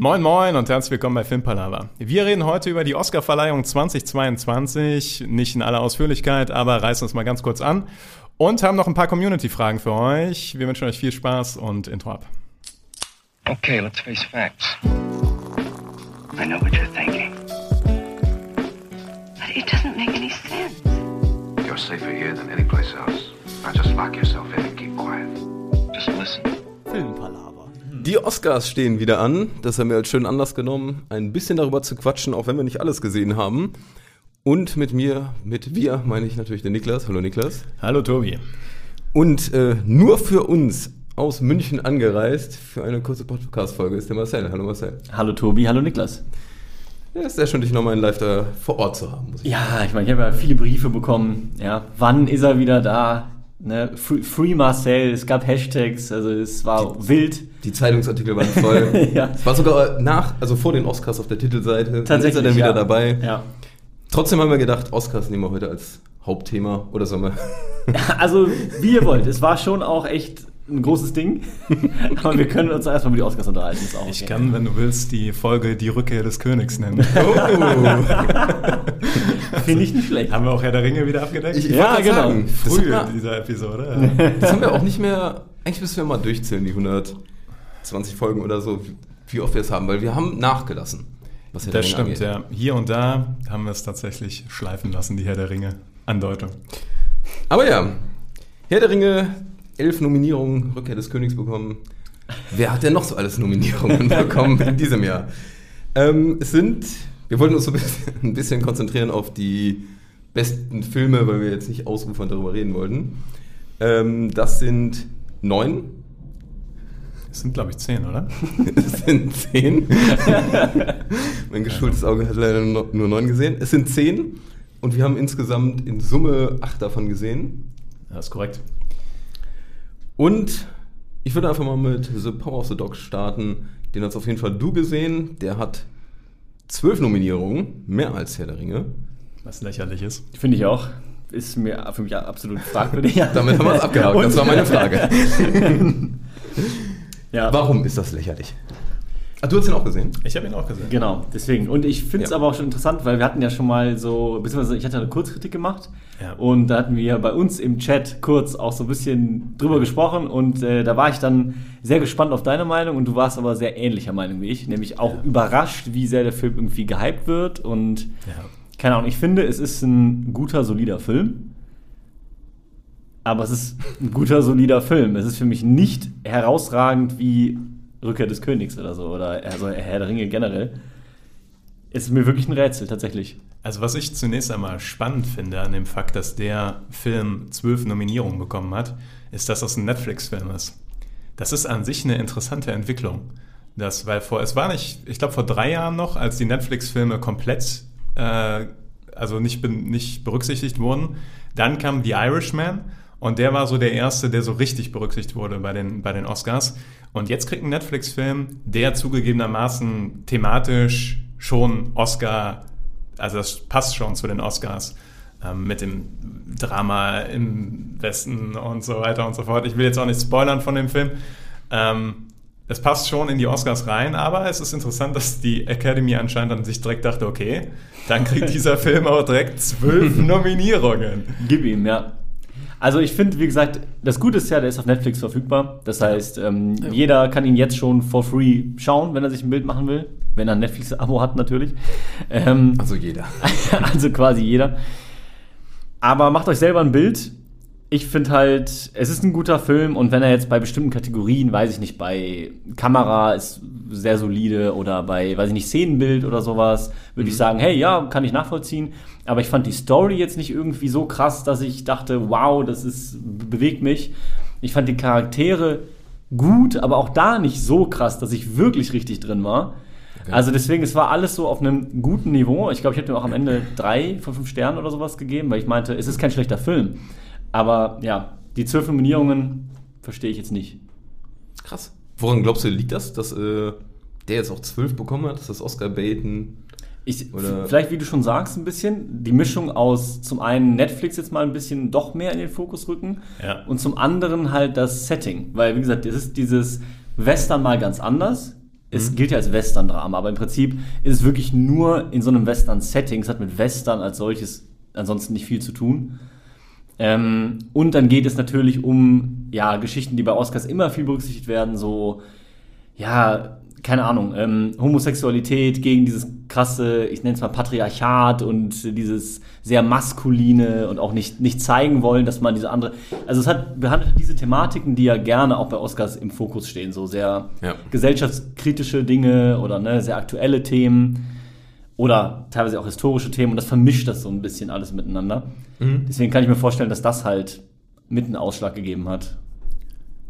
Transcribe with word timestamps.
Moin 0.00 0.22
Moin 0.22 0.54
und 0.54 0.68
herzlich 0.68 0.92
willkommen 0.92 1.16
bei 1.16 1.24
Filmpalava. 1.24 1.88
Wir 1.98 2.24
reden 2.24 2.44
heute 2.44 2.70
über 2.70 2.84
die 2.84 2.94
Oscarverleihung 2.94 3.64
2022, 3.64 5.24
nicht 5.26 5.56
in 5.56 5.62
aller 5.62 5.80
Ausführlichkeit, 5.80 6.52
aber 6.52 6.80
reißen 6.80 7.04
uns 7.04 7.14
mal 7.14 7.24
ganz 7.24 7.42
kurz 7.42 7.60
an 7.60 7.88
und 8.36 8.62
haben 8.62 8.76
noch 8.76 8.86
ein 8.86 8.94
paar 8.94 9.08
Community-Fragen 9.08 9.80
für 9.80 9.90
euch. 9.90 10.56
Wir 10.56 10.68
wünschen 10.68 10.86
euch 10.86 11.00
viel 11.00 11.10
Spaß 11.10 11.56
und 11.56 11.88
Intro 11.88 12.12
ab. 12.12 12.26
Okay, 13.48 13.80
let's 13.80 13.98
face 13.98 14.22
facts. 14.22 14.76
I 14.84 16.46
know 16.46 16.60
what 16.60 16.70
you're 16.72 16.86
thinking. 16.94 17.34
But 19.34 19.56
it 19.56 19.66
doesn't 19.66 19.96
make 19.96 20.16
any 20.16 20.30
sense. 20.30 20.80
You're 21.66 21.76
safer 21.76 22.12
here 22.12 22.36
than 22.36 22.48
any 22.50 22.62
place 22.62 22.94
else. 22.94 23.32
Now 23.64 23.72
just 23.72 23.92
lock 23.96 24.14
yourself 24.14 24.46
in 24.56 24.64
and 24.64 24.78
keep 24.78 24.96
quiet. 24.96 25.26
Just 25.92 26.16
listen. 26.16 26.44
Filmpalaver. 26.84 27.47
Die 28.00 28.16
Oscars 28.16 28.68
stehen 28.68 29.00
wieder 29.00 29.18
an. 29.18 29.50
Das 29.62 29.78
haben 29.78 29.90
wir 29.90 29.96
als 29.96 30.08
schönen 30.08 30.24
Anlass 30.24 30.54
genommen, 30.54 31.02
ein 31.08 31.32
bisschen 31.32 31.56
darüber 31.56 31.82
zu 31.82 31.96
quatschen, 31.96 32.32
auch 32.32 32.46
wenn 32.46 32.56
wir 32.56 32.62
nicht 32.62 32.80
alles 32.80 33.00
gesehen 33.00 33.36
haben. 33.36 33.72
Und 34.44 34.76
mit 34.76 34.92
mir, 34.92 35.34
mit 35.44 35.74
wir, 35.74 36.02
meine 36.06 36.26
ich 36.26 36.36
natürlich 36.36 36.62
den 36.62 36.72
Niklas. 36.72 37.08
Hallo 37.08 37.20
Niklas. 37.20 37.64
Hallo 37.82 38.02
Tobi. 38.02 38.38
Und 39.12 39.52
äh, 39.52 39.76
nur 39.84 40.18
für 40.18 40.44
uns 40.44 40.92
aus 41.16 41.40
München 41.40 41.84
angereist 41.84 42.54
für 42.54 42.84
eine 42.84 43.00
kurze 43.00 43.24
Podcast-Folge 43.24 43.96
ist 43.96 44.08
der 44.08 44.16
Marcel. 44.16 44.48
Hallo 44.52 44.62
Marcel. 44.62 44.98
Hallo 45.12 45.32
Tobi, 45.32 45.66
hallo 45.66 45.80
Niklas. 45.80 46.24
Ja, 47.14 47.22
ist 47.22 47.34
sehr 47.34 47.48
schön, 47.48 47.62
dich 47.62 47.72
nochmal 47.72 47.94
in 47.94 48.00
Live 48.00 48.18
da 48.18 48.46
vor 48.60 48.78
Ort 48.78 48.96
zu 48.96 49.10
haben. 49.10 49.34
Ich 49.42 49.50
Ja, 49.50 49.82
ich 49.84 49.92
meine, 49.92 50.06
ich 50.06 50.12
habe 50.12 50.22
ja 50.22 50.32
viele 50.32 50.54
Briefe 50.54 50.88
bekommen. 50.88 51.50
Ja, 51.58 51.86
wann 51.98 52.28
ist 52.28 52.42
er 52.42 52.60
wieder 52.60 52.80
da? 52.80 53.32
Ne? 53.58 53.90
Free, 53.96 54.22
Free 54.22 54.54
Marcel, 54.54 55.12
es 55.12 55.26
gab 55.26 55.44
Hashtags, 55.44 56.12
also 56.12 56.30
es 56.30 56.64
war 56.64 57.08
wild. 57.08 57.42
Die 57.64 57.72
Zeitungsartikel 57.72 58.36
waren 58.36 58.46
voll. 58.46 59.08
Ja. 59.14 59.30
Es 59.34 59.44
war 59.44 59.54
sogar 59.54 60.00
nach, 60.00 60.34
also 60.40 60.54
vor 60.56 60.72
den 60.72 60.84
Oscars 60.86 61.18
auf 61.20 61.26
der 61.26 61.38
Titelseite. 61.38 62.04
Tatsächlich. 62.04 62.30
ist 62.30 62.36
er 62.36 62.42
denn 62.42 62.56
wieder 62.56 62.66
ja. 62.68 62.72
dabei? 62.72 63.18
Ja. 63.22 63.42
Trotzdem 64.10 64.40
haben 64.40 64.50
wir 64.50 64.58
gedacht, 64.58 64.92
Oscars 64.92 65.28
nehmen 65.30 65.42
wir 65.44 65.50
heute 65.50 65.68
als 65.68 66.00
Hauptthema. 66.24 66.88
Oder 66.92 67.06
wir... 67.22 67.32
Also, 68.18 68.48
wie 68.80 68.94
ihr 68.94 69.04
wollt. 69.04 69.26
Es 69.26 69.40
war 69.40 69.56
schon 69.56 69.82
auch 69.82 70.04
echt 70.06 70.42
ein 70.68 70.82
großes 70.82 71.14
Ding. 71.14 71.42
Aber 72.22 72.36
wir 72.36 72.46
können 72.46 72.70
uns 72.70 72.84
erstmal 72.86 73.12
über 73.14 73.16
die 73.16 73.22
Oscars 73.22 73.48
unterhalten. 73.48 73.78
Ist 73.82 73.96
auch 73.96 74.02
okay. 74.02 74.10
Ich 74.10 74.26
kann, 74.26 74.52
wenn 74.52 74.66
du 74.66 74.76
willst, 74.76 75.10
die 75.12 75.32
Folge 75.32 75.74
Die 75.76 75.88
Rückkehr 75.88 76.22
des 76.22 76.38
Königs 76.38 76.78
nennen. 76.78 77.02
Finde 79.64 79.82
ich 79.82 79.94
nicht 79.94 80.08
schlecht. 80.08 80.32
haben 80.32 80.44
wir 80.44 80.52
auch 80.52 80.62
Herr 80.62 80.72
der 80.72 80.82
Ringe 80.82 81.06
wieder 81.06 81.22
abgedeckt? 81.22 81.56
Ich- 81.56 81.70
ich 81.70 81.76
Ja, 81.76 81.98
genau. 82.00 82.32
Früh 82.64 82.92
in 82.92 83.12
dieser 83.14 83.38
Episode. 83.38 84.12
Ja. 84.18 84.30
Das 84.40 84.52
haben 84.52 84.60
wir 84.60 84.72
auch 84.72 84.82
nicht 84.82 84.98
mehr, 84.98 85.42
eigentlich 85.64 85.80
müssen 85.80 85.96
wir 85.96 86.04
mal 86.04 86.18
durchzählen, 86.18 86.64
die 86.64 86.72
120 87.92 88.16
Folgen 88.16 88.40
oder 88.42 88.60
so, 88.60 88.80
wie- 89.30 89.40
oft 89.40 89.54
wir 89.54 89.60
es 89.60 89.70
haben, 89.70 89.86
weil 89.88 90.00
wir 90.00 90.14
haben 90.14 90.38
nachgelassen. 90.38 91.04
Was 91.52 91.66
Herr 91.66 91.72
Das 91.72 91.86
stimmt, 91.88 92.08
angeht. 92.08 92.20
ja. 92.20 92.44
Hier 92.50 92.74
und 92.74 92.88
da 92.88 93.36
haben 93.48 93.64
wir 93.64 93.72
es 93.72 93.82
tatsächlich 93.82 94.44
schleifen 94.48 94.92
lassen, 94.92 95.16
die 95.16 95.24
Herr 95.24 95.34
der 95.36 95.50
Ringe. 95.50 95.76
Andeutung. 96.06 96.50
Aber 97.48 97.68
ja, 97.68 97.92
Herr 98.68 98.80
der 98.80 98.90
Ringe, 98.90 99.34
elf 99.76 100.00
Nominierungen, 100.00 100.72
Rückkehr 100.74 100.94
des 100.94 101.10
Königs 101.10 101.34
bekommen. 101.36 101.76
Wer 102.54 102.72
hat 102.72 102.82
denn 102.82 102.92
noch 102.92 103.04
so 103.04 103.16
alles 103.16 103.38
Nominierungen 103.38 104.08
bekommen 104.08 104.60
in 104.60 104.76
diesem 104.76 105.02
Jahr? 105.02 105.28
Ähm, 105.94 106.36
es 106.40 106.50
sind, 106.50 106.86
wir 107.28 107.38
wollten 107.38 107.54
uns 107.54 107.64
so 107.64 107.70
ein 107.70 107.74
bisschen, 107.80 108.12
ein 108.22 108.34
bisschen 108.34 108.62
konzentrieren 108.62 109.10
auf 109.10 109.32
die 109.32 109.84
besten 110.34 110.82
Filme, 110.82 111.26
weil 111.26 111.40
wir 111.40 111.50
jetzt 111.50 111.68
nicht 111.68 111.86
ausufern 111.86 112.28
darüber 112.28 112.52
reden 112.52 112.74
wollten. 112.74 113.22
Ähm, 113.80 114.30
das 114.32 114.58
sind 114.58 115.06
neun 115.40 115.84
Es 117.38 117.42
sind, 117.42 117.54
glaube 117.54 117.70
ich, 117.70 117.76
zehn, 117.76 118.04
oder? 118.04 118.26
Es 118.74 119.04
sind 119.04 119.32
zehn. 119.32 119.86
mein 121.52 121.62
geschultes 121.62 122.02
Auge 122.02 122.28
hat 122.28 122.34
leider 122.34 122.62
nur 122.62 122.88
nur 122.92 123.06
neun 123.06 123.28
gesehen. 123.28 123.58
Es 123.60 123.70
sind 123.70 123.88
zehn 123.88 124.40
und 124.80 124.96
wir 124.96 125.04
haben 125.04 125.16
insgesamt 125.16 125.86
in 125.86 126.00
Summe 126.00 126.56
acht 126.62 126.82
davon 126.82 127.08
gesehen. 127.08 127.70
Das 128.10 128.26
ist 128.26 128.30
korrekt. 128.32 128.58
Und 130.16 130.66
ich 131.22 131.36
würde 131.36 131.48
einfach 131.48 131.64
mal 131.64 131.76
mit 131.76 132.10
The 132.12 132.32
Power 132.32 132.58
of 132.58 132.66
the 132.66 132.76
Dog 132.76 132.96
starten. 132.96 133.68
Den 133.94 134.02
hast 134.02 134.16
auf 134.16 134.26
jeden 134.26 134.40
Fall 134.40 134.58
du 134.58 134.72
gesehen. 134.72 135.38
Der 135.38 135.58
hat 135.58 135.84
zwölf 136.66 136.98
Nominierungen, 136.98 137.84
mehr 137.86 138.14
als 138.14 138.36
Herr 138.40 138.46
der 138.46 138.58
Ringe. 138.58 138.86
Was 139.44 139.62
lächerlich 139.62 140.02
ist. 140.02 140.24
Finde 140.36 140.56
ich 140.56 140.64
auch. 140.64 140.88
Ist 141.30 141.56
mir 141.56 141.88
für 141.92 142.02
mich 142.02 142.16
absolut 142.16 142.58
fragwürdig. 142.58 143.14
Damit 143.32 143.60
haben 143.60 143.64
wir 143.64 143.74
es 143.76 143.80
abgehakt. 143.80 144.16
Das 144.16 144.36
war 144.36 144.44
meine 144.44 144.66
Frage. 144.66 145.08
Ja. 147.32 147.52
Warum 147.52 147.84
ist 147.84 147.98
das 147.98 148.12
lächerlich? 148.12 148.54
Ah, 149.40 149.46
du 149.46 149.58
hast 149.58 149.66
den 149.66 149.74
auch 149.74 149.84
gesehen? 149.84 150.10
Ich 150.24 150.34
habe 150.36 150.46
ihn 150.48 150.54
auch 150.54 150.66
gesehen. 150.66 150.86
Genau, 150.90 151.24
deswegen. 151.32 151.68
Und 151.68 151.84
ich 151.84 152.02
finde 152.02 152.24
es 152.24 152.30
Ja. 152.30 152.36
aber 152.36 152.48
auch 152.48 152.54
schon 152.54 152.64
interessant, 152.64 153.04
weil 153.04 153.18
wir 153.18 153.24
hatten 153.24 153.40
ja 153.40 153.50
schon 153.50 153.68
mal 153.68 153.96
so, 153.96 154.40
beziehungsweise 154.42 154.76
ich 154.76 154.84
hatte 154.84 154.96
eine 154.96 155.06
Kurzkritik 155.06 155.52
gemacht 155.52 155.90
Ja. 156.20 156.32
und 156.32 156.66
da 156.66 156.78
hatten 156.78 156.96
wir 156.96 157.16
bei 157.18 157.32
uns 157.32 157.60
im 157.60 157.78
Chat 157.78 158.20
kurz 158.20 158.56
auch 158.56 158.72
so 158.72 158.82
ein 158.82 158.88
bisschen 158.88 159.54
drüber 159.56 159.78
gesprochen 159.78 160.26
und 160.26 160.64
äh, 160.64 160.82
da 160.82 160.96
war 160.96 161.10
ich 161.10 161.18
dann 161.18 161.54
sehr 161.82 162.00
gespannt 162.00 162.32
auf 162.32 162.42
deine 162.42 162.64
Meinung 162.64 162.96
und 162.96 163.04
du 163.06 163.14
warst 163.14 163.38
aber 163.38 163.54
sehr 163.54 163.76
ähnlicher 163.76 164.12
Meinung 164.12 164.40
wie 164.40 164.48
ich, 164.48 164.66
nämlich 164.66 164.98
auch 164.98 165.22
überrascht, 165.22 165.90
wie 165.92 166.08
sehr 166.08 166.24
der 166.24 166.32
Film 166.32 166.54
irgendwie 166.56 166.86
gehypt 166.86 167.28
wird 167.28 167.60
und 167.60 168.06
Ja. 168.26 168.44
keine 168.76 168.96
Ahnung, 168.96 169.06
ich 169.08 169.18
finde, 169.18 169.44
es 169.44 169.60
ist 169.60 169.82
ein 169.82 170.32
guter, 170.32 170.64
solider 170.64 170.98
Film. 170.98 171.52
Aber 173.28 173.44
es 173.44 173.50
ist 173.50 173.76
ein 174.00 174.10
guter, 174.10 174.40
solider 174.40 174.80
Film. 174.80 175.14
Es 175.16 175.26
ist 175.26 175.36
für 175.36 175.44
mich 175.44 175.62
nicht 175.62 176.08
herausragend 176.24 177.18
wie 177.18 177.58
Rückkehr 178.02 178.26
des 178.26 178.40
Königs 178.40 178.78
oder 178.78 178.94
so. 178.94 179.08
Oder 179.08 179.44
also 179.44 179.68
Herr 179.68 179.98
der 179.98 180.08
Ringe 180.08 180.28
generell. 180.28 180.80
Es 181.90 182.04
ist 182.04 182.10
mir 182.10 182.24
wirklich 182.24 182.48
ein 182.48 182.54
Rätsel, 182.54 182.86
tatsächlich. 182.86 183.38
Also 183.62 183.82
was 183.82 183.94
ich 183.94 184.14
zunächst 184.14 184.50
einmal 184.50 184.80
spannend 184.80 185.26
finde 185.26 185.60
an 185.60 185.72
dem 185.72 185.84
Fakt, 185.84 186.16
dass 186.16 186.36
der 186.36 186.80
Film 186.88 187.52
zwölf 187.52 187.84
Nominierungen 187.84 188.38
bekommen 188.38 188.74
hat, 188.74 188.96
ist, 189.30 189.50
dass 189.50 189.60
das 189.60 189.76
ein 189.76 189.84
Netflix-Film 189.84 190.50
ist. 190.50 190.78
Das 191.36 191.52
ist 191.52 191.66
an 191.66 191.84
sich 191.84 192.04
eine 192.04 192.16
interessante 192.16 192.72
Entwicklung. 192.72 193.32
Das, 193.76 194.06
weil 194.06 194.22
vor, 194.22 194.40
es 194.40 194.56
war 194.56 194.72
nicht, 194.72 195.06
ich 195.06 195.18
glaube 195.18 195.34
vor 195.34 195.44
drei 195.44 195.72
Jahren 195.72 195.96
noch, 195.96 196.16
als 196.16 196.38
die 196.38 196.46
Netflix-Filme 196.46 197.20
komplett, 197.20 197.82
äh, 198.14 198.68
also 199.14 199.38
nicht, 199.38 199.62
nicht 199.68 200.24
berücksichtigt 200.24 200.78
wurden, 200.78 201.16
dann 201.54 201.76
kam 201.76 202.02
The 202.02 202.12
Irishman 202.12 202.80
und 203.20 203.38
der 203.38 203.52
war 203.52 203.66
so 203.66 203.78
der 203.78 203.92
erste, 203.92 204.30
der 204.30 204.42
so 204.42 204.52
richtig 204.52 204.92
berücksichtigt 204.92 205.36
wurde 205.36 205.58
bei 205.58 205.72
den, 205.72 206.02
bei 206.02 206.12
den 206.12 206.26
Oscars. 206.26 206.76
Und 207.12 207.28
jetzt 207.28 207.48
kriegt 207.48 207.64
ein 207.64 207.70
Netflix-Film, 207.70 208.60
der 208.64 208.94
zugegebenermaßen 208.94 210.24
thematisch 210.26 211.20
schon 211.36 211.92
Oscar, 211.94 212.66
also 213.16 213.38
das 213.38 213.60
passt 213.60 213.96
schon 213.96 214.14
zu 214.14 214.26
den 214.26 214.40
Oscars, 214.40 214.94
ähm, 215.42 215.64
mit 215.64 215.80
dem 215.80 216.08
Drama 216.58 217.20
im 217.20 218.00
Westen 218.00 218.56
und 218.56 218.84
so 218.84 219.00
weiter 219.00 219.26
und 219.26 219.34
so 219.34 219.44
fort. 219.44 219.66
Ich 219.66 219.76
will 219.76 219.84
jetzt 219.84 219.98
auch 219.98 220.06
nicht 220.06 220.20
spoilern 220.20 220.60
von 220.60 220.74
dem 220.74 220.88
Film. 220.88 221.12
Ähm, 221.70 222.28
es 222.68 222.82
passt 222.82 223.08
schon 223.08 223.30
in 223.30 223.38
die 223.38 223.46
Oscars 223.46 223.86
rein, 223.86 224.14
aber 224.14 224.48
es 224.48 224.60
ist 224.60 224.74
interessant, 224.74 225.16
dass 225.16 225.40
die 225.40 225.66
Academy 225.66 226.14
anscheinend 226.16 226.52
an 226.52 226.64
sich 226.64 226.80
direkt 226.82 227.04
dachte, 227.04 227.26
okay, 227.26 227.68
dann 228.08 228.24
kriegt 228.24 228.50
dieser 228.54 228.76
Film 228.76 229.06
auch 229.06 229.24
direkt 229.24 229.60
zwölf 229.60 230.16
Nominierungen. 230.18 231.24
Gib 231.48 231.64
ihm, 231.64 231.86
ja. 231.86 232.17
Also 232.80 233.00
ich 233.00 233.12
finde, 233.12 233.38
wie 233.38 233.46
gesagt, 233.46 233.80
das 234.02 234.20
Gute 234.20 234.38
ist 234.38 234.50
ja, 234.50 234.60
der 234.60 234.68
ist 234.68 234.78
auf 234.78 234.86
Netflix 234.86 235.18
verfügbar. 235.18 235.80
Das 235.84 236.00
heißt, 236.00 236.38
ähm, 236.38 236.76
jeder 236.90 237.28
kann 237.28 237.44
ihn 237.44 237.56
jetzt 237.56 237.76
schon 237.76 238.02
for 238.02 238.22
free 238.22 238.64
schauen, 238.76 239.14
wenn 239.14 239.24
er 239.24 239.30
sich 239.30 239.42
ein 239.42 239.50
Bild 239.50 239.64
machen 239.64 239.86
will. 239.88 240.06
Wenn 240.36 240.46
er 240.46 240.54
ein 240.54 240.60
Netflix-Abo 240.60 241.20
hat, 241.20 241.34
natürlich. 241.34 241.74
Ähm, 242.30 242.74
Also 242.78 242.94
jeder. 242.94 243.24
also 243.92 244.10
quasi 244.10 244.42
jeder. 244.42 244.76
Aber 246.00 246.30
macht 246.30 246.46
euch 246.46 246.58
selber 246.58 246.80
ein 246.80 246.92
Bild. 246.92 247.32
Ich 247.90 248.06
finde 248.06 248.30
halt, 248.30 248.68
es 248.68 249.08
ist 249.08 249.24
ein 249.24 249.32
guter 249.32 249.58
Film 249.58 249.96
und 249.96 250.12
wenn 250.12 250.22
er 250.22 250.30
jetzt 250.30 250.50
bei 250.50 250.60
bestimmten 250.60 250.90
Kategorien, 250.90 251.52
weiß 251.52 251.70
ich 251.70 251.80
nicht, 251.80 251.96
bei 251.96 252.50
Kamera 252.76 253.32
ist 253.32 253.62
sehr 253.90 254.18
solide 254.18 254.74
oder 254.74 255.02
bei, 255.02 255.34
weiß 255.34 255.48
ich 255.48 255.54
nicht, 255.54 255.68
Szenenbild 255.68 256.26
oder 256.26 256.42
sowas, 256.42 256.92
würde 257.14 257.30
ich 257.30 257.36
sagen, 257.36 257.58
hey, 257.58 257.74
ja, 257.74 258.06
kann 258.10 258.24
ich 258.24 258.32
nachvollziehen. 258.32 258.92
Aber 259.24 259.40
ich 259.40 259.48
fand 259.48 259.66
die 259.66 259.72
Story 259.72 260.16
jetzt 260.16 260.36
nicht 260.36 260.50
irgendwie 260.50 260.88
so 260.88 261.06
krass, 261.06 261.44
dass 261.44 261.62
ich 261.62 261.84
dachte, 261.84 262.28
wow, 262.28 262.62
das 262.62 262.84
ist, 262.84 263.16
bewegt 263.50 263.82
mich. 263.82 264.12
Ich 264.60 264.74
fand 264.74 264.86
die 264.86 264.96
Charaktere 264.96 265.80
gut, 266.36 266.76
aber 266.76 266.98
auch 266.98 267.08
da 267.08 267.38
nicht 267.38 267.62
so 267.62 267.86
krass, 267.86 268.18
dass 268.18 268.32
ich 268.32 268.58
wirklich 268.58 268.92
richtig 268.92 269.20
drin 269.20 269.42
war. 269.44 269.74
Also 270.30 270.50
deswegen, 270.50 270.82
es 270.82 270.94
war 270.94 271.10
alles 271.10 271.34
so 271.34 271.48
auf 271.48 271.60
einem 271.60 272.02
guten 272.02 272.32
Niveau. 272.32 272.70
Ich 272.70 272.82
glaube, 272.82 272.94
ich 272.94 272.98
habe 272.98 273.06
dem 273.06 273.16
auch 273.16 273.24
am 273.24 273.32
Ende 273.32 273.62
drei 273.76 274.18
von 274.20 274.34
fünf 274.34 274.48
Sternen 274.48 274.76
oder 274.76 274.90
sowas 274.90 275.16
gegeben, 275.16 275.48
weil 275.50 275.58
ich 275.58 275.66
meinte, 275.66 275.94
es 275.94 276.06
ist 276.06 276.18
kein 276.18 276.30
schlechter 276.30 276.58
Film. 276.58 276.98
Aber 277.52 277.98
ja, 278.02 278.38
die 278.56 278.64
zwölf 278.64 278.86
Nominierungen 278.86 279.70
verstehe 280.02 280.30
ich 280.30 280.36
jetzt 280.36 280.52
nicht. 280.52 280.78
Krass. 281.64 281.94
Woran 282.16 282.42
glaubst 282.42 282.64
du, 282.64 282.68
liegt 282.68 282.92
das, 282.92 283.12
dass 283.12 283.32
äh, 283.32 283.72
der 284.28 284.36
jetzt 284.36 284.50
auch 284.50 284.60
zwölf 284.60 284.96
bekommen 284.96 285.26
hat? 285.26 285.38
Ist 285.40 285.48
das 285.48 285.62
Oscar-Baiten? 285.62 286.58
Ich, 287.04 287.32
Oder- 287.32 287.66
vielleicht, 287.66 287.90
wie 287.90 287.96
du 287.98 288.04
schon 288.04 288.22
sagst, 288.22 288.56
ein 288.58 288.64
bisschen 288.64 289.24
die 289.24 289.32
Mischung 289.32 289.70
aus 289.70 290.20
zum 290.20 290.40
einen 290.40 290.74
Netflix 290.76 291.16
jetzt 291.16 291.32
mal 291.32 291.42
ein 291.42 291.52
bisschen 291.54 291.90
doch 291.90 292.12
mehr 292.14 292.32
in 292.32 292.38
den 292.38 292.50
Fokus 292.50 292.86
rücken 292.88 293.22
Ja. 293.42 293.64
und 293.66 293.80
zum 293.80 293.96
anderen 293.96 294.52
halt 294.52 294.76
das 294.76 295.06
Setting. 295.06 295.50
Weil, 295.54 295.74
wie 295.76 295.80
gesagt, 295.80 296.04
das 296.04 296.14
ist 296.14 296.36
dieses 296.36 296.80
Western 297.16 297.62
mal 297.62 297.78
ganz 297.78 297.98
anders. 298.00 298.54
es 298.90 299.14
gilt 299.14 299.30
ja 299.32 299.36
als 299.36 299.52
Western-Drama, 299.52 300.16
aber 300.16 300.30
im 300.30 300.34
Prinzip 300.34 300.78
ist 301.02 301.16
es 301.16 301.22
wirklich 301.22 301.52
nur 301.52 302.10
in 302.10 302.22
so 302.22 302.30
einem 302.30 302.46
Western-Setting. 302.46 303.20
Es 303.22 303.28
hat 303.28 303.38
mit 303.38 303.58
Western 303.58 304.00
als 304.00 304.16
solches 304.16 304.66
ansonsten 304.94 305.34
nicht 305.34 305.44
viel 305.44 305.60
zu 305.60 305.72
tun. 305.72 306.18
Ähm, 306.98 307.58
und 307.72 307.94
dann 307.94 308.08
geht 308.08 308.26
es 308.26 308.36
natürlich 308.36 308.82
um 308.84 309.48
ja, 309.52 309.76
Geschichten, 309.76 310.16
die 310.16 310.22
bei 310.22 310.32
Oscars 310.32 310.66
immer 310.66 310.90
viel 310.90 311.04
berücksichtigt 311.04 311.46
werden, 311.46 311.76
so 311.76 312.22
ja, 312.96 313.58
keine 313.84 314.04
Ahnung, 314.04 314.34
ähm, 314.36 314.72
Homosexualität 314.80 315.80
gegen 315.82 316.04
dieses 316.04 316.26
krasse, 316.48 317.06
ich 317.06 317.22
nenne 317.22 317.34
es 317.34 317.40
mal 317.40 317.48
Patriarchat 317.48 318.42
und 318.42 318.96
dieses 318.96 319.40
sehr 319.62 319.82
maskuline 319.82 320.88
und 320.88 320.98
auch 320.98 321.12
nicht, 321.12 321.40
nicht 321.40 321.60
zeigen 321.62 322.02
wollen, 322.02 322.26
dass 322.26 322.40
man 322.40 322.54
diese 322.54 322.70
andere. 322.70 322.94
Also 323.26 323.40
es 323.40 323.46
hat 323.46 323.78
behandelt 323.78 324.14
diese 324.18 324.34
Thematiken, 324.34 324.96
die 324.96 325.04
ja 325.04 325.16
gerne 325.16 325.56
auch 325.56 325.68
bei 325.68 325.76
Oscars 325.76 326.16
im 326.16 326.30
Fokus 326.30 326.68
stehen, 326.68 326.92
so 326.92 327.06
sehr 327.06 327.50
Ja. 327.62 327.74
gesellschaftskritische 327.90 329.04
Dinge 329.04 329.60
oder 329.60 329.78
ne, 329.78 330.02
sehr 330.02 330.16
aktuelle 330.16 330.62
Themen 330.62 331.26
oder 331.98 332.46
teilweise 332.50 332.80
auch 332.80 332.86
historische 332.86 333.30
Themen 333.30 333.50
und 333.52 333.56
das 333.56 333.66
vermischt 333.66 334.08
das 334.08 334.22
so 334.22 334.30
ein 334.30 334.40
bisschen 334.40 334.70
alles 334.70 334.92
miteinander. 334.92 335.42
Deswegen 335.80 336.32
kann 336.32 336.42
ich 336.42 336.48
mir 336.48 336.54
vorstellen, 336.56 336.88
dass 336.88 337.02
das 337.02 337.24
halt 337.24 337.60
mit 338.08 338.24
einen 338.24 338.36
Ausschlag 338.36 338.74
gegeben 338.74 339.08
hat. 339.08 339.36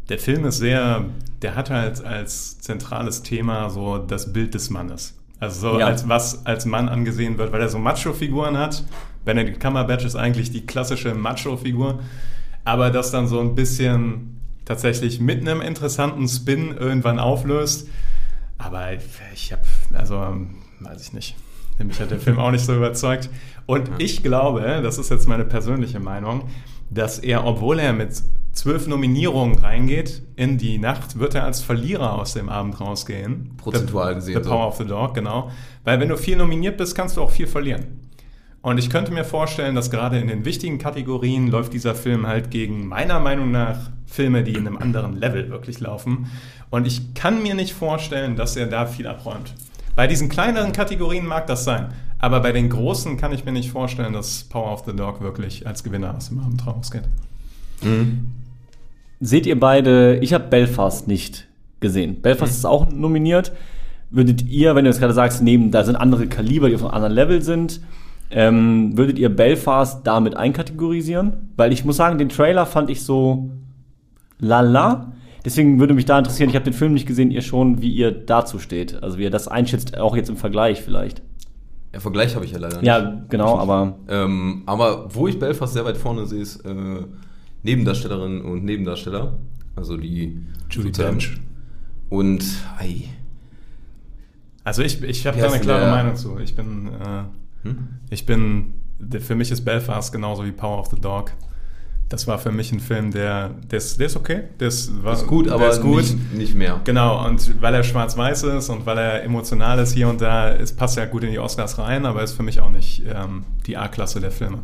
Der 0.09 0.17
Film 0.19 0.45
ist 0.45 0.57
sehr, 0.57 1.05
der 1.43 1.55
hat 1.55 1.69
halt 1.69 2.03
als 2.03 2.59
zentrales 2.59 3.21
Thema 3.23 3.69
so 3.69 3.99
das 3.99 4.33
Bild 4.33 4.53
des 4.55 4.69
Mannes. 4.71 5.15
Also 5.39 5.71
so 5.71 5.79
Ja. 5.79 5.85
als 5.87 6.09
was 6.09 6.45
als 6.45 6.65
Mann 6.65 6.89
angesehen 6.89 7.37
wird, 7.37 7.51
weil 7.53 7.61
er 7.61 7.69
so 7.69 7.77
Macho-Figuren 7.79 8.57
hat. 8.57 8.83
Benedict 9.23 9.59
Cumberbatch 9.59 10.03
ist 10.05 10.15
eigentlich 10.15 10.51
die 10.51 10.65
klassische 10.65 11.13
Macho-Figur, 11.13 11.99
aber 12.65 12.89
das 12.89 13.11
dann 13.11 13.27
so 13.27 13.39
ein 13.39 13.53
bisschen 13.55 14.39
tatsächlich 14.65 15.19
mit 15.19 15.41
einem 15.41 15.61
interessanten 15.61 16.27
Spin 16.27 16.75
irgendwann 16.77 17.19
auflöst. 17.19 17.87
Aber 18.57 18.91
ich, 18.93 19.01
ich 19.33 19.51
habe, 19.51 19.61
also 19.93 20.15
ähm, 20.15 20.55
weiß 20.79 21.01
ich 21.03 21.13
nicht. 21.13 21.35
Mich 21.87 21.99
hat 21.99 22.11
der 22.11 22.19
Film 22.19 22.39
auch 22.39 22.51
nicht 22.51 22.65
so 22.65 22.75
überzeugt. 22.75 23.29
Und 23.65 23.89
ich 23.99 24.21
glaube, 24.23 24.81
das 24.83 24.97
ist 24.97 25.09
jetzt 25.09 25.27
meine 25.27 25.45
persönliche 25.45 25.99
Meinung, 25.99 26.43
dass 26.89 27.19
er, 27.19 27.45
obwohl 27.45 27.79
er 27.79 27.93
mit 27.93 28.21
zwölf 28.51 28.87
Nominierungen 28.87 29.57
reingeht, 29.59 30.21
in 30.35 30.57
die 30.57 30.77
Nacht 30.79 31.19
wird 31.19 31.35
er 31.35 31.45
als 31.45 31.61
Verlierer 31.61 32.19
aus 32.19 32.33
dem 32.33 32.49
Abend 32.49 32.79
rausgehen. 32.81 33.51
Prozentual 33.57 34.09
The- 34.09 34.15
gesehen 34.15 34.37
The 34.43 34.43
so. 34.43 34.49
Power 34.55 34.67
of 34.67 34.75
the 34.77 34.85
Dog, 34.85 35.13
genau. 35.13 35.51
Weil 35.83 35.99
wenn 35.99 36.09
du 36.09 36.17
viel 36.17 36.35
nominiert 36.35 36.77
bist, 36.77 36.95
kannst 36.95 37.15
du 37.17 37.21
auch 37.21 37.29
viel 37.31 37.47
verlieren. 37.47 37.99
Und 38.61 38.77
ich 38.77 38.89
könnte 38.89 39.13
mir 39.13 39.23
vorstellen, 39.23 39.75
dass 39.75 39.89
gerade 39.89 40.19
in 40.19 40.27
den 40.27 40.43
wichtigen 40.43 40.79
Kategorien 40.79 41.47
läuft 41.47 41.71
dieser 41.71 41.95
Film 41.95 42.27
halt 42.27 42.51
gegen 42.51 42.87
meiner 42.87 43.19
Meinung 43.21 43.51
nach 43.51 43.91
Filme, 44.05 44.43
die 44.43 44.53
in 44.53 44.67
einem 44.67 44.77
anderen 44.77 45.15
Level 45.15 45.49
wirklich 45.49 45.79
laufen. 45.79 46.29
Und 46.69 46.85
ich 46.85 47.13
kann 47.13 47.41
mir 47.41 47.53
nicht 47.55 47.71
vorstellen, 47.73 48.35
dass 48.35 48.57
er 48.57 48.67
da 48.67 48.85
viel 48.85 49.07
abräumt. 49.07 49.53
Bei 49.99 50.07
diesen 50.07 50.29
kleineren 50.29 50.71
Kategorien 50.71 51.25
mag 51.25 51.45
das 51.47 51.65
sein. 51.65 51.89
Aber 52.19 52.39
bei 52.39 52.53
den 52.53 52.69
großen 52.69 53.17
kann 53.17 53.33
ich 53.33 53.43
mir 53.43 53.51
nicht 53.51 53.69
vorstellen, 53.69 54.13
dass 54.13 54.45
Power 54.45 54.71
of 54.71 54.85
the 54.85 54.95
Dog 54.95 55.19
wirklich 55.19 55.67
als 55.67 55.83
Gewinner 55.83 56.15
aus 56.15 56.29
dem 56.29 56.39
Abend 56.39 56.65
rausgeht. 56.65 57.03
Seht 59.19 59.45
ihr 59.45 59.59
beide, 59.59 60.15
ich 60.19 60.33
habe 60.33 60.45
Belfast 60.45 61.09
nicht 61.09 61.49
gesehen. 61.81 62.21
Belfast 62.21 62.53
ist 62.53 62.65
auch 62.65 62.89
nominiert. 62.89 63.51
Würdet 64.09 64.43
ihr, 64.43 64.73
wenn 64.73 64.85
du 64.85 64.89
jetzt 64.89 65.01
gerade 65.01 65.11
sagst, 65.11 65.43
neben, 65.43 65.69
da 65.69 65.83
sind 65.83 65.97
andere 65.97 66.27
Kaliber, 66.27 66.69
die 66.69 66.75
auf 66.75 66.83
einem 66.83 66.93
anderen 66.93 67.13
Level 67.15 67.41
sind, 67.41 67.81
ähm, 68.31 68.97
würdet 68.97 69.19
ihr 69.19 69.27
Belfast 69.27 70.07
damit 70.07 70.33
einkategorisieren? 70.33 71.49
Weil 71.57 71.73
ich 71.73 71.83
muss 71.83 71.97
sagen, 71.97 72.17
den 72.17 72.29
Trailer 72.29 72.65
fand 72.65 72.89
ich 72.89 73.03
so 73.03 73.49
lala. 74.39 75.11
Deswegen 75.45 75.79
würde 75.79 75.93
mich 75.93 76.05
da 76.05 76.19
interessieren, 76.19 76.49
ich 76.49 76.55
habe 76.55 76.65
den 76.65 76.73
Film 76.73 76.93
nicht 76.93 77.07
gesehen, 77.07 77.31
ihr 77.31 77.41
schon, 77.41 77.81
wie 77.81 77.91
ihr 77.91 78.11
dazu 78.11 78.59
steht. 78.59 79.01
Also 79.01 79.17
wie 79.17 79.23
ihr 79.23 79.29
das 79.29 79.47
einschätzt, 79.47 79.97
auch 79.97 80.15
jetzt 80.15 80.29
im 80.29 80.35
Vergleich 80.37 80.81
vielleicht. 80.81 81.21
Ja, 81.93 81.99
Vergleich 82.01 82.35
habe 82.35 82.45
ich 82.45 82.51
ja 82.51 82.59
leider 82.59 82.77
nicht. 82.77 82.85
Ja, 82.85 83.23
genau, 83.29 83.57
aber 83.57 83.97
Ähm, 84.07 84.63
aber 84.65 85.13
wo 85.15 85.27
ich 85.27 85.39
Belfast 85.39 85.73
sehr 85.73 85.85
weit 85.85 85.97
vorne 85.97 86.25
sehe, 86.25 86.41
ist 86.41 86.57
äh, 86.65 87.01
Nebendarstellerinnen 87.63 88.41
und 88.41 88.63
Nebendarsteller. 88.63 89.37
Also 89.75 89.97
die 89.97 90.39
Judy 90.69 90.89
sozusagen- 90.89 91.17
Dench. 91.19 91.37
Und 92.09 92.43
ei, 92.79 93.05
Also 94.63 94.81
ich, 94.83 95.01
ich 95.03 95.25
habe 95.25 95.39
da 95.39 95.47
eine 95.51 95.59
klare 95.59 95.81
der? 95.81 95.89
Meinung 95.91 96.15
zu. 96.15 96.37
Ich 96.39 96.55
bin, 96.55 96.87
äh, 96.87 97.67
Hm? 97.67 97.87
ich 98.09 98.25
bin, 98.25 98.73
für 99.19 99.35
mich 99.35 99.51
ist 99.51 99.61
Belfast 99.65 100.11
genauso 100.11 100.43
wie 100.45 100.51
Power 100.51 100.79
of 100.79 100.87
the 100.87 100.99
Dog. 100.99 101.31
Das 102.09 102.25
war 102.25 102.39
für 102.39 102.51
mich 102.51 102.71
ein 102.71 102.79
Film, 102.79 103.11
der, 103.11 103.49
der 103.69 103.77
ist, 103.77 103.99
der 103.99 104.07
ist 104.07 104.15
okay, 104.15 104.45
der 104.59 104.69
ist, 104.69 105.03
war, 105.03 105.13
ist 105.13 105.27
gut, 105.27 105.47
aber 105.47 105.69
ist 105.69 105.81
gut. 105.81 105.97
Nicht, 106.01 106.33
nicht 106.33 106.55
mehr. 106.55 106.81
Genau, 106.83 107.23
und 107.27 107.61
weil 107.61 107.75
er 107.75 107.83
schwarz-weiß 107.83 108.43
ist 108.43 108.69
und 108.69 108.87
weil 108.87 108.97
er 108.97 109.23
emotional 109.23 109.77
ist 109.77 109.93
hier 109.93 110.07
und 110.09 110.19
da, 110.19 110.49
es 110.55 110.73
passt 110.73 110.97
ja 110.97 111.05
gut 111.05 111.23
in 111.23 111.29
die 111.31 111.37
Oscars 111.37 111.77
rein, 111.77 112.07
aber 112.07 112.23
ist 112.23 112.31
für 112.33 112.41
mich 112.41 112.61
auch 112.61 112.71
nicht 112.71 113.03
ähm, 113.07 113.43
die 113.67 113.77
A-Klasse 113.77 114.19
der 114.19 114.31
Filme. 114.31 114.57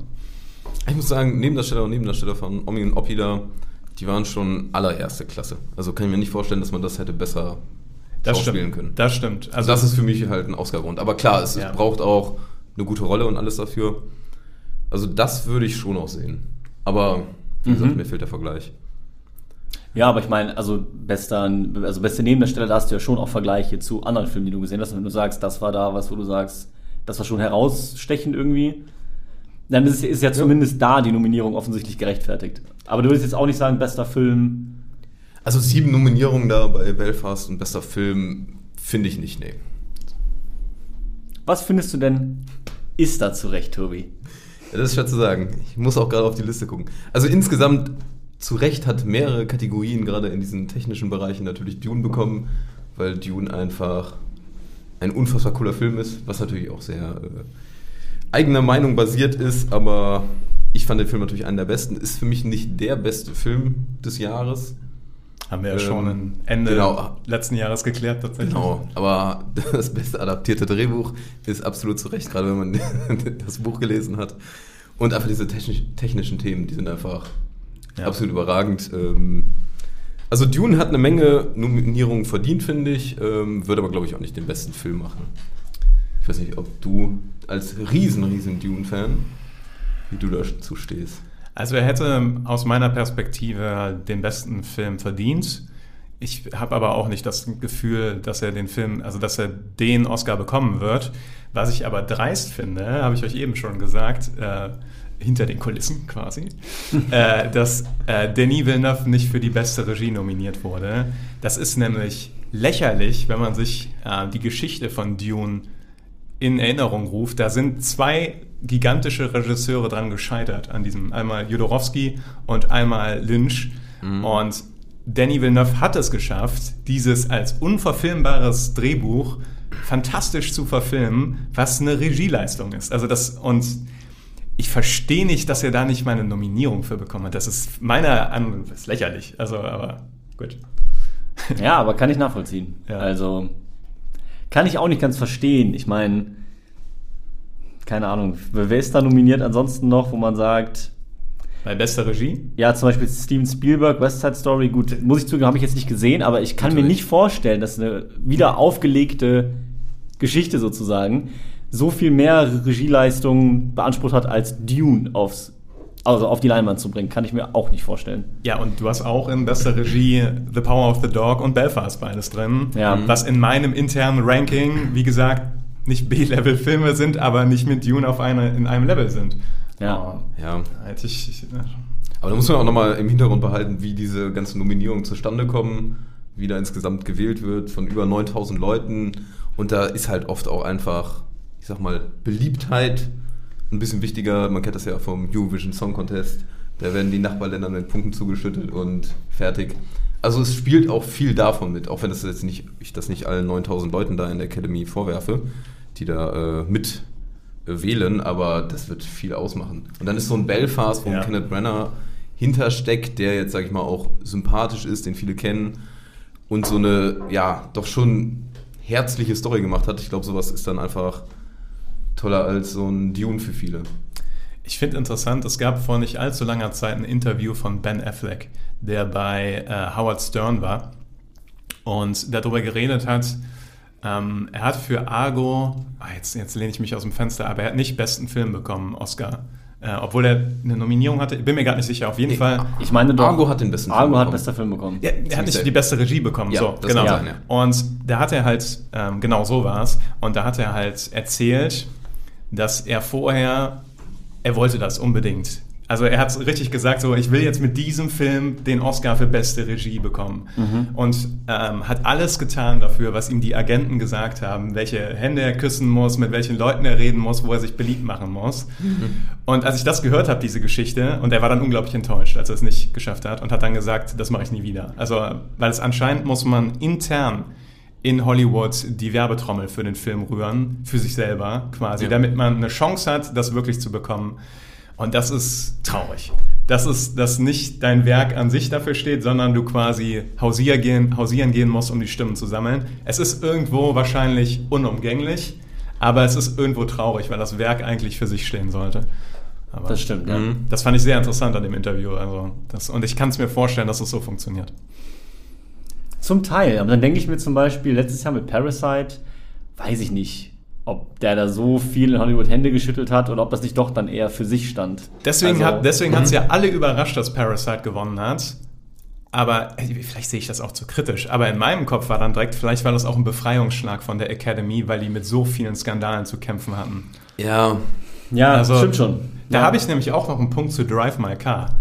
Ich 0.87 0.95
muss 0.95 1.07
sagen, 1.07 1.39
Nebendarsteller 1.39 1.83
und 1.83 1.91
Nebendarsteller 1.91 2.35
von 2.35 2.63
Omi 2.67 2.81
und 2.81 2.93
Oppi 2.93 3.15
da, 3.15 3.41
die 3.99 4.07
waren 4.07 4.25
schon 4.25 4.69
allererste 4.71 5.25
Klasse. 5.25 5.57
Also 5.75 5.93
kann 5.93 6.07
ich 6.07 6.11
mir 6.11 6.17
nicht 6.17 6.31
vorstellen, 6.31 6.61
dass 6.61 6.71
man 6.71 6.81
das 6.81 6.97
hätte 6.97 7.13
besser 7.13 7.57
Das 8.23 8.39
stimmt. 8.39 8.73
können. 8.73 8.93
Das 8.95 9.13
stimmt. 9.13 9.53
Also 9.53 9.67
das 9.71 9.83
ist 9.83 9.93
für 9.93 10.01
mich 10.01 10.27
halt 10.27 10.47
ein 10.47 10.55
Oscar-Grund. 10.55 10.97
Aber 10.99 11.15
klar, 11.15 11.43
es, 11.43 11.53
Ja. 11.55 11.69
es 11.69 11.75
braucht 11.75 12.01
auch 12.01 12.39
eine 12.75 12.85
gute 12.85 13.03
Rolle 13.03 13.27
und 13.27 13.37
alles 13.37 13.55
dafür. 13.57 14.01
Also 14.89 15.05
das 15.05 15.45
würde 15.45 15.67
ich 15.67 15.77
schon 15.77 15.95
auch 15.97 16.07
sehen. 16.07 16.43
Aber 16.85 17.23
wie 17.63 17.73
gesagt, 17.73 17.91
Mhm. 17.91 17.97
mir 17.97 18.05
fehlt 18.05 18.21
der 18.21 18.27
Vergleich. 18.27 18.71
Ja, 19.93 20.09
aber 20.09 20.19
ich 20.19 20.29
meine, 20.29 20.57
also 20.57 20.85
bester, 20.93 21.49
also 21.83 22.01
beste 22.01 22.21
Nebendarsteller, 22.21 22.67
da 22.67 22.75
hast 22.75 22.91
du 22.91 22.95
ja 22.95 22.99
schon 22.99 23.17
auch 23.17 23.29
Vergleiche 23.29 23.79
zu 23.79 24.03
anderen 24.03 24.27
Filmen, 24.27 24.45
die 24.45 24.51
du 24.51 24.59
gesehen 24.61 24.79
hast. 24.81 24.91
Und 24.91 24.97
wenn 24.97 25.03
du 25.05 25.09
sagst, 25.09 25.41
das 25.41 25.61
war 25.61 25.71
da 25.71 25.93
was, 25.93 26.11
wo 26.11 26.15
du 26.15 26.23
sagst, 26.23 26.71
das 27.05 27.17
war 27.17 27.25
schon 27.25 27.39
herausstechend 27.39 28.35
irgendwie, 28.35 28.83
dann 29.69 29.85
ist, 29.87 30.03
ist 30.03 30.21
ja 30.21 30.31
zumindest 30.31 30.81
da 30.81 31.01
die 31.01 31.11
Nominierung 31.11 31.55
offensichtlich 31.55 31.97
gerechtfertigt. 31.97 32.61
Aber 32.85 33.01
du 33.01 33.09
willst 33.09 33.23
jetzt 33.23 33.33
auch 33.33 33.45
nicht 33.45 33.57
sagen, 33.57 33.79
bester 33.79 34.05
Film. 34.05 34.83
Also 35.43 35.59
sieben 35.59 35.91
Nominierungen 35.91 36.49
da 36.49 36.67
bei 36.67 36.91
Belfast 36.91 37.49
und 37.49 37.57
bester 37.57 37.81
Film 37.81 38.47
finde 38.79 39.09
ich 39.09 39.17
nicht, 39.17 39.39
nee. 39.39 39.53
Was 41.45 41.61
findest 41.63 41.93
du 41.93 41.97
denn, 41.97 42.45
ist 42.97 43.21
da 43.21 43.33
zurecht, 43.33 43.73
Tobi? 43.75 44.11
Ja, 44.71 44.77
das 44.77 44.89
ist 44.89 44.95
schwer 44.95 45.05
zu 45.05 45.15
sagen. 45.15 45.61
Ich 45.69 45.77
muss 45.77 45.97
auch 45.97 46.09
gerade 46.09 46.25
auf 46.25 46.35
die 46.35 46.43
Liste 46.43 46.67
gucken. 46.67 46.85
Also 47.13 47.27
insgesamt 47.27 47.91
zu 48.39 48.55
Recht 48.55 48.85
hat 48.85 49.05
mehrere 49.05 49.45
Kategorien 49.45 50.05
gerade 50.05 50.27
in 50.27 50.39
diesen 50.39 50.67
technischen 50.67 51.09
Bereichen 51.09 51.43
natürlich 51.43 51.79
Dune 51.79 52.01
bekommen, 52.01 52.49
weil 52.97 53.17
Dune 53.17 53.53
einfach 53.53 54.17
ein 54.99 55.11
unfassbar 55.11 55.53
cooler 55.53 55.73
Film 55.73 55.97
ist, 55.97 56.25
was 56.25 56.39
natürlich 56.39 56.69
auch 56.69 56.81
sehr 56.81 57.21
äh, 57.21 57.43
eigener 58.31 58.61
Meinung 58.61 58.95
basiert 58.95 59.35
ist, 59.35 59.71
aber 59.71 60.23
ich 60.73 60.85
fand 60.85 60.99
den 60.99 61.07
Film 61.07 61.21
natürlich 61.21 61.45
einen 61.45 61.57
der 61.57 61.65
besten. 61.65 61.95
Ist 61.95 62.19
für 62.19 62.25
mich 62.25 62.43
nicht 62.43 62.79
der 62.79 62.95
beste 62.97 63.33
Film 63.33 63.85
des 64.03 64.17
Jahres. 64.17 64.75
Haben 65.51 65.63
wir 65.63 65.69
ja 65.71 65.75
Ähm, 65.75 65.79
schon 65.79 66.07
am 66.07 66.33
Ende 66.45 66.71
genau. 66.71 67.17
letzten 67.27 67.55
Jahres 67.55 67.83
geklärt 67.83 68.21
tatsächlich. 68.21 68.53
Genau, 68.53 68.87
aber 68.95 69.45
das 69.71 69.93
beste 69.93 70.19
adaptierte 70.19 70.65
Drehbuch 70.65 71.13
ist 71.45 71.63
absolut 71.63 71.99
zu 71.99 72.07
Recht, 72.09 72.31
gerade 72.31 72.47
wenn 72.49 72.57
man 72.57 72.79
das 73.45 73.59
Buch 73.59 73.79
gelesen 73.79 74.17
hat. 74.17 74.35
Und 74.97 75.13
einfach 75.13 75.27
diese 75.27 75.45
technisch, 75.47 75.83
technischen 75.97 76.37
Themen, 76.39 76.67
die 76.67 76.73
sind 76.73 76.87
einfach 76.87 77.27
Ja. 77.97 78.05
absolut 78.07 78.31
überragend. 78.31 78.89
Ähm, 78.93 79.43
Also 80.31 80.45
Dune 80.47 80.77
hat 80.77 80.87
eine 80.89 80.97
Menge 80.97 81.47
Nominierungen 81.55 82.25
verdient, 82.25 82.63
finde 82.63 82.91
ich, 82.91 83.21
ähm, 83.21 83.67
würde 83.67 83.81
aber, 83.83 83.91
glaube 83.91 84.07
ich, 84.07 84.15
auch 84.15 84.19
nicht 84.19 84.35
den 84.35 84.47
besten 84.47 84.73
Film 84.73 84.97
machen. 84.99 85.21
Ich 86.21 86.27
weiß 86.27 86.39
nicht, 86.39 86.57
ob 86.57 86.81
du 86.81 87.19
als 87.45 87.75
riesen, 87.91 88.23
riesen 88.23 88.59
Dune-Fan, 88.59 89.17
wie 90.09 90.17
du 90.17 90.27
dazu 90.29 90.75
stehst. 90.75 91.21
Also 91.55 91.77
er 91.77 91.85
hätte 91.85 92.41
aus 92.43 92.65
meiner 92.65 92.89
Perspektive 92.89 93.99
den 94.07 94.21
besten 94.21 94.63
Film 94.63 94.99
verdient. 94.99 95.65
Ich 96.19 96.43
habe 96.53 96.75
aber 96.75 96.95
auch 96.95 97.07
nicht 97.07 97.25
das 97.25 97.47
Gefühl, 97.59 98.19
dass 98.21 98.41
er 98.41 98.51
den 98.51 98.67
Film, 98.67 99.01
also 99.01 99.19
dass 99.19 99.39
er 99.39 99.47
den 99.47 100.05
Oscar 100.05 100.37
bekommen 100.37 100.81
wird. 100.81 101.11
Was 101.53 101.73
ich 101.73 101.85
aber 101.85 102.01
dreist 102.01 102.51
finde, 102.51 102.85
habe 103.03 103.15
ich 103.15 103.23
euch 103.23 103.35
eben 103.35 103.55
schon 103.55 103.79
gesagt, 103.79 104.31
äh, 104.37 104.69
hinter 105.19 105.45
den 105.45 105.59
Kulissen 105.59 106.07
quasi, 106.07 106.49
äh, 107.11 107.49
dass 107.49 107.85
äh, 108.05 108.31
Denis 108.33 108.65
Villeneuve 108.65 109.09
nicht 109.09 109.29
für 109.29 109.39
die 109.39 109.49
beste 109.49 109.87
Regie 109.87 110.11
nominiert 110.11 110.63
wurde. 110.63 111.05
Das 111.39 111.57
ist 111.57 111.77
nämlich 111.77 112.31
lächerlich, 112.51 113.29
wenn 113.29 113.39
man 113.39 113.55
sich 113.55 113.93
äh, 114.03 114.27
die 114.27 114.39
Geschichte 114.39 114.89
von 114.89 115.17
Dune 115.17 115.61
in 116.39 116.59
Erinnerung 116.59 117.07
ruft, 117.07 117.39
da 117.39 117.49
sind 117.49 117.83
zwei 117.83 118.41
gigantische 118.67 119.33
Regisseure 119.33 119.89
dran 119.89 120.09
gescheitert 120.09 120.69
an 120.69 120.83
diesem, 120.83 121.13
einmal 121.13 121.49
Jodorowsky 121.49 122.19
und 122.45 122.71
einmal 122.71 123.23
Lynch. 123.23 123.71
Und 124.01 124.63
Danny 125.07 125.41
Villeneuve 125.41 125.79
hat 125.79 125.95
es 125.95 126.11
geschafft, 126.11 126.87
dieses 126.87 127.29
als 127.29 127.53
unverfilmbares 127.53 128.75
Drehbuch 128.75 129.39
fantastisch 129.83 130.53
zu 130.53 130.65
verfilmen, 130.65 131.47
was 131.53 131.81
eine 131.81 131.99
Regieleistung 131.99 132.73
ist. 132.73 132.91
Also 132.91 133.07
das 133.07 133.31
und 133.31 133.65
ich 134.57 134.69
verstehe 134.69 135.25
nicht, 135.25 135.49
dass 135.49 135.63
er 135.63 135.71
da 135.71 135.85
nicht 135.85 136.05
mal 136.05 136.13
eine 136.13 136.23
Nominierung 136.23 136.83
für 136.83 136.97
bekommen 136.97 137.25
hat. 137.25 137.35
Das 137.35 137.47
ist 137.47 137.81
meiner 137.81 138.31
Ansicht 138.31 138.71
ist 138.71 138.87
lächerlich. 138.87 139.35
Also, 139.37 139.57
aber 139.59 140.03
gut. 140.37 140.57
Ja, 141.61 141.75
aber 141.77 141.95
kann 141.95 142.09
ich 142.09 142.17
nachvollziehen. 142.17 142.75
Ja. 142.87 142.99
Also, 142.99 143.49
kann 144.49 144.65
ich 144.65 144.77
auch 144.77 144.87
nicht 144.87 145.01
ganz 145.01 145.17
verstehen. 145.17 145.73
Ich 145.73 145.87
meine, 145.87 146.27
keine 147.85 148.07
Ahnung, 148.07 148.37
wer 148.51 148.77
ist 148.77 148.93
da 148.95 149.01
nominiert 149.01 149.41
ansonsten 149.41 149.87
noch, 149.87 150.11
wo 150.11 150.17
man 150.17 150.35
sagt, 150.35 150.91
Bei 151.63 151.75
bester 151.75 152.05
Regie? 152.07 152.49
ja, 152.57 152.73
zum 152.73 152.89
Beispiel 152.89 153.07
Steven 153.07 153.45
Spielberg, 153.45 153.99
West 154.01 154.21
Side 154.21 154.35
Story, 154.35 154.69
gut, 154.69 155.01
muss 155.03 155.19
ich 155.19 155.27
zugeben, 155.27 155.45
habe 155.45 155.57
ich 155.57 155.63
jetzt 155.63 155.75
nicht 155.75 155.87
gesehen, 155.87 156.21
aber 156.23 156.41
ich 156.41 156.57
kann 156.57 156.69
mir 156.73 156.81
Natürlich. 156.81 156.97
nicht 157.01 157.05
vorstellen, 157.09 157.61
dass 157.61 157.79
eine 157.79 158.05
wieder 158.17 158.57
aufgelegte 158.57 159.51
Geschichte 160.19 160.59
sozusagen 160.59 161.29
so 161.71 161.91
viel 161.91 162.11
mehr 162.11 162.65
Regieleistung 162.65 163.73
beansprucht 163.75 164.13
hat, 164.13 164.25
als 164.25 164.65
Dune 164.65 165.09
aufs, 165.13 165.51
also 166.05 166.27
auf 166.27 166.39
die 166.39 166.47
Leinwand 166.47 166.79
zu 166.79 166.89
bringen. 166.89 167.09
Kann 167.09 167.25
ich 167.25 167.33
mir 167.33 167.53
auch 167.53 167.69
nicht 167.71 167.83
vorstellen. 167.83 168.23
Ja, 168.45 168.59
und 168.59 168.79
du 168.79 168.87
hast 168.87 169.01
auch 169.01 169.27
in 169.27 169.43
bester 169.45 169.75
Regie 169.75 170.23
The 170.53 170.61
Power 170.61 170.89
of 170.89 171.01
the 171.01 171.09
Dog 171.09 171.41
und 171.41 171.53
Belfast 171.53 171.99
beides 171.99 172.29
drin. 172.29 172.67
Ja. 172.75 172.97
Was 173.07 173.23
in 173.23 173.39
meinem 173.39 173.73
internen 173.73 174.23
Ranking, 174.23 174.91
wie 174.93 175.03
gesagt, 175.03 175.41
nicht 175.85 176.09
B-Level-Filme 176.09 176.95
sind, 176.95 177.17
aber 177.17 177.45
nicht 177.45 177.67
mit 177.67 177.85
Dune 177.85 178.07
auf 178.07 178.19
eine, 178.19 178.55
in 178.55 178.67
einem 178.67 178.87
Level 178.87 179.09
sind. 179.09 179.37
Ja. 179.79 180.21
Ja. 180.41 180.57
Oh, 180.57 180.85
hätte 180.85 181.05
ich, 181.05 181.29
ich, 181.29 181.45
Aber 182.21 182.29
da 182.29 182.35
muss 182.35 182.47
man 182.47 182.57
auch 182.57 182.63
nochmal 182.63 182.93
im 182.93 183.09
Hintergrund 183.09 183.41
behalten, 183.41 183.81
wie 183.81 183.93
diese 183.93 184.31
ganzen 184.31 184.59
Nominierungen 184.59 185.05
zustande 185.05 185.45
kommen, 185.45 186.05
wie 186.35 186.47
da 186.47 186.57
insgesamt 186.57 187.05
gewählt 187.05 187.41
wird 187.41 187.69
von 187.69 187.87
über 187.87 188.05
9000 188.05 188.59
Leuten. 188.59 189.11
Und 189.57 189.71
da 189.71 189.85
ist 189.85 190.09
halt 190.09 190.27
oft 190.27 190.47
auch 190.47 190.63
einfach, 190.63 191.23
ich 191.59 191.67
sag 191.67 191.79
mal, 191.79 192.01
Beliebtheit 192.23 193.09
ein 193.71 193.79
bisschen 193.79 194.01
wichtiger. 194.01 194.49
Man 194.49 194.61
kennt 194.61 194.75
das 194.75 194.85
ja 194.85 194.99
vom 194.99 195.29
Eurovision 195.33 195.73
Song 195.73 195.93
Contest. 195.93 196.45
Da 196.79 196.93
werden 196.93 197.11
die 197.11 197.19
Nachbarländer 197.19 197.69
mit 197.69 197.87
Punkten 197.87 198.11
zugeschüttet 198.11 198.71
und 198.71 199.07
fertig. 199.29 199.75
Also 200.21 200.41
es 200.41 200.55
spielt 200.55 200.89
auch 200.89 201.03
viel 201.03 201.35
davon 201.35 201.71
mit, 201.71 201.87
auch 201.87 202.01
wenn 202.01 202.09
das 202.09 202.23
jetzt 202.23 202.43
nicht, 202.43 202.67
ich 202.79 202.93
das 202.93 203.09
nicht 203.09 203.27
allen 203.27 203.45
9000 203.45 203.91
Leuten 203.91 204.17
da 204.17 204.29
in 204.29 204.39
der 204.39 204.47
Academy 204.47 204.85
vorwerfe, 204.85 205.43
die 205.97 206.05
da 206.05 206.61
äh, 206.61 206.63
mit 206.63 207.03
äh, 207.67 207.81
wählen, 207.81 208.21
aber 208.21 208.61
das 208.63 208.89
wird 208.89 209.03
viel 209.03 209.33
ausmachen. 209.33 209.89
Und 209.99 210.05
dann 210.05 210.17
ist 210.17 210.27
so 210.27 210.35
ein 210.35 210.45
Belfast, 210.47 211.05
wo 211.05 211.11
Ja. 211.11 211.19
ein 211.19 211.25
Kenneth 211.25 211.49
Brenner 211.49 211.91
hintersteckt, 212.35 213.17
der 213.19 213.35
jetzt, 213.35 213.51
sag 213.53 213.65
ich 213.65 213.71
mal, 213.71 213.79
auch 213.81 214.09
sympathisch 214.23 214.85
ist, 214.85 215.05
den 215.05 215.15
viele 215.15 215.35
kennen 215.35 215.79
und 216.49 216.65
so 216.65 216.75
eine, 216.75 217.17
ja, 217.29 217.69
doch 217.73 217.85
schon 217.85 218.43
herzliche 218.81 219.35
Story 219.35 219.61
gemacht 219.61 219.87
hat. 219.87 219.99
Ich 220.01 220.09
glaube, 220.09 220.25
sowas 220.25 220.51
ist 220.51 220.67
dann 220.67 220.77
einfach 220.79 221.23
toller 222.15 222.43
als 222.45 222.71
so 222.73 222.87
ein 222.87 223.13
Dune 223.13 223.39
für 223.39 223.53
viele. 223.53 223.83
Ich 224.63 224.77
finde 224.79 224.97
interessant, 224.97 225.45
es 225.45 225.57
gab 225.57 225.83
vor 225.83 225.97
nicht 225.99 226.17
allzu 226.17 226.43
langer 226.43 226.71
Zeit 226.71 226.95
ein 226.97 227.03
Interview 227.05 227.53
von 227.53 227.81
Ben 227.81 228.01
Affleck, 228.03 228.49
der 228.81 229.05
bei 229.05 229.63
äh, 229.67 229.95
Howard 229.95 230.21
Stern 230.21 230.61
war 230.61 230.91
und 231.83 232.33
darüber 232.33 232.61
geredet 232.61 233.05
hat, 233.07 233.37
ähm, 234.05 234.49
er 234.51 234.61
hat 234.61 234.75
für 234.75 235.07
Argo, 235.07 235.75
ah, 235.99 236.05
jetzt, 236.15 236.35
jetzt 236.35 236.55
lehne 236.55 236.69
ich 236.69 236.79
mich 236.79 236.95
aus 236.95 237.01
dem 237.01 237.11
Fenster, 237.11 237.49
aber 237.49 237.63
er 237.63 237.69
hat 237.69 237.75
nicht 237.75 237.97
besten 237.97 238.27
Film 238.27 238.51
bekommen, 238.53 238.95
Oscar. 238.95 239.45
Äh, 239.81 239.93
obwohl 240.01 240.25
er 240.25 240.35
eine 240.63 240.77
Nominierung 240.77 241.19
hatte, 241.21 241.35
ich 241.35 241.43
bin 241.45 241.53
mir 241.55 241.63
gar 241.63 241.75
nicht 241.75 241.85
sicher, 241.85 242.09
auf 242.09 242.17
jeden 242.17 242.31
Nee, 242.31 242.37
Fall. 242.37 242.65
Ich 242.79 242.91
meine 242.91 243.13
doch. 243.13 243.25
Argo 243.25 243.47
hat 243.49 243.61
den 243.61 243.69
besten 243.71 243.91
Film 243.91 243.99
Argo 243.99 244.15
hat 244.17 244.25
bekommen. 244.25 244.31
bester 244.31 244.53
Film 244.53 244.69
bekommen. 244.71 244.97
Ja, 245.01 245.09
er 245.11 245.37
hat 245.37 245.45
nicht 245.45 245.65
die 245.65 245.71
beste 245.71 245.99
Regie 245.99 246.19
bekommen, 246.21 246.51
Ja, 246.51 246.61
so, 246.61 246.75
das 246.81 246.91
genau. 246.91 247.05
sein, 247.07 247.25
ja. 247.27 247.33
Und 247.47 247.83
da 248.05 248.19
hat 248.19 248.31
er 248.31 248.45
halt, 248.45 248.79
ähm, 248.93 249.19
genau 249.21 249.43
so 249.43 249.63
war 249.63 249.83
es, 249.83 249.99
und 250.21 250.35
da 250.35 250.43
hat 250.43 250.57
er 250.59 250.73
halt 250.73 251.11
erzählt, 251.13 251.87
dass 252.51 252.81
er 252.81 253.01
vorher, 253.01 253.81
er 254.43 254.55
wollte 254.55 254.79
das 254.79 254.97
unbedingt. 254.97 255.61
Also 255.87 256.05
er 256.05 256.17
hat 256.17 256.35
richtig 256.47 256.71
gesagt, 256.71 257.01
so 257.01 257.13
ich 257.15 257.29
will 257.29 257.41
jetzt 257.43 257.61
mit 257.61 257.77
diesem 257.77 258.09
Film 258.09 258.63
den 258.63 258.81
Oscar 258.81 259.15
für 259.17 259.27
beste 259.27 259.67
Regie 259.67 259.99
bekommen. 259.99 260.47
Und 260.95 261.27
ähm, 261.47 261.87
hat 261.87 262.05
alles 262.05 262.39
getan 262.39 262.79
dafür, 262.79 263.13
was 263.13 263.29
ihm 263.29 263.39
die 263.39 263.55
Agenten 263.55 263.99
gesagt 263.99 264.41
haben, 264.41 264.73
welche 264.73 264.97
Hände 265.15 265.43
er 265.43 265.53
küssen 265.53 265.87
muss, 265.87 266.17
mit 266.17 266.31
welchen 266.31 266.57
Leuten 266.57 266.85
er 266.85 266.97
reden 266.97 267.19
muss, 267.19 267.43
wo 267.45 267.53
er 267.53 267.59
sich 267.59 267.77
beliebt 267.77 268.03
machen 268.03 268.31
muss. 268.31 268.67
Und 269.45 269.63
als 269.63 269.77
ich 269.77 269.83
das 269.83 270.01
gehört 270.01 270.27
habe, 270.27 270.39
diese 270.39 270.59
Geschichte, 270.59 271.19
und 271.21 271.31
er 271.31 271.41
war 271.43 271.49
dann 271.49 271.61
unglaublich 271.61 271.93
enttäuscht, 271.93 272.35
als 272.37 272.49
er 272.49 272.55
es 272.55 272.63
nicht 272.63 272.93
geschafft 272.95 273.25
hat 273.25 273.43
und 273.43 273.51
hat 273.51 273.61
dann 273.61 273.75
gesagt, 273.75 274.19
das 274.19 274.31
mache 274.31 274.41
ich 274.43 274.51
nie 274.51 274.63
wieder. 274.63 274.93
Also, 274.97 275.21
weil 275.57 275.69
es 275.69 275.79
anscheinend 275.79 276.25
muss 276.25 276.45
man 276.45 276.73
intern 276.79 277.45
in 278.01 278.25
Hollywood 278.25 278.85
die 278.89 279.13
Werbetrommel 279.13 279.67
für 279.67 279.83
den 279.83 279.95
Film 279.95 280.23
rühren, 280.23 280.77
für 280.83 280.97
sich 280.99 281.13
selber 281.13 281.69
quasi, 281.77 282.05
Ja. 282.05 282.09
damit 282.09 282.35
man 282.35 282.57
eine 282.57 282.67
Chance 282.69 283.11
hat, 283.11 283.37
das 283.37 283.53
wirklich 283.53 283.79
zu 283.79 283.91
bekommen. 283.91 284.37
Und 284.97 285.13
das 285.13 285.31
ist 285.31 285.83
traurig. 285.83 286.31
Das 286.67 286.85
ist, 286.87 287.19
dass 287.19 287.37
nicht 287.37 287.83
dein 287.83 288.05
Werk 288.05 288.35
an 288.35 288.49
sich 288.49 288.69
dafür 288.69 288.95
steht, 288.95 289.21
sondern 289.21 289.53
du 289.53 289.63
quasi 289.63 290.23
hausieren 290.41 290.81
gehen, 290.81 291.17
hausieren 291.17 291.51
gehen 291.51 291.69
musst, 291.69 291.91
um 291.91 291.99
die 291.99 292.07
Stimmen 292.07 292.35
zu 292.35 292.47
sammeln. 292.47 292.85
Es 293.03 293.19
ist 293.19 293.43
irgendwo 293.43 293.93
wahrscheinlich 293.93 294.61
unumgänglich, 294.69 295.59
aber 295.99 296.23
es 296.23 296.35
ist 296.35 296.57
irgendwo 296.57 296.85
traurig, 296.85 297.29
weil 297.29 297.37
das 297.37 297.59
Werk 297.59 297.83
eigentlich 297.83 298.17
für 298.17 298.25
sich 298.25 298.47
stehen 298.47 298.71
sollte. 298.71 299.01
Aber 299.71 299.89
Das 299.89 300.01
stimmt, 300.01 300.27
ja. 300.27 300.39
Mhm. 300.39 300.65
das 300.69 300.83
fand 300.83 300.95
ich 300.95 301.03
sehr 301.03 301.17
interessant 301.17 301.55
an 301.55 301.61
dem 301.61 301.73
Interview. 301.73 302.15
Also 302.15 302.51
das, 302.69 302.89
und 302.89 303.03
ich 303.03 303.15
kann 303.15 303.29
es 303.29 303.37
mir 303.37 303.49
vorstellen, 303.49 303.87
dass 303.87 303.99
es 303.99 304.09
so 304.09 304.21
funktioniert. 304.21 304.71
Zum 306.19 306.41
Teil. 306.41 306.79
Aber 306.79 306.89
dann 306.89 307.01
denke 307.01 307.19
ich 307.19 307.27
mir 307.27 307.37
zum 307.37 307.53
Beispiel, 307.53 307.93
letztes 307.93 308.23
Jahr 308.23 308.33
mit 308.33 308.47
Parasite, 308.47 309.17
weiß 309.77 309.99
ich 309.99 310.11
nicht, 310.11 310.54
ob 310.85 311.19
der 311.19 311.35
da 311.35 311.47
so 311.47 311.79
viel 311.79 312.13
in 312.13 312.19
Hollywood 312.19 312.47
Hände 312.49 312.71
geschüttelt 312.71 313.09
hat 313.11 313.29
oder 313.29 313.41
ob 313.41 313.49
das 313.49 313.61
nicht 313.63 313.77
doch 313.77 313.89
dann 313.91 314.07
eher 314.07 314.29
für 314.29 314.45
sich 314.45 314.69
stand. 314.69 315.09
Deswegen 315.25 315.55
Also- 315.63 315.65
hat 315.65 315.85
deswegen 315.85 316.15
hat's 316.15 316.31
ja 316.31 316.45
alle 316.49 316.67
überrascht, 316.67 317.17
dass 317.17 317.33
Parasite 317.33 317.81
gewonnen 317.83 318.19
hat. 318.19 318.55
Aber 319.31 319.77
äh, 319.79 319.85
vielleicht 320.01 320.29
sehe 320.29 320.39
ich 320.39 320.47
das 320.47 320.61
auch 320.61 320.71
zu 320.71 320.85
kritisch. 320.87 321.29
Aber 321.29 321.49
in 321.49 321.57
meinem 321.57 321.85
Kopf 321.85 322.07
war 322.07 322.19
dann 322.19 322.31
direkt, 322.33 322.55
vielleicht 322.55 322.85
war 322.85 322.93
das 322.93 323.03
auch 323.03 323.17
ein 323.17 323.25
Befreiungsschlag 323.25 324.01
von 324.01 324.17
der 324.17 324.29
Academy, 324.29 324.87
weil 324.87 324.99
die 325.01 325.09
mit 325.09 325.25
so 325.25 325.43
vielen 325.43 325.75
Skandalen 325.75 326.25
zu 326.25 326.37
kämpfen 326.37 326.77
hatten. 326.77 327.09
Ja, 327.37 327.77
Ja, 328.31 328.53
Also, 328.53 328.77
stimmt 328.77 328.95
schon. 328.95 329.19
Da 329.49 329.59
ja. 329.59 329.65
habe 329.65 329.75
ich 329.77 329.87
nämlich 329.87 330.11
auch 330.11 330.27
noch 330.29 330.39
einen 330.39 330.49
Punkt 330.51 330.71
zu 330.71 330.85
Drive 330.85 331.17
My 331.19 331.35
Car. 331.35 331.75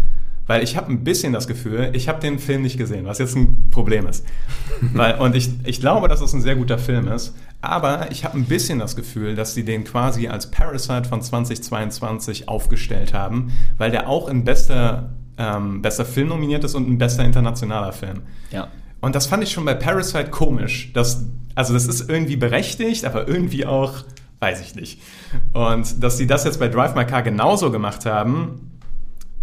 Weil 0.47 0.61
ich 0.63 0.77
habe 0.77 0.91
ein 0.91 1.03
bisschen 1.03 1.33
das 1.33 1.47
Gefühl, 1.47 1.89
ich 1.93 2.07
habe 2.07 2.19
den 2.19 2.37
Film 2.37 2.61
nicht 2.61 2.77
gesehen, 2.77 3.05
was 3.05 3.17
jetzt 3.19 3.35
ein 3.35 3.69
Problem 3.71 4.05
ist. 4.05 4.25
weil, 4.93 5.15
und 5.15 5.35
ich, 5.35 5.49
ich 5.63 5.79
glaube, 5.79 6.07
dass 6.07 6.21
es 6.21 6.33
ein 6.33 6.41
sehr 6.41 6.55
guter 6.55 6.77
Film 6.77 7.07
ist. 7.07 7.33
Aber 7.69 8.11
ich 8.11 8.25
habe 8.25 8.37
ein 8.37 8.45
bisschen 8.45 8.79
das 8.79 8.95
Gefühl, 8.95 9.35
dass 9.35 9.53
sie 9.53 9.63
den 9.63 9.83
quasi 9.83 10.27
als 10.27 10.51
Parasite 10.51 11.05
von 11.07 11.21
2022 11.21 12.47
aufgestellt 12.47 13.13
haben, 13.13 13.51
weil 13.77 13.91
der 13.91 14.07
auch 14.09 14.27
in 14.27 14.43
bester, 14.43 15.09
ähm, 15.37 15.81
bester 15.81 16.05
Film 16.05 16.29
nominiert 16.29 16.63
ist 16.63 16.75
und 16.75 16.89
ein 16.89 16.97
bester 16.97 17.23
internationaler 17.23 17.93
Film. 17.93 18.21
Ja. 18.51 18.67
Und 19.01 19.15
das 19.15 19.27
fand 19.27 19.43
ich 19.43 19.51
schon 19.51 19.65
bei 19.65 19.73
Parasite 19.73 20.31
komisch. 20.31 20.91
Dass, 20.93 21.25
also 21.53 21.73
das 21.73 21.87
ist 21.87 22.09
irgendwie 22.09 22.37
berechtigt, 22.37 23.05
aber 23.05 23.27
irgendwie 23.27 23.65
auch, 23.65 23.93
weiß 24.39 24.61
ich 24.61 24.75
nicht. 24.75 25.01
Und 25.53 26.03
dass 26.03 26.17
sie 26.17 26.27
das 26.27 26.43
jetzt 26.43 26.59
bei 26.59 26.67
Drive 26.67 26.95
My 26.95 27.05
Car 27.05 27.21
genauso 27.21 27.71
gemacht 27.71 28.05
haben, 28.05 28.71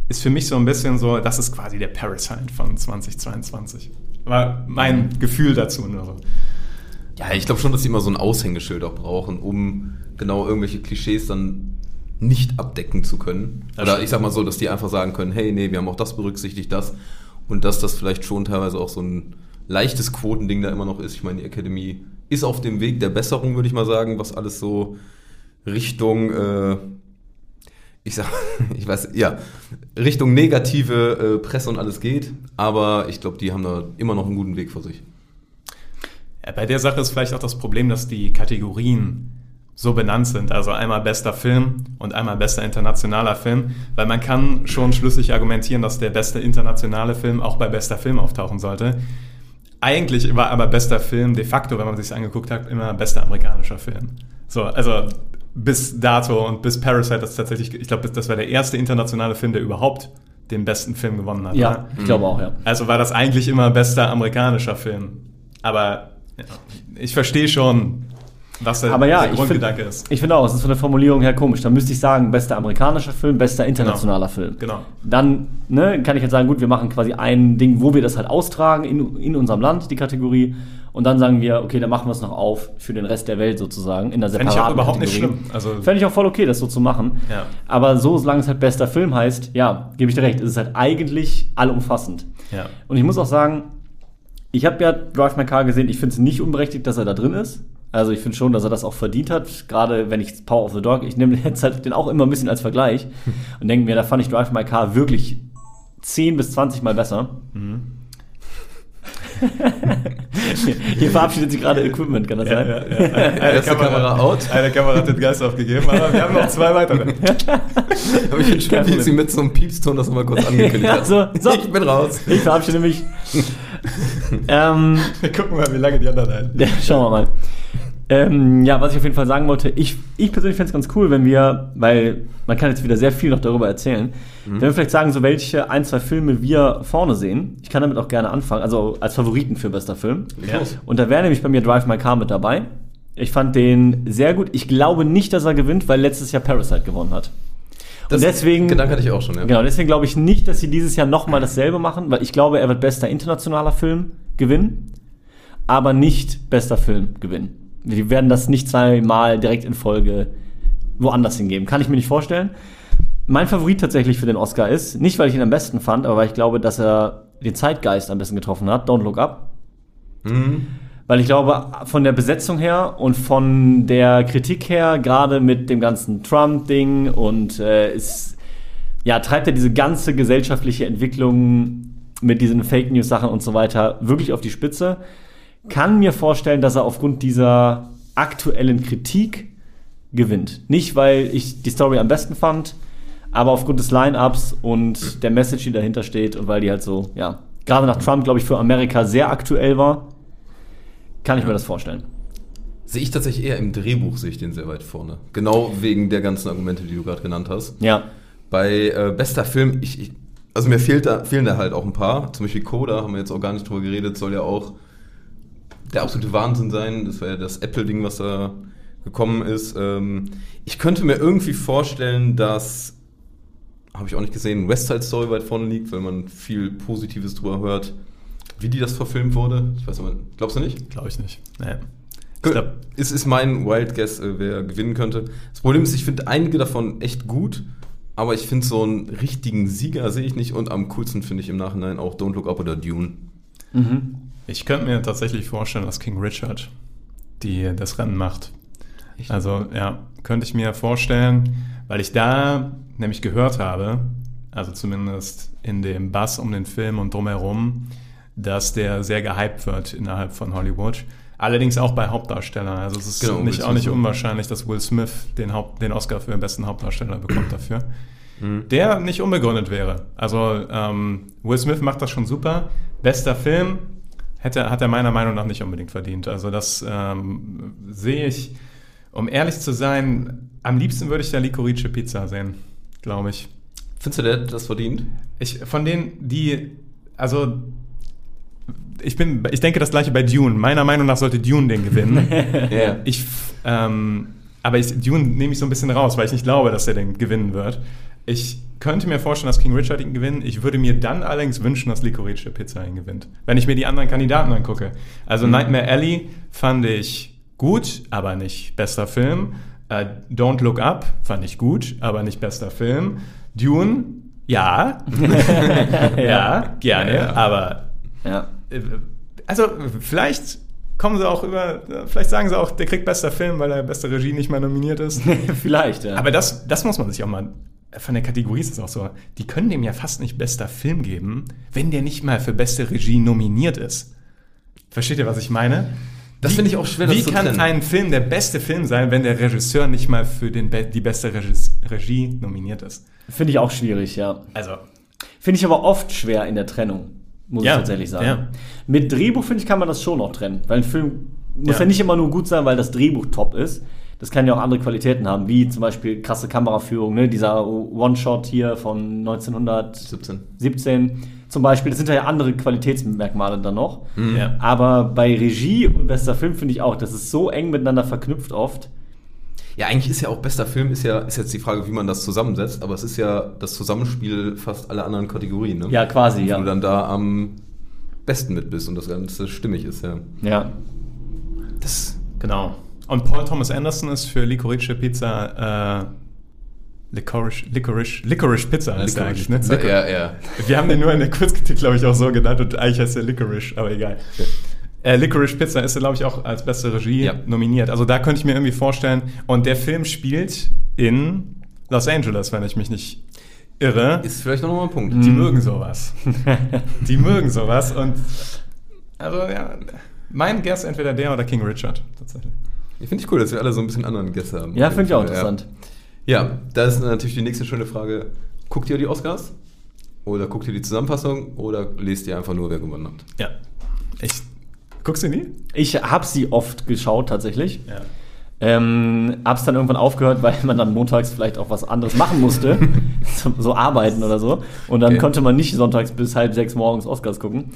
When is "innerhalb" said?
259.92-260.32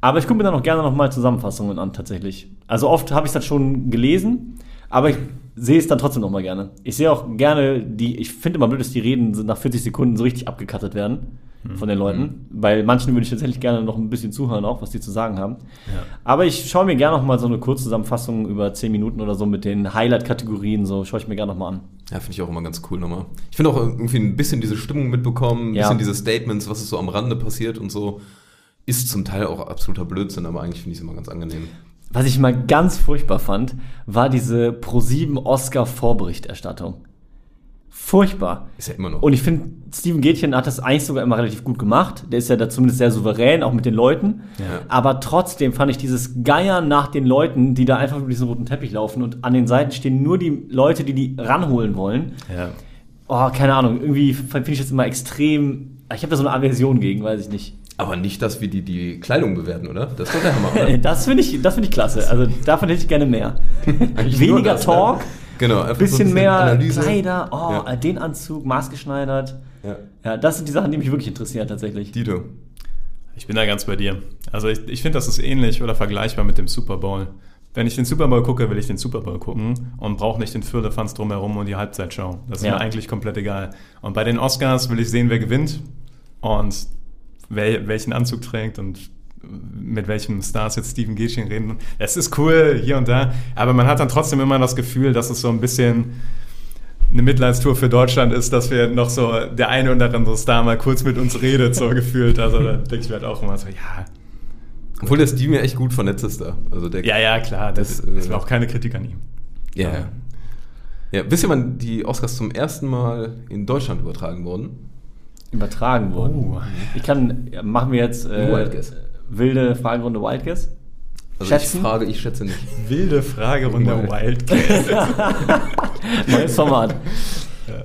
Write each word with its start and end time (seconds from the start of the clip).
Aber 0.00 0.18
ich 0.20 0.26
gucke 0.28 0.38
mir 0.38 0.44
dann 0.44 0.54
auch 0.54 0.62
gerne 0.62 0.82
nochmal 0.82 1.10
Zusammenfassungen 1.10 1.78
an, 1.80 1.92
tatsächlich. 1.92 2.48
Also 2.68 2.88
oft 2.88 3.10
habe 3.10 3.26
ich 3.26 3.32
das 3.32 3.44
schon 3.44 3.90
gelesen, 3.90 4.60
aber 4.90 5.10
ich 5.10 5.16
sehe 5.56 5.78
es 5.78 5.88
dann 5.88 5.98
trotzdem 5.98 6.22
nochmal 6.22 6.42
gerne. 6.42 6.70
Ich 6.84 6.96
sehe 6.96 7.10
auch 7.10 7.24
gerne 7.36 7.80
die, 7.80 8.16
ich 8.20 8.32
finde 8.32 8.58
immer 8.58 8.68
blöd, 8.68 8.78
dass 8.80 8.92
die 8.92 9.00
Reden 9.00 9.32
nach 9.44 9.56
40 9.58 9.82
Sekunden 9.82 10.16
so 10.16 10.22
richtig 10.22 10.46
abgekattet 10.46 10.94
werden 10.94 11.38
von 11.74 11.88
den 11.88 11.98
Leuten. 11.98 12.46
Bei 12.50 12.82
manchen 12.82 13.12
würde 13.12 13.24
ich 13.24 13.30
tatsächlich 13.30 13.60
gerne 13.60 13.82
noch 13.82 13.96
ein 13.96 14.08
bisschen 14.08 14.32
zuhören, 14.32 14.64
auch 14.64 14.80
was 14.80 14.90
die 14.90 15.00
zu 15.00 15.10
sagen 15.10 15.38
haben. 15.38 15.56
Aber 16.24 16.46
ich 16.46 16.70
schaue 16.70 16.86
mir 16.86 16.96
gerne 16.96 17.16
noch 17.16 17.24
mal 17.24 17.38
so 17.38 17.46
eine 17.46 17.58
Kurzzusammenfassung 17.58 18.46
über 18.48 18.72
10 18.72 18.92
Minuten 18.92 19.20
oder 19.20 19.34
so 19.34 19.44
mit 19.44 19.64
den 19.64 19.92
Highlight-Kategorien, 19.92 20.86
so 20.86 21.04
schaue 21.04 21.20
ich 21.20 21.28
mir 21.28 21.36
gerne 21.36 21.52
noch 21.52 21.58
mal 21.58 21.68
an. 21.68 21.80
Ja, 22.10 22.20
finde 22.20 22.32
ich 22.32 22.42
auch 22.42 22.48
immer 22.48 22.62
ganz 22.62 22.80
cool 22.90 22.98
nochmal. 23.00 23.26
Ich 23.50 23.56
finde 23.56 23.70
auch 23.70 23.76
irgendwie 23.76 24.18
ein 24.18 24.36
bisschen 24.36 24.60
diese 24.60 24.76
Stimmung 24.76 25.10
mitbekommen, 25.10 25.72
ein 25.72 25.74
Ja. 25.74 25.82
bisschen 25.82 25.98
diese 25.98 26.14
Statements, 26.14 26.70
was 26.70 26.80
ist 26.80 26.88
so 26.88 26.98
am 26.98 27.08
Rande 27.08 27.36
passiert 27.36 27.76
und 27.78 27.90
so. 27.90 28.20
Ist 28.86 29.10
zum 29.10 29.24
Teil 29.24 29.46
auch 29.46 29.60
absoluter 29.68 30.06
Blödsinn, 30.06 30.46
aber 30.46 30.62
eigentlich 30.62 30.80
finde 30.80 30.92
ich 30.92 30.98
es 30.98 31.04
immer 31.04 31.14
ganz 31.14 31.28
angenehm. 31.28 31.68
Was 32.10 32.24
ich 32.24 32.38
mal 32.38 32.56
ganz 32.66 32.96
furchtbar 32.96 33.38
fand, 33.38 33.74
war 34.06 34.30
diese 34.30 34.70
Pro7 34.70 35.44
Oscar-Vorberichterstattung. 35.44 37.04
Furchtbar. 38.00 38.68
Ist 38.78 38.88
ja 38.88 38.94
immer 38.94 39.10
noch. 39.10 39.20
Und 39.22 39.32
ich 39.34 39.42
finde, 39.42 39.68
Steven 39.94 40.20
Gätchen 40.20 40.54
hat 40.56 40.66
das 40.66 40.80
eigentlich 40.80 41.04
sogar 41.04 41.22
immer 41.22 41.36
relativ 41.36 41.62
gut 41.64 41.78
gemacht. 41.78 42.24
Der 42.30 42.38
ist 42.38 42.48
ja 42.48 42.56
da 42.56 42.68
zumindest 42.70 42.98
sehr 42.98 43.10
souverän, 43.10 43.62
auch 43.62 43.72
mit 43.72 43.84
den 43.84 43.92
Leuten. 43.94 44.42
Ja. 44.58 44.80
Aber 44.88 45.20
trotzdem 45.20 45.72
fand 45.74 45.90
ich 45.90 45.98
dieses 45.98 46.42
Geiern 46.42 46.88
nach 46.88 47.08
den 47.08 47.26
Leuten, 47.26 47.74
die 47.74 47.84
da 47.84 47.96
einfach 47.96 48.18
über 48.18 48.28
diesen 48.28 48.46
roten 48.48 48.64
Teppich 48.64 48.92
laufen 48.92 49.22
und 49.22 49.44
an 49.44 49.52
den 49.52 49.66
Seiten 49.66 49.90
stehen 49.90 50.22
nur 50.22 50.38
die 50.38 50.66
Leute, 50.70 51.04
die 51.04 51.12
die 51.12 51.36
ranholen 51.38 51.96
wollen. 51.96 52.32
Ja. 52.54 52.70
Oh, 53.26 53.50
keine 53.54 53.74
Ahnung. 53.74 54.00
Irgendwie 54.00 54.32
finde 54.32 54.70
ich 54.70 54.78
das 54.78 54.90
immer 54.90 55.04
extrem. 55.04 55.98
Ich 56.14 56.22
habe 56.22 56.30
da 56.30 56.36
so 56.36 56.46
eine 56.46 56.52
Aversion 56.56 57.00
gegen, 57.00 57.22
weiß 57.24 57.40
ich 57.42 57.50
nicht. 57.50 57.74
aber 57.98 58.16
nicht, 58.16 58.40
dass 58.40 58.62
wir 58.62 58.68
die, 58.68 58.80
die 58.80 59.20
Kleidung 59.20 59.54
bewerten, 59.54 59.86
oder? 59.88 60.06
Das 60.06 60.28
ist 60.30 60.36
doch 60.36 60.40
der 60.42 60.54
Hammer, 60.54 60.72
oder? 60.72 60.96
Das 61.02 61.26
finde 61.26 61.42
ich, 61.42 61.60
das 61.60 61.74
finde 61.74 61.88
ich 61.88 61.92
klasse. 61.92 62.30
Also 62.30 62.46
davon 62.64 62.88
hätte 62.88 63.02
ich 63.02 63.08
gerne 63.08 63.26
mehr. 63.26 63.56
Weniger 63.84 64.72
das, 64.74 64.86
ne? 64.86 64.94
Talk, 64.94 65.20
Genau, 65.58 65.80
einfach 65.82 65.98
bisschen, 65.98 66.32
mehr 66.32 66.52
Analyse. 66.52 67.00
Kleider, 67.00 67.48
oh, 67.52 67.86
Ja. 67.88 67.96
den 67.96 68.18
Anzug, 68.18 68.64
maßgeschneidert. 68.64 69.56
Ja. 69.82 69.96
Ja, 70.24 70.36
das 70.36 70.56
sind 70.56 70.68
die 70.68 70.72
Sachen, 70.72 70.90
die 70.92 70.98
mich 70.98 71.10
wirklich 71.10 71.28
interessieren 71.28 71.68
tatsächlich. 71.68 72.12
Dito. 72.12 72.44
Ich 73.36 73.46
bin 73.46 73.54
da 73.56 73.64
ganz 73.66 73.84
bei 73.84 73.94
dir. 73.96 74.20
Also 74.50 74.68
ich, 74.68 74.80
ich 74.88 75.02
finde, 75.02 75.16
das 75.18 75.28
ist 75.28 75.38
ähnlich 75.38 75.82
oder 75.82 75.94
vergleichbar 75.94 76.44
mit 76.44 76.58
dem 76.58 76.66
Super 76.68 76.96
Bowl. 76.96 77.28
Wenn 77.74 77.86
ich 77.86 77.94
den 77.94 78.04
Super 78.04 78.26
Bowl 78.26 78.42
gucke, 78.42 78.68
will 78.70 78.78
ich 78.78 78.86
den 78.88 78.96
Super 78.96 79.20
Bowl 79.20 79.38
gucken 79.38 79.92
und 79.98 80.16
brauche 80.16 80.40
nicht 80.40 80.54
den 80.54 80.62
Firlefanz 80.64 81.14
drumherum 81.14 81.56
und 81.56 81.66
die 81.66 81.76
Halbzeitshow. 81.76 82.38
Das 82.48 82.58
ist 82.60 82.64
Ja. 82.64 82.72
mir 82.72 82.80
eigentlich 82.80 83.06
komplett 83.06 83.36
egal. 83.36 83.70
Und 84.00 84.14
bei 84.14 84.24
den 84.24 84.38
Oscars 84.38 84.90
will 84.90 84.98
ich 84.98 85.10
sehen, 85.10 85.30
wer 85.30 85.38
gewinnt 85.38 85.80
und 86.40 86.74
wel, 87.48 87.86
welchen 87.86 88.12
Anzug 88.12 88.42
trägt 88.42 88.78
und 88.80 89.10
mit 89.42 90.08
welchen 90.08 90.42
Stars 90.42 90.76
jetzt 90.76 90.92
Steven 90.92 91.14
Gätchen 91.14 91.48
reden. 91.48 91.76
Es 91.98 92.16
ist 92.16 92.36
cool 92.38 92.80
hier 92.82 92.96
und 92.96 93.08
da, 93.08 93.32
aber 93.54 93.72
man 93.72 93.86
hat 93.86 94.00
dann 94.00 94.08
trotzdem 94.08 94.40
immer 94.40 94.58
das 94.58 94.76
Gefühl, 94.76 95.12
dass 95.12 95.30
es 95.30 95.40
so 95.40 95.48
ein 95.48 95.60
bisschen 95.60 96.20
eine 97.10 97.22
Mitleidstour 97.22 97.74
für 97.74 97.88
Deutschland 97.88 98.32
ist, 98.32 98.52
dass 98.52 98.70
wir 98.70 98.88
noch 98.88 99.08
so 99.08 99.32
der 99.46 99.68
eine 99.70 99.94
oder 99.94 100.14
andere 100.14 100.36
Star 100.36 100.62
mal 100.62 100.76
kurz 100.76 101.04
mit 101.04 101.16
uns 101.16 101.40
redet, 101.40 101.74
so 101.74 101.88
gefühlt. 101.94 102.38
Also 102.38 102.62
da 102.62 102.72
denke 102.74 102.96
ich 102.96 103.08
mir 103.08 103.14
halt 103.14 103.24
auch 103.24 103.42
immer 103.42 103.56
so, 103.56 103.68
ja, 103.68 104.04
Obwohl 105.00 105.18
der 105.18 105.26
Steven 105.26 105.54
ja 105.54 105.60
echt 105.60 105.76
gut 105.76 105.92
vernetzt 105.92 106.24
ist 106.24 106.40
da. 106.40 106.58
Also 106.70 106.88
der, 106.88 107.04
ja, 107.04 107.18
ja, 107.18 107.40
klar, 107.40 107.72
das, 107.72 108.02
Das, 108.02 108.08
äh, 108.08 108.14
das 108.14 108.28
war 108.28 108.36
auch 108.36 108.46
keine 108.46 108.66
Kritik 108.66 108.94
an 108.94 109.04
ihm. 109.04 109.16
Ja, 109.74 109.92
ja. 109.92 110.08
Ja, 111.10 111.22
wisst 111.30 111.44
ihr, 111.44 111.48
wann 111.48 111.78
die 111.78 112.04
Oscars 112.04 112.36
zum 112.36 112.50
ersten 112.50 112.86
Mal 112.86 113.36
in 113.48 113.64
Deutschland 113.64 114.02
übertragen 114.02 114.44
wurden? 114.44 114.90
Übertragen 115.50 116.12
worden. 116.12 116.52
Oh. 116.52 116.60
Ich 116.94 117.02
kann, 117.02 117.50
machen 117.62 117.92
wir 117.92 118.00
jetzt 118.00 118.26
äh, 118.26 118.52
Wild 118.52 118.72
Guess. 118.72 118.92
Wilde 119.28 119.76
Fragerunde 119.76 120.20
Wild 120.20 120.44
Guess? 120.44 120.70
Also 121.38 121.50
Schätzen? 121.50 121.76
ich 121.76 121.82
frage, 121.82 122.04
ich 122.06 122.20
schätze 122.20 122.44
nicht. 122.44 122.58
Wilde 122.88 123.22
Fragerunde 123.22 124.02
Wild. 124.08 124.50
Wildcat. 124.50 125.62
Neues 126.26 126.54
Format. 126.56 126.96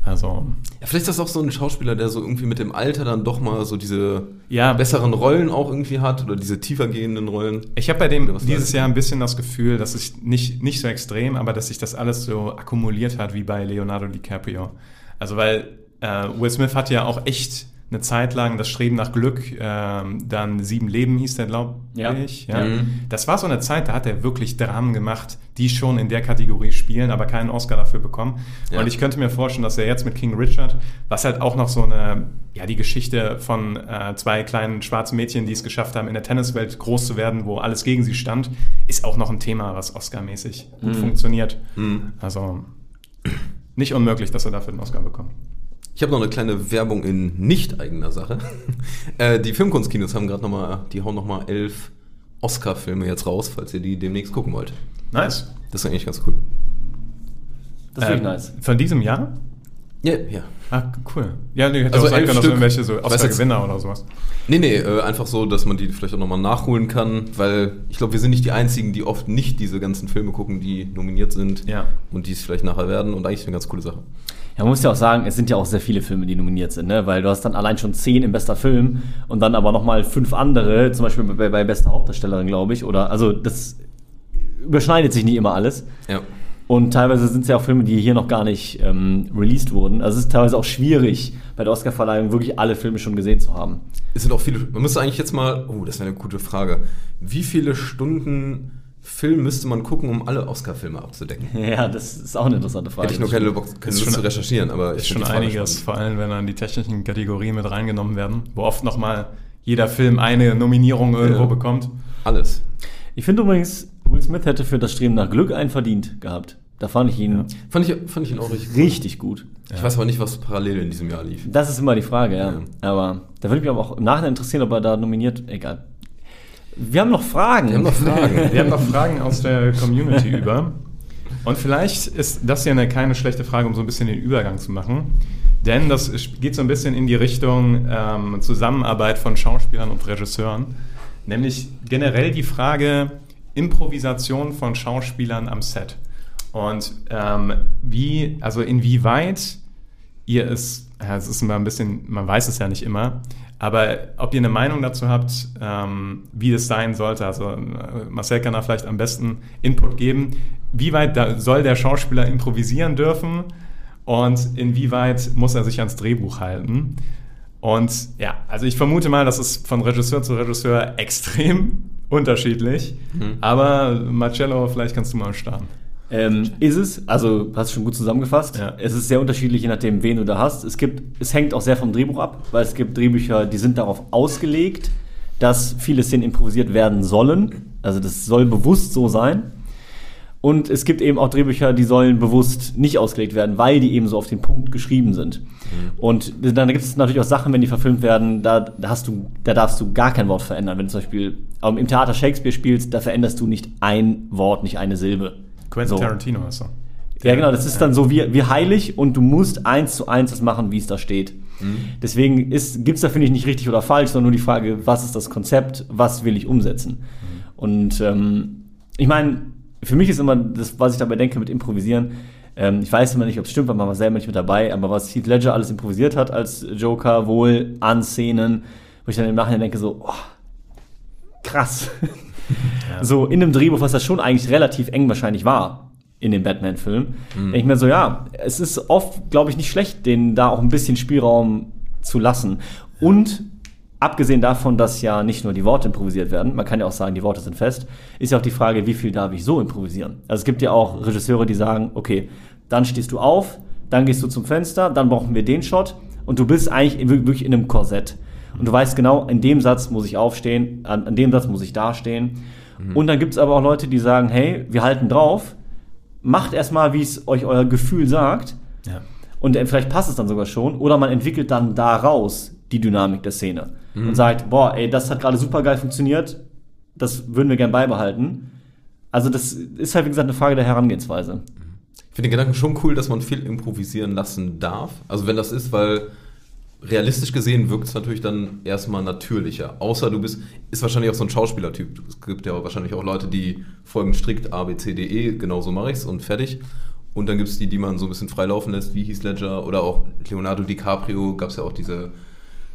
Also, 0.07 0.45
Ja, 0.79 0.87
vielleicht 0.87 1.07
ist 1.07 1.07
das 1.07 1.19
auch 1.19 1.27
so 1.27 1.41
ein 1.41 1.51
Schauspieler, 1.51 1.95
der 1.95 2.09
so 2.09 2.21
irgendwie 2.21 2.45
mit 2.45 2.59
dem 2.59 2.73
Alter 2.73 3.03
dann 3.03 3.23
doch 3.23 3.39
mal 3.39 3.65
so 3.65 3.75
diese 3.75 4.27
ja, 4.47 4.73
besseren 4.73 5.13
Rollen 5.13 5.49
auch 5.49 5.69
irgendwie 5.69 5.99
hat 5.99 6.23
oder 6.23 6.35
diese 6.35 6.59
tiefer 6.59 6.87
gehenden 6.87 7.27
Rollen. 7.27 7.61
Ich 7.75 7.89
habe 7.89 7.99
bei 7.99 8.07
dem 8.07 8.37
dieses. 8.39 8.71
Jahr 8.71 8.87
ein 8.87 8.93
bisschen 8.93 9.19
das 9.19 9.35
Gefühl, 9.35 9.77
dass 9.77 9.95
ich 9.95 10.21
nicht, 10.21 10.63
nicht 10.63 10.79
so 10.79 10.87
extrem, 10.87 11.35
aber 11.35 11.53
dass 11.53 11.67
sich 11.67 11.77
das 11.77 11.93
alles 11.93 12.23
so 12.23 12.55
akkumuliert 12.57 13.17
hat 13.17 13.33
wie 13.33 13.43
bei 13.43 13.63
Leonardo 13.65 14.07
DiCaprio. 14.07 14.71
Also 15.19 15.35
weil 15.35 15.77
äh, 16.01 16.27
Will 16.39 16.49
Smith 16.49 16.75
hat 16.75 16.89
ja 16.89 17.05
auch 17.05 17.25
echt 17.25 17.67
eine 17.89 18.01
Zeit 18.01 18.33
lang 18.33 18.57
das 18.57 18.67
Streben 18.67 18.97
nach 18.97 19.13
Glück, 19.13 19.41
ähm, 19.57 20.27
dann 20.27 20.61
Sieben 20.61 20.89
Leben 20.89 21.17
hieß 21.19 21.35
der, 21.35 21.45
glaube 21.45 21.75
Ja. 21.93 22.13
ich. 22.13 22.47
Ja. 22.47 22.65
Mhm. 22.65 22.99
Das 23.07 23.29
war 23.29 23.37
so 23.37 23.45
eine 23.47 23.59
Zeit, 23.59 23.87
da 23.87 23.93
hat 23.93 24.05
er 24.05 24.23
wirklich 24.23 24.57
Dramen 24.57 24.91
gemacht, 24.91 25.37
die 25.57 25.69
schon 25.69 25.97
in 25.97 26.09
der 26.09 26.21
Kategorie 26.21 26.73
spielen, 26.73 27.11
aber 27.11 27.27
keinen 27.27 27.49
Oscar 27.49 27.77
dafür 27.77 28.01
bekommen. 28.01 28.41
Ja. 28.71 28.81
Und 28.81 28.87
ich 28.87 28.97
könnte 28.97 29.17
mir 29.19 29.29
vorstellen, 29.29 29.63
dass 29.63 29.77
er 29.77 29.85
jetzt 29.87 30.03
mit 30.03 30.15
King 30.15 30.33
Richard, 30.33 30.75
was 31.07 31.23
halt 31.23 31.39
auch 31.39 31.55
noch 31.55 31.69
so 31.69 31.81
eine, 31.85 32.27
ja, 32.53 32.65
die 32.65 32.75
Geschichte 32.75 33.39
von 33.39 33.77
äh, 33.77 34.13
zwei 34.17 34.43
kleinen 34.43 34.81
schwarzen 34.81 35.15
Mädchen, 35.15 35.45
die 35.45 35.53
es 35.53 35.63
geschafft 35.63 35.95
haben, 35.95 36.09
in 36.09 36.13
der 36.13 36.23
Tenniswelt 36.23 36.77
groß 36.77 37.07
zu 37.07 37.15
werden, 37.15 37.45
wo 37.45 37.57
alles 37.59 37.85
gegen 37.85 38.03
sie 38.03 38.15
stand, 38.15 38.49
ist 38.87 39.05
auch 39.05 39.15
noch 39.15 39.29
ein 39.29 39.39
Thema, 39.39 39.75
was 39.75 39.95
Oscar-mäßig 39.95 40.71
gut 40.81 40.97
funktioniert. 40.97 41.57
Mhm. 41.77 42.11
Also 42.19 42.65
nicht 43.77 43.93
unmöglich, 43.93 44.29
dass 44.31 44.43
er 44.43 44.51
dafür 44.51 44.73
den 44.73 44.81
Oscar 44.81 45.01
bekommt. 45.01 45.31
Ich 45.97 46.03
habe 46.03 46.11
noch 46.11 46.21
eine 46.21 46.29
kleine 46.29 46.71
Werbung 46.71 47.03
in 47.03 47.33
nicht 47.39 47.81
eigener 47.81 48.11
Sache. 48.11 48.37
äh, 49.17 49.39
die 49.39 49.51
Filmkunstkinos 49.55 50.13
haben 50.13 50.27
gerade 50.27 50.43
nochmal, 50.43 50.81
die 50.93 51.01
hauen 51.01 51.15
nochmal 51.15 51.45
elf 51.47 51.89
Oscar-Filme 52.39 53.07
jetzt 53.07 53.25
raus, 53.25 53.49
falls 53.49 53.73
ihr 53.73 53.79
die 53.79 53.97
demnächst 53.97 54.31
gucken 54.31 54.53
wollt. 54.53 54.71
Nice. 55.11 55.51
Das 55.71 55.81
ist 55.81 55.89
eigentlich 55.89 56.05
ganz 56.05 56.21
cool. 56.27 56.35
Das 57.95 58.03
ist 58.03 58.09
wirklich 58.11 58.27
Ähm, 58.27 58.31
nice. 58.31 58.53
Von 58.61 58.77
diesem 58.77 59.01
Jahr? 59.01 59.37
Ja, 60.03 60.13
ja. 60.29 60.43
Ah, 60.69 60.83
cool. 61.15 61.33
Ja, 61.55 61.67
nee, 61.69 61.83
hätte 61.83 61.95
Also 61.95 62.09
auch 62.09 62.11
elf 62.11 62.25
können, 62.27 62.35
dass 62.35 62.45
irgendwelche 62.45 62.83
so 62.83 63.01
Oscar-Gewinner 63.01 63.63
oder 63.63 63.79
sowas. 63.79 64.05
Nee, 64.47 64.59
nee, 64.59 64.75
äh, 64.75 65.01
einfach 65.01 65.25
so, 65.25 65.47
dass 65.47 65.65
man 65.65 65.77
die 65.77 65.87
vielleicht 65.87 66.13
auch 66.13 66.19
nochmal 66.19 66.37
nachholen 66.37 66.87
kann, 66.87 67.25
weil 67.37 67.71
ich 67.89 67.97
glaube, 67.97 68.13
wir 68.13 68.19
sind 68.19 68.29
nicht 68.29 68.45
die 68.45 68.51
Einzigen, 68.51 68.93
die 68.93 69.01
oft 69.01 69.27
nicht 69.27 69.59
diese 69.59 69.79
ganzen 69.79 70.09
Filme 70.09 70.31
gucken, 70.31 70.59
die 70.59 70.85
nominiert 70.85 71.31
sind 71.31 71.67
Ja. 71.67 71.87
und 72.11 72.27
die 72.27 72.33
es 72.33 72.43
vielleicht 72.43 72.63
nachher 72.63 72.87
werden 72.87 73.15
und 73.15 73.25
eigentlich 73.25 73.45
eine 73.45 73.53
ganz 73.53 73.67
coole 73.67 73.81
Sache. 73.81 74.03
Ja, 74.57 74.63
man 74.63 74.69
muss 74.69 74.81
ja 74.81 74.89
auch 74.89 74.95
sagen, 74.95 75.25
es 75.27 75.35
sind 75.35 75.51
ja 75.51 75.55
auch 75.55 75.65
sehr 75.65 75.79
viele 75.79 76.01
Filme, 76.01 76.25
die 76.25 76.35
nominiert 76.35 76.71
sind, 76.71 76.87
ne? 76.87 77.05
weil 77.05 77.21
du 77.21 77.29
hast 77.29 77.41
dann 77.41 77.53
allein 77.53 77.77
schon 77.77 77.93
zehn 77.93 78.23
im 78.23 78.31
bester 78.31 78.55
Film 78.55 79.03
und 79.27 79.39
dann 79.39 79.53
aber 79.53 79.71
nochmal 79.71 80.03
fünf 80.03 80.33
andere, 80.33 80.91
zum 80.91 81.03
Beispiel 81.03 81.23
bei, 81.25 81.49
bei 81.49 81.63
bester 81.63 81.91
Hauptdarstellerin, 81.91 82.47
glaube 82.47 82.73
ich, 82.73 82.83
oder 82.83 83.11
also 83.11 83.31
das 83.31 83.77
überschneidet 84.63 85.13
sich 85.13 85.23
nicht 85.23 85.35
immer 85.35 85.53
alles. 85.53 85.85
Ja. 86.07 86.21
Und 86.65 86.91
teilweise 86.91 87.27
sind 87.27 87.43
es 87.43 87.47
ja 87.47 87.55
auch 87.55 87.61
Filme, 87.61 87.83
die 87.83 88.01
hier 88.01 88.15
noch 88.15 88.27
gar 88.27 88.43
nicht 88.43 88.81
ähm, 88.83 89.29
released 89.37 89.71
wurden. 89.71 90.01
Also 90.01 90.17
es 90.17 90.25
ist 90.25 90.31
teilweise 90.31 90.57
auch 90.57 90.65
schwierig, 90.65 91.33
bei 91.55 91.63
der 91.63 91.71
Oscarverleihung 91.71 92.31
wirklich 92.31 92.59
alle 92.59 92.75
Filme 92.75 92.97
schon 92.97 93.15
gesehen 93.15 93.39
zu 93.39 93.53
haben. 93.53 93.81
Es 94.15 94.23
sind 94.23 94.31
auch 94.31 94.41
viele, 94.41 94.59
man 94.71 94.81
müsste 94.81 94.99
eigentlich 94.99 95.17
jetzt 95.19 95.33
mal, 95.33 95.65
oh, 95.69 95.85
das 95.85 95.99
wäre 95.99 96.09
eine 96.09 96.17
gute 96.17 96.39
Frage. 96.39 96.81
Wie 97.21 97.43
viele 97.43 97.75
Stunden 97.75 98.71
Film 99.09 99.41
müsste 99.43 99.67
man 99.67 99.83
gucken, 99.83 100.09
um 100.09 100.27
alle 100.27 100.47
Oscar-Filme 100.47 101.01
abzudecken? 101.01 101.47
Ja, 101.59 101.87
das 101.87 102.17
ist 102.17 102.35
auch 102.37 102.45
eine 102.45 102.55
interessante 102.57 102.91
Frage. 102.91 103.07
Hätte 103.07 103.13
ich 103.15 103.19
nur 103.19 103.29
keine, 103.29 103.45
Lust 103.45 104.03
schon- 104.03 104.13
zu 104.13 104.19
recherchieren, 104.21 104.69
aber 104.69 104.91
ich 104.95 105.01
Ist 105.03 105.07
finde 105.13 105.25
schon 105.25 105.35
einiges, 105.35 105.79
spannend. 105.79 105.85
vor 105.85 105.97
allem 105.97 106.17
wenn 106.19 106.29
dann 106.29 106.45
die 106.47 106.53
technischen 106.53 107.03
Kategorien 107.03 107.55
mit 107.55 107.69
reingenommen 107.69 108.15
werden, 108.15 108.43
wo 108.53 108.63
oft 108.63 108.83
nochmal 108.83 109.27
jeder 109.63 109.87
Film 109.87 110.19
eine 110.19 110.53
Nominierung 110.55 111.13
irgendwo 111.15 111.41
Ja. 111.43 111.45
bekommt. 111.47 111.89
Alles. 112.23 112.61
Ich 113.15 113.25
finde 113.25 113.41
übrigens, 113.43 113.87
Will 114.05 114.21
Smith 114.21 114.45
hätte 114.45 114.63
für 114.63 114.77
das 114.79 114.91
Streben 114.91 115.15
nach 115.15 115.29
Glück 115.29 115.51
einen 115.51 115.69
verdient 115.69 116.21
gehabt. 116.21 116.57
Da 116.79 116.87
fand 116.87 117.09
ich 117.09 117.19
ihn 117.19 117.45
Fand 117.69 117.89
ich, 117.89 117.95
fand 118.09 118.27
ich 118.27 118.31
ihn 118.33 118.39
auch 118.39 118.51
richtig. 118.51 118.75
richtig 118.77 119.17
gut. 119.17 119.47
Ich 119.73 119.81
weiß 119.81 119.95
aber 119.95 120.05
nicht, 120.05 120.19
was 120.19 120.37
parallel 120.37 120.77
in 120.77 120.91
diesem 120.91 121.09
Jahr 121.09 121.23
lief. 121.23 121.41
Das 121.51 121.69
ist 121.69 121.79
immer 121.79 121.95
die 121.95 122.03
Frage, 122.03 122.37
ja. 122.37 122.51
Ja. 122.51 122.61
Aber 122.81 123.21
da 123.41 123.49
würde 123.49 123.61
mich 123.61 123.69
aber 123.69 123.79
auch 123.79 123.97
im 123.97 124.03
Nachhinein 124.03 124.29
interessieren, 124.29 124.61
ob 124.61 124.71
er 124.71 124.79
da 124.81 124.95
nominiert. 124.95 125.43
Egal. 125.47 125.85
Wir 126.77 127.01
haben 127.01 127.09
noch 127.09 127.23
Fragen. 127.23 127.69
Wir 127.69 127.75
haben 127.75 127.83
noch 127.83 127.93
Fragen. 127.93 128.35
Wir 128.51 128.59
haben 128.59 128.69
noch 128.69 128.81
Fragen 128.81 129.21
aus 129.21 129.41
der 129.41 129.73
Community 129.73 130.29
über. 130.29 130.73
Und 131.43 131.57
vielleicht 131.57 132.07
ist 132.07 132.41
das 132.43 132.65
ja 132.65 132.71
eine 132.71 132.87
keine 132.87 133.15
schlechte 133.15 133.43
Frage, 133.43 133.67
um 133.67 133.73
so 133.73 133.81
ein 133.81 133.85
bisschen 133.85 134.07
den 134.07 134.19
Übergang 134.19 134.57
zu 134.57 134.71
machen. 134.71 135.19
Denn 135.65 135.89
das 135.89 136.11
geht 136.39 136.55
so 136.55 136.61
ein 136.61 136.67
bisschen 136.67 136.93
in 136.93 137.07
die 137.07 137.15
Richtung 137.15 137.87
ähm, 137.89 138.41
Zusammenarbeit 138.41 139.17
von 139.17 139.35
Schauspielern 139.35 139.89
und 139.89 140.05
Regisseuren. 140.05 140.75
Nämlich 141.25 141.69
generell 141.87 142.31
die 142.31 142.43
Frage 142.43 143.11
Improvisation 143.55 144.53
von 144.53 144.75
Schauspielern 144.75 145.49
am 145.49 145.61
Set. 145.61 145.97
Und 146.51 146.93
ähm, 147.09 147.53
wie, 147.81 148.37
also 148.41 148.61
inwieweit 148.61 149.57
ihr 150.25 150.49
es, 150.49 150.87
ja, 151.01 151.17
es 151.17 151.27
ist 151.27 151.41
immer 151.41 151.55
ein 151.55 151.63
bisschen, 151.63 152.03
man 152.07 152.27
weiß 152.27 152.47
es 152.47 152.59
ja 152.59 152.67
nicht 152.67 152.83
immer, 152.83 153.21
aber 153.59 154.09
ob 154.17 154.33
ihr 154.33 154.39
eine 154.39 154.49
Meinung 154.49 154.81
dazu 154.81 155.07
habt, 155.07 155.47
ähm, 155.59 156.23
wie 156.31 156.51
das 156.51 156.67
sein 156.67 156.93
sollte, 156.93 157.25
also 157.25 157.51
äh, 157.51 157.57
Marcel 158.09 158.39
kann 158.39 158.53
da 158.53 158.61
vielleicht 158.61 158.85
am 158.85 158.97
besten 158.97 159.37
Input 159.61 159.97
geben, 159.97 160.31
wie 160.71 160.93
weit 160.93 161.17
da 161.17 161.39
soll 161.39 161.63
der 161.63 161.75
Schauspieler 161.75 162.27
improvisieren 162.27 162.95
dürfen 162.95 163.45
und 164.05 164.39
inwieweit 164.55 165.31
muss 165.35 165.55
er 165.55 165.63
sich 165.63 165.79
ans 165.79 165.95
Drehbuch 165.95 166.39
halten. 166.39 166.97
Und 167.59 167.91
ja, 168.19 168.35
also 168.47 168.67
ich 168.67 168.77
vermute 168.77 169.09
mal, 169.09 169.25
das 169.25 169.39
ist 169.39 169.67
von 169.67 169.81
Regisseur 169.81 170.21
zu 170.21 170.35
Regisseur 170.35 170.93
extrem 170.97 171.89
unterschiedlich, 172.09 172.95
aber 173.41 173.99
Marcello, 173.99 174.67
vielleicht 174.67 174.95
kannst 174.95 175.13
du 175.13 175.17
mal 175.17 175.33
starten. 175.33 175.67
Ähm, 176.09 176.51
ist 176.59 176.77
es, 176.77 177.07
also 177.07 177.51
hast 177.55 177.71
du 177.71 177.75
schon 177.75 177.83
gut 177.83 177.95
zusammengefasst. 177.95 178.57
Ja. 178.57 178.75
Es 178.77 178.93
ist 178.93 179.07
sehr 179.07 179.19
unterschiedlich, 179.19 179.61
je 179.61 179.67
nachdem, 179.67 180.03
wen 180.03 180.17
du 180.17 180.25
da 180.25 180.37
hast. 180.37 180.63
Es 180.63 180.77
gibt, 180.77 181.21
es 181.21 181.33
hängt 181.33 181.53
auch 181.53 181.61
sehr 181.61 181.75
vom 181.75 181.91
Drehbuch 181.91 182.19
ab, 182.19 182.45
weil 182.51 182.63
es 182.63 182.73
gibt 182.73 182.97
Drehbücher, 182.97 183.45
die 183.45 183.57
sind 183.57 183.77
darauf 183.77 184.03
ausgelegt, 184.11 184.89
dass 185.39 185.75
viele 185.79 186.03
Szenen 186.03 186.23
improvisiert 186.23 186.73
werden 186.73 187.03
sollen. 187.03 187.73
Also 187.81 187.99
das 187.99 188.25
soll 188.25 188.45
bewusst 188.45 188.93
so 188.93 189.07
sein. 189.07 189.51
Und 190.39 190.69
es 190.69 190.85
gibt 190.85 191.01
eben 191.01 191.17
auch 191.17 191.29
Drehbücher, 191.29 191.73
die 191.73 191.83
sollen 191.83 192.19
bewusst 192.19 192.77
nicht 192.77 192.99
ausgelegt 192.99 193.33
werden, 193.33 193.57
weil 193.57 193.79
die 193.79 193.93
eben 193.93 194.07
so 194.07 194.17
auf 194.17 194.27
den 194.27 194.39
Punkt 194.39 194.71
geschrieben 194.71 195.13
sind. 195.13 195.41
Und 195.97 196.33
dann 196.41 196.67
gibt 196.69 196.81
es 196.81 196.95
natürlich 196.95 197.19
auch 197.19 197.25
Sachen, 197.25 197.51
wenn 197.51 197.59
die 197.59 197.67
verfilmt 197.67 198.01
werden, 198.01 198.43
da, 198.43 198.61
da 198.61 198.89
hast 198.89 199.07
du, 199.07 199.31
da 199.43 199.53
darfst 199.53 199.81
du 199.81 199.91
gar 199.93 200.13
kein 200.13 200.27
Wort 200.27 200.43
verändern. 200.43 200.77
Wenn 200.77 200.85
du 200.85 200.91
zum 200.91 201.01
Beispiel 201.01 201.37
ähm, 201.63 201.77
im 201.77 201.87
Theater 201.87 202.13
Shakespeare 202.13 202.53
spielst, 202.53 202.93
da 202.93 203.01
veränderst 203.01 203.39
du 203.39 203.47
nicht 203.47 203.67
ein 203.79 204.27
Wort, 204.29 204.63
nicht 204.63 204.77
eine 204.77 204.95
Silbe. 204.95 205.46
Quentin 205.77 205.97
So. 205.97 206.03
Tarantino 206.03 206.47
ist 206.47 206.57
so. 206.57 206.65
Ja, 207.23 207.33
genau, 207.35 207.51
das 207.51 207.65
ist 207.65 207.79
dann 207.79 207.93
so 207.93 208.09
wie, 208.11 208.33
wie 208.33 208.43
heilig 208.43 208.97
und 208.97 209.17
du 209.17 209.21
musst 209.21 209.65
eins 209.65 209.95
zu 209.95 210.07
eins 210.07 210.29
das 210.31 210.41
machen, 210.41 210.71
wie 210.71 210.77
es 210.77 210.85
da 210.87 210.97
steht. 210.97 211.33
Deswegen 212.01 212.51
gibt 212.51 212.95
es 212.97 213.01
da, 213.01 213.09
finde 213.09 213.25
ich, 213.25 213.31
nicht 213.31 213.47
richtig 213.47 213.67
oder 213.67 213.81
falsch, 213.81 214.11
sondern 214.11 214.31
nur 214.31 214.31
die 214.31 214.43
Frage, 214.43 214.85
was 214.85 215.03
ist 215.03 215.15
das 215.15 215.29
Konzept, 215.29 215.85
was 215.89 216.23
will 216.23 216.37
ich 216.37 216.45
umsetzen? 216.45 217.03
Und 217.55 217.99
ähm, 218.01 218.65
ich 218.97 219.07
meine, 219.07 219.41
für 219.83 219.95
mich 219.95 220.09
ist 220.09 220.19
immer 220.19 220.35
das, 220.35 220.79
was 220.79 220.93
ich 220.93 220.99
dabei 220.99 221.15
denke 221.15 221.39
mit 221.39 221.49
Improvisieren, 221.49 222.11
ähm, 222.55 222.81
ich 222.81 222.91
weiß 222.91 223.15
immer 223.15 223.25
nicht, 223.25 223.39
ob 223.39 223.45
es 223.45 223.51
stimmt, 223.51 223.67
weil 223.67 223.75
man 223.75 223.87
war 223.87 223.95
selber 223.95 224.15
nicht 224.15 224.27
mit 224.27 224.35
dabei, 224.35 224.73
aber 224.73 224.89
was 224.89 225.13
Heath 225.13 225.27
Ledger 225.27 225.53
alles 225.53 225.71
improvisiert 225.71 226.15
hat 226.15 226.31
als 226.31 226.65
Joker, 226.75 227.27
wohl 227.27 227.75
an 227.79 228.03
Szenen, 228.03 228.63
wo 229.05 229.09
ich 229.09 229.15
dann 229.15 229.27
im 229.27 229.35
Nachhinein 229.35 229.61
denke 229.61 229.77
so, 229.77 230.01
oh, 230.03 230.13
krass. 231.43 231.89
So 233.01 233.25
in 233.25 233.41
einem 233.41 233.51
Drehbuch, 233.51 233.81
was 233.81 233.91
das 233.91 234.03
schon 234.03 234.19
eigentlich 234.19 234.49
relativ 234.51 234.89
eng 234.89 235.07
wahrscheinlich 235.07 235.45
war 235.45 235.91
in 236.19 236.31
dem 236.31 236.43
Batman-Film, 236.43 237.13
denke 237.35 237.57
ich 237.57 237.65
mir 237.65 237.77
so, 237.77 237.87
ja, 237.87 238.25
es 238.33 238.59
ist 238.59 238.89
oft, 238.89 239.29
glaube 239.29 239.51
ich, 239.51 239.57
nicht 239.57 239.69
schlecht, 239.69 240.05
denen 240.05 240.33
da 240.35 240.49
auch 240.49 240.59
ein 240.59 240.69
bisschen 240.69 240.97
Spielraum 240.97 241.71
zu 242.01 242.19
lassen. 242.19 242.59
Und 242.99 243.43
abgesehen 243.99 244.41
davon, 244.41 244.77
dass 244.77 245.01
ja 245.01 245.23
nicht 245.23 245.43
nur 245.43 245.53
die 245.53 245.65
Worte 245.65 245.87
improvisiert 245.87 246.31
werden, 246.31 246.55
man 246.55 246.65
kann 246.65 246.79
ja 246.79 246.85
auch 246.85 246.91
sagen, 246.91 247.15
die 247.15 247.23
Worte 247.23 247.41
sind 247.41 247.55
fest, 247.55 247.87
ist 248.19 248.31
ja 248.31 248.37
auch 248.37 248.43
die 248.43 248.51
Frage, 248.51 248.87
wie 248.87 248.93
viel 248.93 249.11
darf 249.11 249.31
ich 249.33 249.43
so 249.43 249.59
improvisieren? 249.59 250.21
Also 250.27 250.41
es 250.41 250.45
gibt 250.45 250.61
ja 250.61 250.71
auch 250.71 251.05
Regisseure, 251.05 251.45
die 251.45 251.53
sagen, 251.53 251.91
okay, 251.93 252.29
dann 252.69 252.85
stehst 252.85 253.11
du 253.11 253.19
auf, 253.19 253.59
dann 253.89 254.05
gehst 254.05 254.21
du 254.21 254.27
zum 254.27 254.45
Fenster, 254.45 254.89
dann 254.89 255.09
brauchen 255.09 255.33
wir 255.33 255.43
den 255.43 255.63
Shot 255.63 255.95
und 256.25 256.39
du 256.39 256.45
bist 256.45 256.71
eigentlich 256.71 257.07
wirklich 257.09 257.45
in 257.45 257.53
einem 257.53 257.67
Korsett. 257.67 258.17
Und 258.57 258.67
du 258.67 258.71
weißt 258.71 258.95
genau, 258.95 259.27
in 259.27 259.41
dem 259.41 259.61
Satz 259.61 259.89
muss 259.89 260.05
ich 260.05 260.17
aufstehen, 260.17 260.81
an, 260.83 261.07
an 261.07 261.15
dem 261.15 261.31
Satz 261.31 261.47
muss 261.47 261.61
ich 261.61 261.73
dastehen. 261.73 262.43
Und 262.93 263.07
dann 263.07 263.19
gibt 263.19 263.33
es 263.33 263.37
aber 263.39 263.55
auch 263.55 263.61
Leute, 263.61 263.87
die 263.87 263.97
sagen, 263.97 264.29
hey, 264.29 264.65
wir 264.69 264.83
halten 264.83 265.09
drauf, 265.09 265.55
macht 266.21 266.53
erstmal, 266.53 266.93
wie 266.93 267.01
es 267.01 267.27
euch 267.27 267.45
euer 267.45 267.65
Gefühl 267.65 268.07
sagt. 268.07 268.55
Ja. 268.85 269.01
Und 269.39 269.55
äh, 269.55 269.65
vielleicht 269.65 269.89
passt 269.89 270.09
es 270.09 270.15
dann 270.15 270.27
sogar 270.27 270.45
schon. 270.45 270.75
Oder 270.77 270.97
man 270.97 271.09
entwickelt 271.11 271.49
dann 271.51 271.75
daraus 271.75 272.55
die 272.71 272.79
Dynamik 272.79 273.23
der 273.23 273.31
Szene. 273.31 273.71
Und 273.95 274.15
sagt, 274.15 274.49
boah, 274.51 274.75
ey, 274.75 274.89
das 274.89 275.09
hat 275.09 275.21
gerade 275.21 275.37
super 275.37 275.63
geil 275.63 275.77
funktioniert. 275.77 276.39
Das 276.93 277.33
würden 277.33 277.49
wir 277.49 277.57
gern 277.57 277.71
beibehalten. 277.71 278.51
Also 279.11 279.29
das 279.29 279.53
ist 279.53 279.95
halt, 279.95 280.05
wie 280.05 280.09
gesagt, 280.09 280.25
eine 280.25 280.37
Frage 280.37 280.55
der 280.55 280.65
Herangehensweise. 280.65 281.41
Ich 281.95 282.15
finde 282.15 282.29
den 282.29 282.31
Gedanken 282.31 282.53
schon 282.53 282.77
cool, 282.83 282.93
dass 282.93 283.09
man 283.09 283.21
viel 283.21 283.43
improvisieren 283.43 284.11
lassen 284.11 284.59
darf. 284.59 284.91
Also 285.07 285.25
wenn 285.25 285.35
das 285.35 285.51
ist, 285.51 285.71
weil 285.71 286.09
realistisch 286.81 287.31
gesehen 287.31 287.69
wirkt 287.69 287.87
es 287.87 287.93
natürlich 287.93 288.21
dann 288.21 288.61
erstmal 288.63 289.03
natürlicher. 289.03 289.81
Außer 289.81 290.09
du 290.09 290.19
bist, 290.19 290.39
ist 290.71 290.81
wahrscheinlich 290.81 291.11
auch 291.11 291.15
so 291.15 291.23
ein 291.23 291.29
Schauspielertyp. 291.29 292.01
Es 292.07 292.21
gibt 292.21 292.45
ja 292.45 292.63
wahrscheinlich 292.63 292.93
auch 292.93 293.03
Leute, 293.03 293.27
die 293.27 293.65
folgen 293.83 294.13
strikt 294.13 294.53
A, 294.53 294.63
B, 294.63 294.77
C, 294.77 294.93
D, 294.93 295.03
E, 295.03 295.37
genau 295.37 295.61
so 295.61 295.71
mache 295.71 295.91
ich's 295.91 296.05
und 296.05 296.21
fertig. 296.21 296.59
Und 297.13 297.27
dann 297.27 297.37
gibt 297.37 297.49
es 297.49 297.57
die, 297.57 297.67
die 297.67 297.79
man 297.79 297.97
so 297.97 298.05
ein 298.05 298.09
bisschen 298.09 298.29
freilaufen 298.29 298.73
lässt, 298.73 298.93
wie 298.93 299.03
Heath 299.03 299.23
Ledger 299.23 299.65
oder 299.65 299.81
auch 299.81 300.05
Leonardo 300.29 300.63
DiCaprio, 300.63 301.35
gab 301.35 301.49
es 301.49 301.55
ja 301.55 301.63
auch 301.63 301.73
diese 301.73 302.11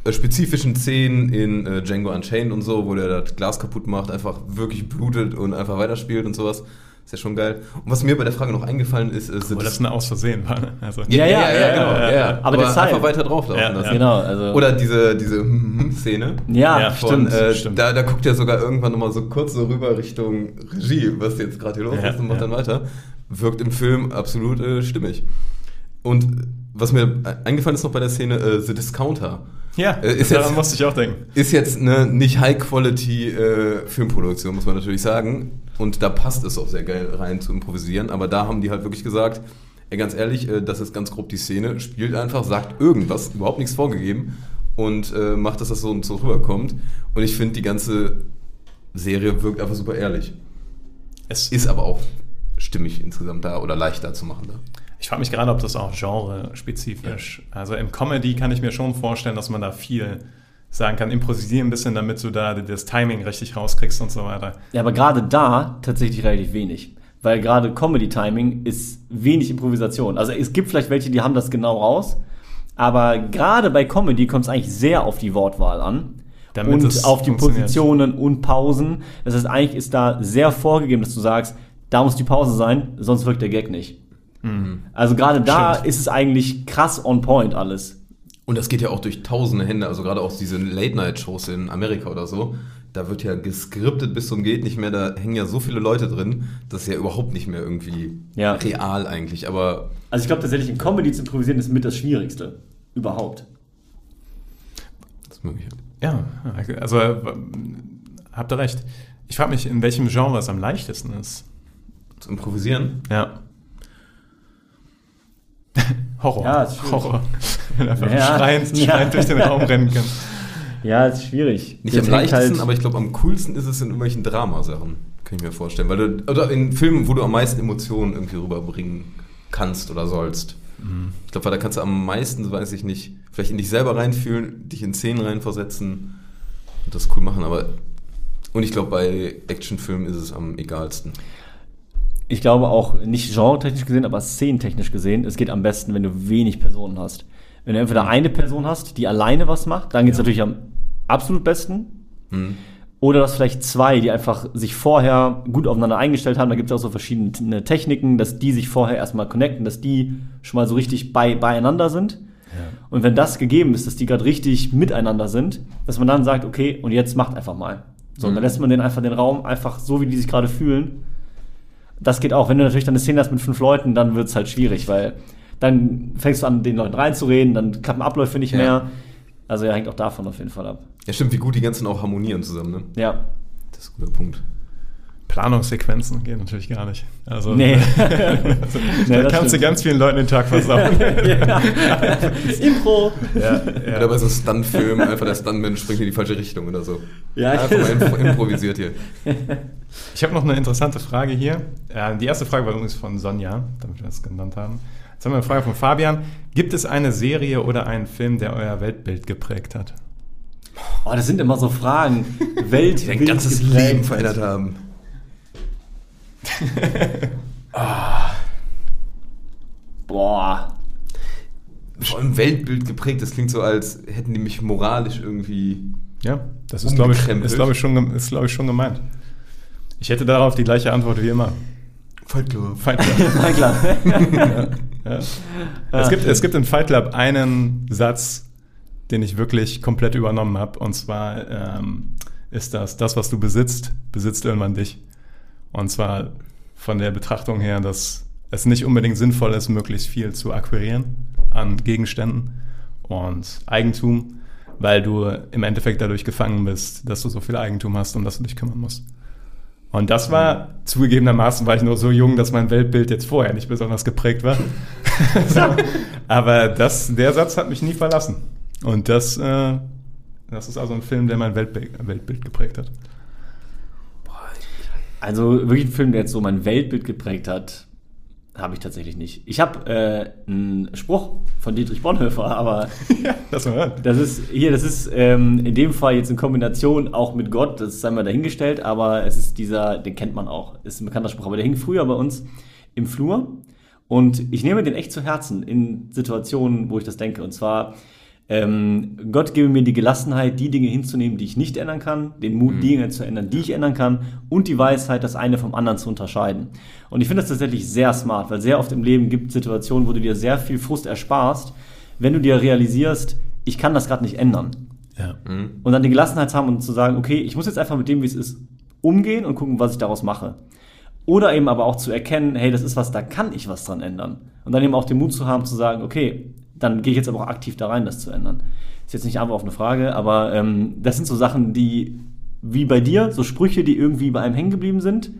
äh, 0.04 0.12
spezifischen 0.12 0.74
Szenen 0.74 1.32
in 1.32 1.64
äh, 1.66 1.80
Django 1.82 2.12
Unchained 2.12 2.50
und 2.50 2.62
so, 2.62 2.86
wo 2.86 2.96
der 2.96 3.20
das 3.20 3.36
Glas 3.36 3.60
kaputt 3.60 3.86
macht, 3.86 4.10
einfach 4.10 4.40
wirklich 4.48 4.88
blutet 4.88 5.34
und 5.34 5.54
einfach 5.54 5.78
weiterspielt 5.78 6.26
und 6.26 6.34
sowas. 6.34 6.64
Ist 7.04 7.12
ja 7.12 7.18
schon 7.18 7.36
geil. 7.36 7.62
Und 7.84 7.90
was 7.90 8.02
mir 8.04 8.16
bei 8.16 8.24
der 8.24 8.32
Frage 8.32 8.52
noch 8.52 8.62
eingefallen 8.62 9.10
ist, 9.10 9.28
ist 9.28 9.54
Wo 9.54 9.58
das 9.58 9.78
ein 9.80 9.86
Aus 9.86 10.06
Versehen 10.06 10.48
war. 10.48 10.58
ne? 10.60 10.72
Also, 10.80 11.02
Ja, 11.08 11.26
ja, 11.26 11.50
ja, 11.52 11.74
genau. 11.74 11.92
ja, 11.92 12.00
Ja, 12.10 12.10
ja. 12.16 12.28
Aber, 12.38 12.46
Aber 12.46 12.56
der 12.58 12.66
Style. 12.70 12.82
einfach 12.86 13.02
weiter 13.02 13.22
drauflaufen 13.24 13.62
Ja, 13.62 13.68
lassen. 13.70 13.84
ja. 13.86 13.92
Genau, 13.92 14.18
also. 14.20 14.44
Oder 14.52 14.72
diese, 14.72 15.16
diese 15.16 15.44
Szene. 15.96 16.36
ja, 16.48 16.80
Ja, 16.80 16.90
Von, 16.90 17.26
stimmt. 17.28 17.32
äh, 17.34 17.54
stimmt. 17.54 17.78
Da, 17.78 17.92
da 17.92 18.02
guckt 18.02 18.24
er 18.24 18.34
sogar 18.34 18.60
irgendwann 18.60 18.92
nochmal 18.92 19.12
so 19.12 19.22
kurz 19.28 19.52
so 19.52 19.64
rüber 19.66 19.96
Richtung 19.98 20.50
Regie, 20.72 21.12
was 21.18 21.38
jetzt 21.38 21.58
gerade 21.58 21.74
hier 21.80 21.84
los 21.90 21.96
Ja, 22.02 22.10
ist 22.10 22.18
und 22.20 22.28
macht 22.28 22.40
ja. 22.40 22.46
dann 22.46 22.56
weiter. 22.56 22.82
Wirkt 23.28 23.60
im 23.60 23.72
Film 23.72 24.12
absolut 24.12 24.60
äh, 24.60 24.82
stimmig. 24.82 25.24
Und 26.02 26.26
was 26.72 26.92
mir 26.92 27.20
eingefallen 27.44 27.74
ist 27.76 27.82
noch 27.84 27.92
bei 27.92 28.00
der 28.00 28.08
Szene, 28.08 28.36
äh, 28.36 28.60
The 28.60 28.74
Discounter. 28.74 29.40
Ja 29.76 29.92
Äh, 30.02 30.14
ist 30.16 30.30
daran 30.30 30.46
jetzt- 30.48 30.56
musste 30.56 30.74
ich 30.76 30.84
auch 30.84 30.94
denken. 30.94 31.26
Ist 31.34 31.52
jetzt 31.52 31.78
eine 31.80 32.06
nicht 32.06 32.38
High-Quality-Filmproduktion, 32.40 34.54
muss 34.54 34.66
man 34.66 34.74
natürlich 34.76 35.02
sagen. 35.02 35.60
Und 35.78 36.02
da 36.02 36.08
passt 36.08 36.44
es 36.44 36.58
auch 36.58 36.68
sehr 36.68 36.82
geil 36.84 37.08
rein 37.14 37.40
zu 37.40 37.52
improvisieren. 37.52 38.10
Aber 38.10 38.28
da 38.28 38.46
haben 38.46 38.60
die 38.60 38.70
halt 38.70 38.82
wirklich 38.84 39.02
gesagt, 39.04 39.40
ey, 39.90 39.98
ganz 39.98 40.14
ehrlich, 40.14 40.48
äh, 40.48 40.62
das 40.62 40.80
ist 40.80 40.92
ganz 40.94 41.10
grob 41.10 41.28
die 41.28 41.36
Szene, 41.36 41.80
spielt 41.80 42.14
einfach, 42.14 42.44
sagt 42.44 42.80
irgendwas, 42.80 43.32
überhaupt 43.34 43.58
nichts 43.58 43.74
vorgegeben 43.74 44.36
und 44.76 45.12
äh, 45.14 45.36
macht, 45.36 45.60
dass 45.60 45.68
das 45.68 45.80
so 45.80 45.90
und 45.90 46.04
so 46.04 46.16
rüberkommt. 46.16 46.74
Und 47.14 47.22
ich 47.22 47.36
finde, 47.36 47.54
die 47.54 47.62
ganze 47.62 48.22
Serie 48.94 49.42
wirkt 49.42 49.60
einfach 49.60 49.74
super 49.74 49.94
ehrlich. 49.94 50.32
Es, 51.28 51.48
Ist 51.50 51.66
aber 51.66 51.82
auch 51.84 52.00
stimmig 52.58 53.02
insgesamt 53.02 53.44
da 53.44 53.58
oder 53.60 53.74
leichter 53.76 54.12
zu 54.14 54.24
machen 54.26 54.48
da. 54.48 54.54
Ich 55.02 55.08
frage 55.08 55.18
mich 55.18 55.32
gerade, 55.32 55.50
ob 55.50 55.58
das 55.58 55.74
auch 55.74 55.92
genre-spezifisch. 55.92 57.42
Also 57.50 57.74
im 57.74 57.90
Comedy 57.90 58.36
kann 58.36 58.52
ich 58.52 58.62
mir 58.62 58.70
schon 58.70 58.94
vorstellen, 58.94 59.34
dass 59.34 59.50
man 59.50 59.60
da 59.60 59.72
viel 59.72 60.20
sagen 60.70 60.96
kann. 60.96 61.10
Improvisieren 61.10 61.66
ein 61.66 61.70
bisschen, 61.70 61.96
damit 61.96 62.22
du 62.22 62.30
da 62.30 62.54
das 62.54 62.84
Timing 62.84 63.24
richtig 63.24 63.56
rauskriegst 63.56 64.00
und 64.00 64.12
so 64.12 64.24
weiter. 64.24 64.52
Ja, 64.72 64.80
aber 64.80 64.92
gerade 64.92 65.24
da 65.24 65.80
tatsächlich 65.82 66.24
relativ 66.24 66.52
wenig. 66.52 66.94
Weil 67.20 67.40
gerade 67.40 67.74
Comedy-Timing 67.74 68.64
ist 68.64 69.00
wenig 69.10 69.50
Improvisation. 69.50 70.18
Also 70.18 70.30
es 70.30 70.52
gibt 70.52 70.70
vielleicht 70.70 70.88
welche, 70.88 71.10
die 71.10 71.20
haben 71.20 71.34
das 71.34 71.50
genau 71.50 71.78
raus. 71.78 72.16
Aber 72.76 73.18
gerade 73.18 73.70
bei 73.70 73.84
Comedy 73.84 74.28
kommt 74.28 74.44
es 74.44 74.48
eigentlich 74.48 74.72
sehr 74.72 75.02
auf 75.02 75.18
die 75.18 75.34
Wortwahl 75.34 75.80
an. 75.80 76.22
Damit 76.54 76.84
und 76.84 77.04
auf 77.04 77.22
die. 77.22 77.32
Positionen 77.32 78.12
und 78.12 78.40
Pausen. 78.40 79.02
Das 79.24 79.34
heißt, 79.34 79.46
eigentlich 79.46 79.76
ist 79.76 79.94
da 79.94 80.22
sehr 80.22 80.52
vorgegeben, 80.52 81.02
dass 81.02 81.12
du 81.12 81.20
sagst, 81.20 81.56
da 81.90 82.04
muss 82.04 82.14
die 82.14 82.24
Pause 82.24 82.54
sein, 82.54 82.94
sonst 82.98 83.26
wirkt 83.26 83.42
der 83.42 83.48
Gag 83.48 83.68
nicht. 83.68 84.01
Also 84.92 85.14
gerade 85.14 85.40
da 85.40 85.74
Stimmt. 85.74 85.86
ist 85.88 86.00
es 86.00 86.08
eigentlich 86.08 86.66
krass 86.66 87.04
on 87.04 87.20
point 87.20 87.54
alles. 87.54 88.00
Und 88.44 88.58
das 88.58 88.68
geht 88.68 88.80
ja 88.80 88.90
auch 88.90 88.98
durch 89.00 89.22
tausende 89.22 89.64
Hände, 89.64 89.86
also 89.86 90.02
gerade 90.02 90.20
auch 90.20 90.36
diese 90.36 90.56
Late-Night-Shows 90.58 91.48
in 91.48 91.70
Amerika 91.70 92.10
oder 92.10 92.26
so. 92.26 92.56
Da 92.92 93.08
wird 93.08 93.22
ja 93.22 93.36
geskriptet 93.36 94.12
bis 94.14 94.26
zum 94.28 94.42
geht 94.42 94.64
nicht 94.64 94.76
mehr, 94.76 94.90
da 94.90 95.14
hängen 95.16 95.36
ja 95.36 95.46
so 95.46 95.60
viele 95.60 95.78
Leute 95.80 96.08
drin, 96.08 96.44
das 96.68 96.82
ist 96.82 96.88
ja 96.88 96.94
überhaupt 96.94 97.32
nicht 97.32 97.46
mehr 97.46 97.60
irgendwie 97.60 98.18
Ja. 98.34 98.54
real 98.54 99.06
eigentlich. 99.06 99.46
Aber 99.48 99.90
Also 100.10 100.24
ich 100.24 100.26
glaube 100.26 100.42
tatsächlich, 100.42 100.68
in 100.68 100.76
Comedy 100.76 101.12
zu 101.12 101.20
improvisieren 101.22 101.58
ist 101.58 101.72
mit 101.72 101.84
das 101.84 101.96
Schwierigste. 101.96 102.58
Überhaupt. 102.94 103.46
das 105.28 105.38
ist 105.38 105.44
möglich. 105.44 105.66
Ja, 106.02 106.24
also 106.80 106.98
äh, 106.98 107.14
habt 108.32 108.52
ihr 108.52 108.58
recht. 108.58 108.84
Ich 109.28 109.36
frage 109.36 109.50
mich, 109.50 109.66
in 109.66 109.80
welchem 109.82 110.08
Genre 110.08 110.38
es 110.38 110.48
am 110.48 110.58
leichtesten 110.58 111.12
ist. 111.14 111.44
Zu 112.20 112.28
improvisieren. 112.30 113.02
Ja. 113.08 113.40
Horror. 116.22 116.44
Ja, 116.44 116.62
ist 116.62 116.76
schwierig. 116.78 116.92
Horror. 116.92 117.22
Wenn 117.76 117.86
du 117.86 117.92
einfach 117.92 118.10
Ja. 118.12 118.38
schreiend, 118.38 118.76
Ja. 118.76 119.04
durch 119.06 119.26
den 119.26 119.40
Raum 119.40 119.62
rennen 119.62 119.90
kann. 119.92 120.04
Ja, 120.82 121.06
ist 121.06 121.24
schwierig. 121.26 121.78
Nicht 121.82 121.96
Das 121.96 122.06
am 122.08 122.14
hängt 122.14 122.30
leichtesten, 122.30 122.54
halt- 122.54 122.60
aber 122.60 122.72
ich 122.72 122.80
glaube, 122.80 122.96
am 122.96 123.12
coolsten 123.12 123.54
ist 123.56 123.66
es 123.66 123.80
in 123.80 123.88
irgendwelchen 123.88 124.22
Dramasachen. 124.22 124.96
Kann 125.24 125.36
ich 125.38 125.42
mir 125.42 125.52
vorstellen. 125.52 125.88
Weil 125.88 125.96
du, 125.96 126.24
oder 126.30 126.50
in 126.50 126.72
Filmen, 126.72 127.06
wo 127.08 127.14
du 127.14 127.22
am 127.22 127.30
meisten 127.30 127.60
Emotionen 127.60 128.12
irgendwie 128.14 128.36
rüberbringen 128.36 129.04
kannst 129.50 129.90
oder 129.90 130.06
sollst. 130.06 130.56
Mhm. 130.78 131.12
Ich 131.26 131.32
glaube, 131.32 131.44
weil 131.46 131.52
da 131.52 131.58
kannst 131.58 131.78
du 131.78 131.82
am 131.82 132.04
meisten, 132.04 132.50
weiß 132.50 132.72
ich 132.72 132.82
nicht, 132.84 133.12
vielleicht 133.30 133.50
in 133.52 133.58
dich 133.58 133.68
selber 133.68 133.96
reinfühlen, 133.96 134.68
dich 134.68 134.82
in 134.82 134.92
Szenen 134.94 135.24
reinversetzen 135.24 136.18
und 136.84 136.94
das 136.94 137.08
cool 137.16 137.22
machen. 137.22 137.44
Aber 137.44 137.66
und 138.52 138.64
ich 138.64 138.72
glaube, 138.72 138.90
bei 138.90 139.36
Actionfilmen 139.48 140.06
ist 140.06 140.16
es 140.16 140.32
am 140.32 140.58
egalsten. 140.58 141.12
Ich 142.32 142.40
glaube 142.40 142.68
auch 142.68 142.98
nicht 143.04 143.34
genre-technisch 143.34 143.84
gesehen, 143.84 144.06
aber 144.06 144.20
szenentechnisch 144.20 144.90
gesehen, 144.90 145.26
es 145.26 145.36
geht 145.36 145.50
am 145.50 145.62
besten, 145.62 145.92
wenn 145.92 146.02
du 146.02 146.30
wenig 146.30 146.60
Personen 146.60 146.98
hast. 146.98 147.26
Wenn 147.66 147.74
du 147.74 147.80
entweder 147.80 148.08
eine 148.08 148.30
Person 148.30 148.64
hast, 148.64 148.96
die 148.96 149.06
alleine 149.06 149.48
was 149.48 149.66
macht, 149.66 149.92
dann 149.92 150.06
geht 150.06 150.14
es 150.14 150.18
natürlich 150.18 150.40
am 150.40 150.56
absolut 151.08 151.44
besten. 151.44 152.06
Hm. 152.30 152.56
Oder 153.00 153.18
du 153.18 153.24
hast 153.24 153.34
vielleicht 153.34 153.62
zwei, 153.62 154.00
die 154.00 154.10
einfach 154.10 154.46
sich 154.54 154.74
vorher 154.74 155.44
gut 155.52 155.66
aufeinander 155.66 155.98
eingestellt 155.98 156.38
haben. 156.38 156.48
Da 156.48 156.54
gibt 156.54 156.70
es 156.70 156.74
auch 156.74 156.82
so 156.82 156.88
verschiedene 156.88 157.64
Techniken, 157.64 158.16
dass 158.16 158.38
die 158.38 158.52
sich 158.52 158.68
vorher 158.68 158.96
erstmal 158.96 159.28
connecten, 159.28 159.64
dass 159.64 159.82
die 159.82 160.14
schon 160.40 160.58
mal 160.58 160.66
so 160.66 160.74
richtig 160.74 161.12
bei, 161.12 161.34
beieinander 161.34 161.90
sind. 161.90 162.18
Und 162.90 163.02
wenn 163.02 163.14
das 163.14 163.38
gegeben 163.38 163.74
ist, 163.74 163.86
dass 163.86 163.96
die 163.96 164.06
gerade 164.06 164.24
richtig 164.24 164.72
miteinander 164.72 165.28
sind, 165.28 165.60
dass 165.86 165.98
man 165.98 166.08
dann 166.08 166.24
sagt, 166.24 166.44
okay, 166.44 166.78
und 166.80 166.92
jetzt 166.92 167.16
macht 167.16 167.36
einfach 167.36 167.56
mal. 167.56 167.82
So, 168.16 168.28
und 168.28 168.34
dann 168.34 168.42
lässt 168.42 168.60
man 168.60 168.70
den 168.70 168.80
einfach 168.80 169.02
den 169.02 169.12
Raum 169.12 169.44
einfach 169.44 169.78
so, 169.78 170.00
wie 170.00 170.06
die 170.06 170.16
sich 170.16 170.28
gerade 170.28 170.48
fühlen. 170.48 171.04
Das 172.02 172.20
geht 172.20 172.32
auch. 172.32 172.48
Wenn 172.48 172.58
du 172.58 172.64
natürlich 172.64 172.84
dann 172.84 172.92
eine 172.92 172.98
Szene 173.00 173.20
hast 173.20 173.30
mit 173.30 173.40
fünf 173.40 173.58
Leuten, 173.60 173.94
dann 173.94 174.14
wird 174.14 174.28
es 174.28 174.36
halt 174.36 174.48
schwierig, 174.48 174.88
weil 174.88 175.14
dann 175.60 176.12
fängst 176.18 176.42
du 176.42 176.46
an, 176.46 176.62
den 176.62 176.76
Leuten 176.76 176.94
reinzureden, 176.94 177.54
dann 177.54 177.82
klappen 177.82 178.02
Abläufe 178.02 178.38
nicht 178.38 178.52
Ja. 178.52 178.58
mehr. 178.58 178.90
Also 179.48 179.66
ja, 179.66 179.72
hängt 179.72 179.86
auch 179.88 179.94
davon 179.94 180.26
auf 180.26 180.38
jeden 180.38 180.50
Fall 180.50 180.66
ab. 180.66 180.82
Ja, 181.06 181.12
stimmt, 181.12 181.32
wie 181.32 181.36
gut 181.36 181.54
die 181.54 181.60
ganzen 181.60 181.86
auch 181.86 182.02
harmonieren 182.02 182.42
zusammen, 182.42 182.70
ne? 182.70 182.82
Ja. 182.96 183.24
Das 183.72 183.84
ist 183.84 183.90
ein 183.98 184.00
guter 184.00 184.12
Punkt. 184.12 184.42
Planungssequenzen 185.32 186.22
geht 186.24 186.36
natürlich 186.36 186.68
gar 186.68 186.84
nicht. 186.84 187.06
Also, 187.24 187.54
Nee. 187.54 187.78
da 187.96 188.08
Nee, 189.08 189.22
das 189.22 189.32
kannst 189.32 189.54
du 189.54 189.58
ganz 189.58 189.82
vielen 189.82 189.96
Leuten 189.98 190.18
den 190.18 190.26
Tag 190.26 190.46
versauen. 190.46 190.92
Impro. 192.60 193.12
ja, 193.34 193.62
Oder 193.96 194.08
bei 194.08 194.18
so 194.18 194.28
Stunt-Filmen 194.28 195.08
einfach 195.08 195.24
der 195.24 195.34
Stuntman 195.34 195.74
springt 195.78 196.00
in 196.00 196.06
die 196.06 196.12
falsche 196.12 196.36
Richtung 196.36 196.68
oder 196.68 196.82
so. 196.82 197.00
Ja, 197.34 197.52
Einfach 197.52 197.70
mal 197.78 197.88
impro 197.90 198.16
improvisiert 198.16 198.76
hier. 198.76 198.90
Ich 200.14 200.22
habe 200.22 200.34
noch 200.34 200.44
eine 200.44 200.54
interessante 200.54 201.00
Frage 201.00 201.32
hier. 201.32 201.62
Äh, 201.88 202.14
Die 202.18 202.26
erste 202.26 202.44
Frage 202.44 202.66
war 202.66 202.72
übrigens 202.72 202.92
von 202.92 203.18
Sonja, 203.18 203.64
damit 203.80 204.00
wir 204.00 204.04
das 204.06 204.22
genannt 204.22 204.56
haben. 204.56 204.80
Jetzt 205.14 205.24
haben 205.24 205.32
wir 205.32 205.36
eine 205.36 205.44
Frage 205.44 205.62
von 205.62 205.74
Fabian. 205.74 206.24
Gibt 206.54 206.74
es 206.74 206.84
eine 206.84 207.10
Serie 207.10 207.62
oder 207.62 207.86
einen 207.86 208.06
Film, 208.06 208.38
der 208.38 208.54
euer 208.54 208.82
Weltbild 208.82 209.26
geprägt 209.26 209.74
hat? 209.74 209.94
Oh, 211.06 211.12
das 211.14 211.26
sind 211.26 211.40
immer 211.40 211.56
so 211.56 211.70
Fragen. 211.70 212.26
Welt, 212.68 213.00
Die 213.00 213.06
dein 213.06 213.24
ganzes 213.24 213.60
geprägt. 213.60 213.78
Leben 213.92 214.04
verändert 214.04 214.38
haben. 214.38 214.76
Boah. 220.06 220.76
Vor 222.00 222.18
allem 222.18 222.36
Weltbild 222.36 222.86
geprägt, 222.86 223.22
das 223.22 223.30
klingt 223.30 223.50
so, 223.50 223.62
als 223.62 224.00
hätten 224.06 224.34
die 224.34 224.40
mich 224.40 224.60
moralisch 224.60 225.20
irgendwie. 225.20 225.94
Ja, 226.22 226.48
das 226.68 226.84
ist, 226.84 226.94
glaube 226.94 227.12
ich, 227.12 227.28
ist, 227.28 227.54
glaube 227.54 227.72
ich, 227.72 227.78
schon, 227.78 228.14
ist, 228.14 228.28
glaube 228.28 228.46
ich, 228.46 228.52
schon 228.52 228.66
gemeint. 228.66 229.00
Ich 230.00 230.10
hätte 230.10 230.24
darauf 230.24 230.54
die 230.54 230.64
gleiche 230.64 230.92
Antwort 230.92 231.22
wie 231.22 231.28
immer. 231.28 231.52
Fight 232.26 232.50
Club. 232.50 232.78
Fight 232.78 232.98
Club. 232.98 233.30
Na 233.36 233.52
klar. 233.52 233.76
ja. 235.04 235.18
es, 235.18 236.08
gibt, 236.08 236.24
es 236.24 236.42
gibt 236.42 236.54
in 236.54 236.64
Fight 236.64 236.88
Club 236.88 237.14
einen 237.14 237.86
Satz, 237.90 238.46
den 239.10 239.22
ich 239.22 239.36
wirklich 239.36 239.82
komplett 239.82 240.14
übernommen 240.14 240.58
habe. 240.58 240.78
Und 240.78 240.94
zwar 240.94 241.48
ähm, 241.78 242.14
ist 242.50 242.74
das, 242.74 242.96
das, 242.96 243.16
was 243.16 243.30
du 243.30 243.38
besitzt, 243.38 243.92
besitzt 244.10 244.44
irgendwann 244.44 244.74
dich. 244.74 244.98
Und 245.72 245.88
zwar 245.88 246.32
von 246.74 246.98
der 246.98 247.10
Betrachtung 247.10 247.60
her, 247.60 247.80
dass 247.80 248.26
es 248.50 248.66
nicht 248.66 248.84
unbedingt 248.84 249.16
sinnvoll 249.16 249.54
ist, 249.54 249.68
möglichst 249.68 250.08
viel 250.08 250.32
zu 250.32 250.52
akquirieren 250.52 251.28
an 251.50 251.78
Gegenständen 251.78 252.60
und 253.02 253.60
Eigentum, 253.66 254.40
weil 254.78 255.02
du 255.02 255.26
im 255.50 255.62
Endeffekt 255.62 256.00
dadurch 256.00 256.24
gefangen 256.24 256.64
bist, 256.64 257.08
dass 257.08 257.22
du 257.22 257.28
so 257.28 257.40
viel 257.40 257.56
Eigentum 257.56 257.96
hast, 257.96 258.16
um 258.16 258.24
das 258.24 258.38
du 258.38 258.44
dich 258.44 258.56
kümmern 258.56 258.78
musst. 258.78 259.04
Und 259.90 260.08
das 260.08 260.30
war, 260.30 260.74
zugegebenermaßen 260.86 261.66
war 261.66 261.76
ich 261.76 261.82
nur 261.82 261.98
so 261.98 262.10
jung, 262.10 262.36
dass 262.36 262.50
mein 262.50 262.70
Weltbild 262.70 263.10
jetzt 263.10 263.26
vorher 263.26 263.52
nicht 263.52 263.68
besonders 263.68 264.04
geprägt 264.04 264.42
war. 264.42 264.56
so. 265.48 265.60
Aber 266.28 266.68
das, 266.68 267.14
der 267.14 267.34
Satz 267.34 267.58
hat 267.58 267.68
mich 267.68 267.82
nie 267.82 267.92
verlassen. 267.92 268.36
Und 268.82 269.10
das, 269.10 269.36
äh, 269.36 269.78
das 270.50 270.68
ist 270.68 270.78
also 270.78 270.94
ein 270.94 271.02
Film, 271.02 271.28
der 271.28 271.36
mein 271.36 271.54
Weltbild, 271.54 272.06
Weltbild 272.06 272.42
geprägt 272.42 272.78
hat. 272.78 272.90
Also 275.22 275.68
wirklich 275.68 275.84
ein 275.84 275.92
Film, 275.92 276.10
der 276.10 276.22
jetzt 276.22 276.32
so 276.32 276.40
mein 276.40 276.64
Weltbild 276.64 277.04
geprägt 277.04 277.46
hat, 277.46 277.86
habe 278.56 278.74
ich 278.74 278.80
tatsächlich 278.80 279.16
nicht. 279.16 279.42
Ich 279.46 279.60
habe 279.60 279.86
äh, 279.88 280.50
einen 280.50 280.90
Spruch 280.94 281.36
von 281.60 281.76
Dietrich 281.76 282.02
Bonhoeffer, 282.02 282.44
aber 282.44 282.88
ja, 283.22 283.36
das 283.52 283.68
das 284.02 284.18
ist 284.18 284.50
hier, 284.50 284.72
das 284.72 284.82
ist 284.82 285.08
ähm, 285.14 285.64
in 285.64 285.76
dem 285.76 285.92
Fall 285.92 286.16
jetzt 286.16 286.30
in 286.30 286.36
Kombination 286.36 287.14
auch 287.14 287.36
mit 287.36 287.52
Gott, 287.52 287.80
das 287.80 288.00
sei 288.00 288.10
mal 288.10 288.24
dahingestellt, 288.24 288.80
aber 288.80 289.24
es 289.24 289.36
ist 289.36 289.58
dieser, 289.58 289.98
den 289.98 290.16
kennt 290.16 290.34
man 290.34 290.48
auch, 290.48 290.84
ist 290.84 291.00
ein 291.00 291.04
bekannter 291.04 291.28
Spruch, 291.28 291.46
aber 291.46 291.56
der 291.56 291.64
hing 291.64 291.76
früher 291.76 292.04
bei 292.04 292.14
uns 292.14 292.44
im 292.96 293.06
Flur 293.06 293.58
und 294.08 294.52
ich 294.52 294.64
nehme 294.64 294.82
den 294.82 294.94
echt 294.94 295.12
zu 295.12 295.22
Herzen 295.22 295.62
in 295.62 296.08
Situationen, 296.10 296.90
wo 296.90 296.98
ich 296.98 297.04
das 297.04 297.16
denke. 297.16 297.44
Und 297.44 297.52
zwar, 297.52 297.94
ähm, 298.52 299.16
Gott 299.32 299.54
gebe 299.54 299.70
mir 299.70 299.82
die 299.82 299.94
Gelassenheit, 299.94 300.60
die 300.60 300.70
Dinge 300.70 300.88
hinzunehmen, 300.88 301.38
die 301.38 301.46
ich 301.46 301.56
nicht 301.56 301.78
ändern 301.78 302.00
kann, 302.00 302.34
den 302.42 302.56
Mut, 302.56 302.74
die 302.82 302.88
Dinge 302.88 303.08
zu 303.08 303.24
ändern, 303.24 303.48
die 303.48 303.60
ich 303.60 303.70
ändern 303.70 303.94
kann 303.94 304.26
und 304.50 304.68
die 304.68 304.76
Weisheit, 304.76 305.24
das 305.24 305.36
eine 305.36 305.56
vom 305.56 305.74
anderen 305.74 305.96
zu 305.96 306.10
unterscheiden. 306.10 306.66
Und 307.08 307.22
ich 307.22 307.28
finde 307.28 307.40
das 307.40 307.48
tatsächlich 307.48 307.88
sehr 307.88 308.12
smart, 308.12 308.50
weil 308.50 308.60
sehr 308.60 308.78
oft 308.78 308.92
im 308.92 309.04
Leben 309.04 309.30
gibt 309.30 309.46
es 309.46 309.54
Situationen, 309.54 310.06
wo 310.06 310.12
du 310.12 310.20
dir 310.20 310.34
sehr 310.34 310.58
viel 310.58 310.76
Frust 310.76 311.06
ersparst, 311.06 311.72
wenn 312.18 312.34
du 312.34 312.40
dir 312.42 312.60
realisierst, 312.60 313.38
ich 313.64 313.78
kann 313.78 313.94
das 313.94 314.06
gerade 314.06 314.22
nicht 314.22 314.38
ändern. 314.38 314.72
Ja. 315.16 315.36
Und 315.82 315.90
dann 315.90 316.02
die 316.02 316.10
Gelassenheit 316.10 316.52
haben 316.52 316.68
und 316.68 316.82
zu 316.82 316.92
sagen, 316.92 317.16
okay, 317.16 317.38
ich 317.38 317.56
muss 317.56 317.64
jetzt 317.64 317.78
einfach 317.78 317.96
mit 317.96 318.08
dem, 318.08 318.20
wie 318.20 318.26
es 318.26 318.34
ist, 318.34 318.58
umgehen 319.00 319.46
und 319.46 319.54
gucken, 319.54 319.80
was 319.80 319.92
ich 319.92 319.98
daraus 319.98 320.22
mache. 320.22 320.56
Oder 321.24 321.54
eben 321.54 321.70
aber 321.70 321.86
auch 321.86 321.96
zu 321.96 322.12
erkennen, 322.12 322.54
hey, 322.54 322.70
das 322.70 322.82
ist 322.82 322.96
was, 322.96 323.12
da 323.12 323.22
kann 323.22 323.54
ich 323.54 323.66
was 323.66 323.84
dran 323.84 324.02
ändern. 324.02 324.42
Und 324.66 324.72
dann 324.72 324.82
eben 324.82 324.94
auch 324.94 325.04
den 325.04 325.16
Mut 325.16 325.32
zu 325.32 325.46
haben, 325.46 325.64
zu 325.64 325.74
sagen, 325.74 326.02
okay, 326.02 326.52
dann 326.82 327.02
gehe 327.02 327.12
ich 327.12 327.16
jetzt 327.16 327.28
aber 327.28 327.40
auch 327.40 327.46
aktiv 327.48 327.76
da 327.76 327.88
rein, 327.88 328.04
das 328.04 328.18
zu 328.20 328.30
ändern. 328.30 328.62
Ist 329.06 329.12
jetzt 329.14 329.24
nicht 329.24 329.38
einfach 329.40 329.54
auf 329.54 329.62
eine 329.62 329.70
Frage, 329.72 330.14
aber 330.14 330.54
ähm, 330.54 330.94
das 331.02 331.16
sind 331.16 331.26
so 331.26 331.36
Sachen, 331.36 331.72
die, 331.72 332.20
wie 332.62 332.84
bei 332.84 333.00
dir, 333.00 333.32
so 333.32 333.42
Sprüche, 333.42 333.84
die 333.84 333.96
irgendwie 333.96 334.30
bei 334.30 334.40
einem 334.40 334.54
hängen 334.54 334.70
geblieben 334.70 335.00
sind. 335.00 335.30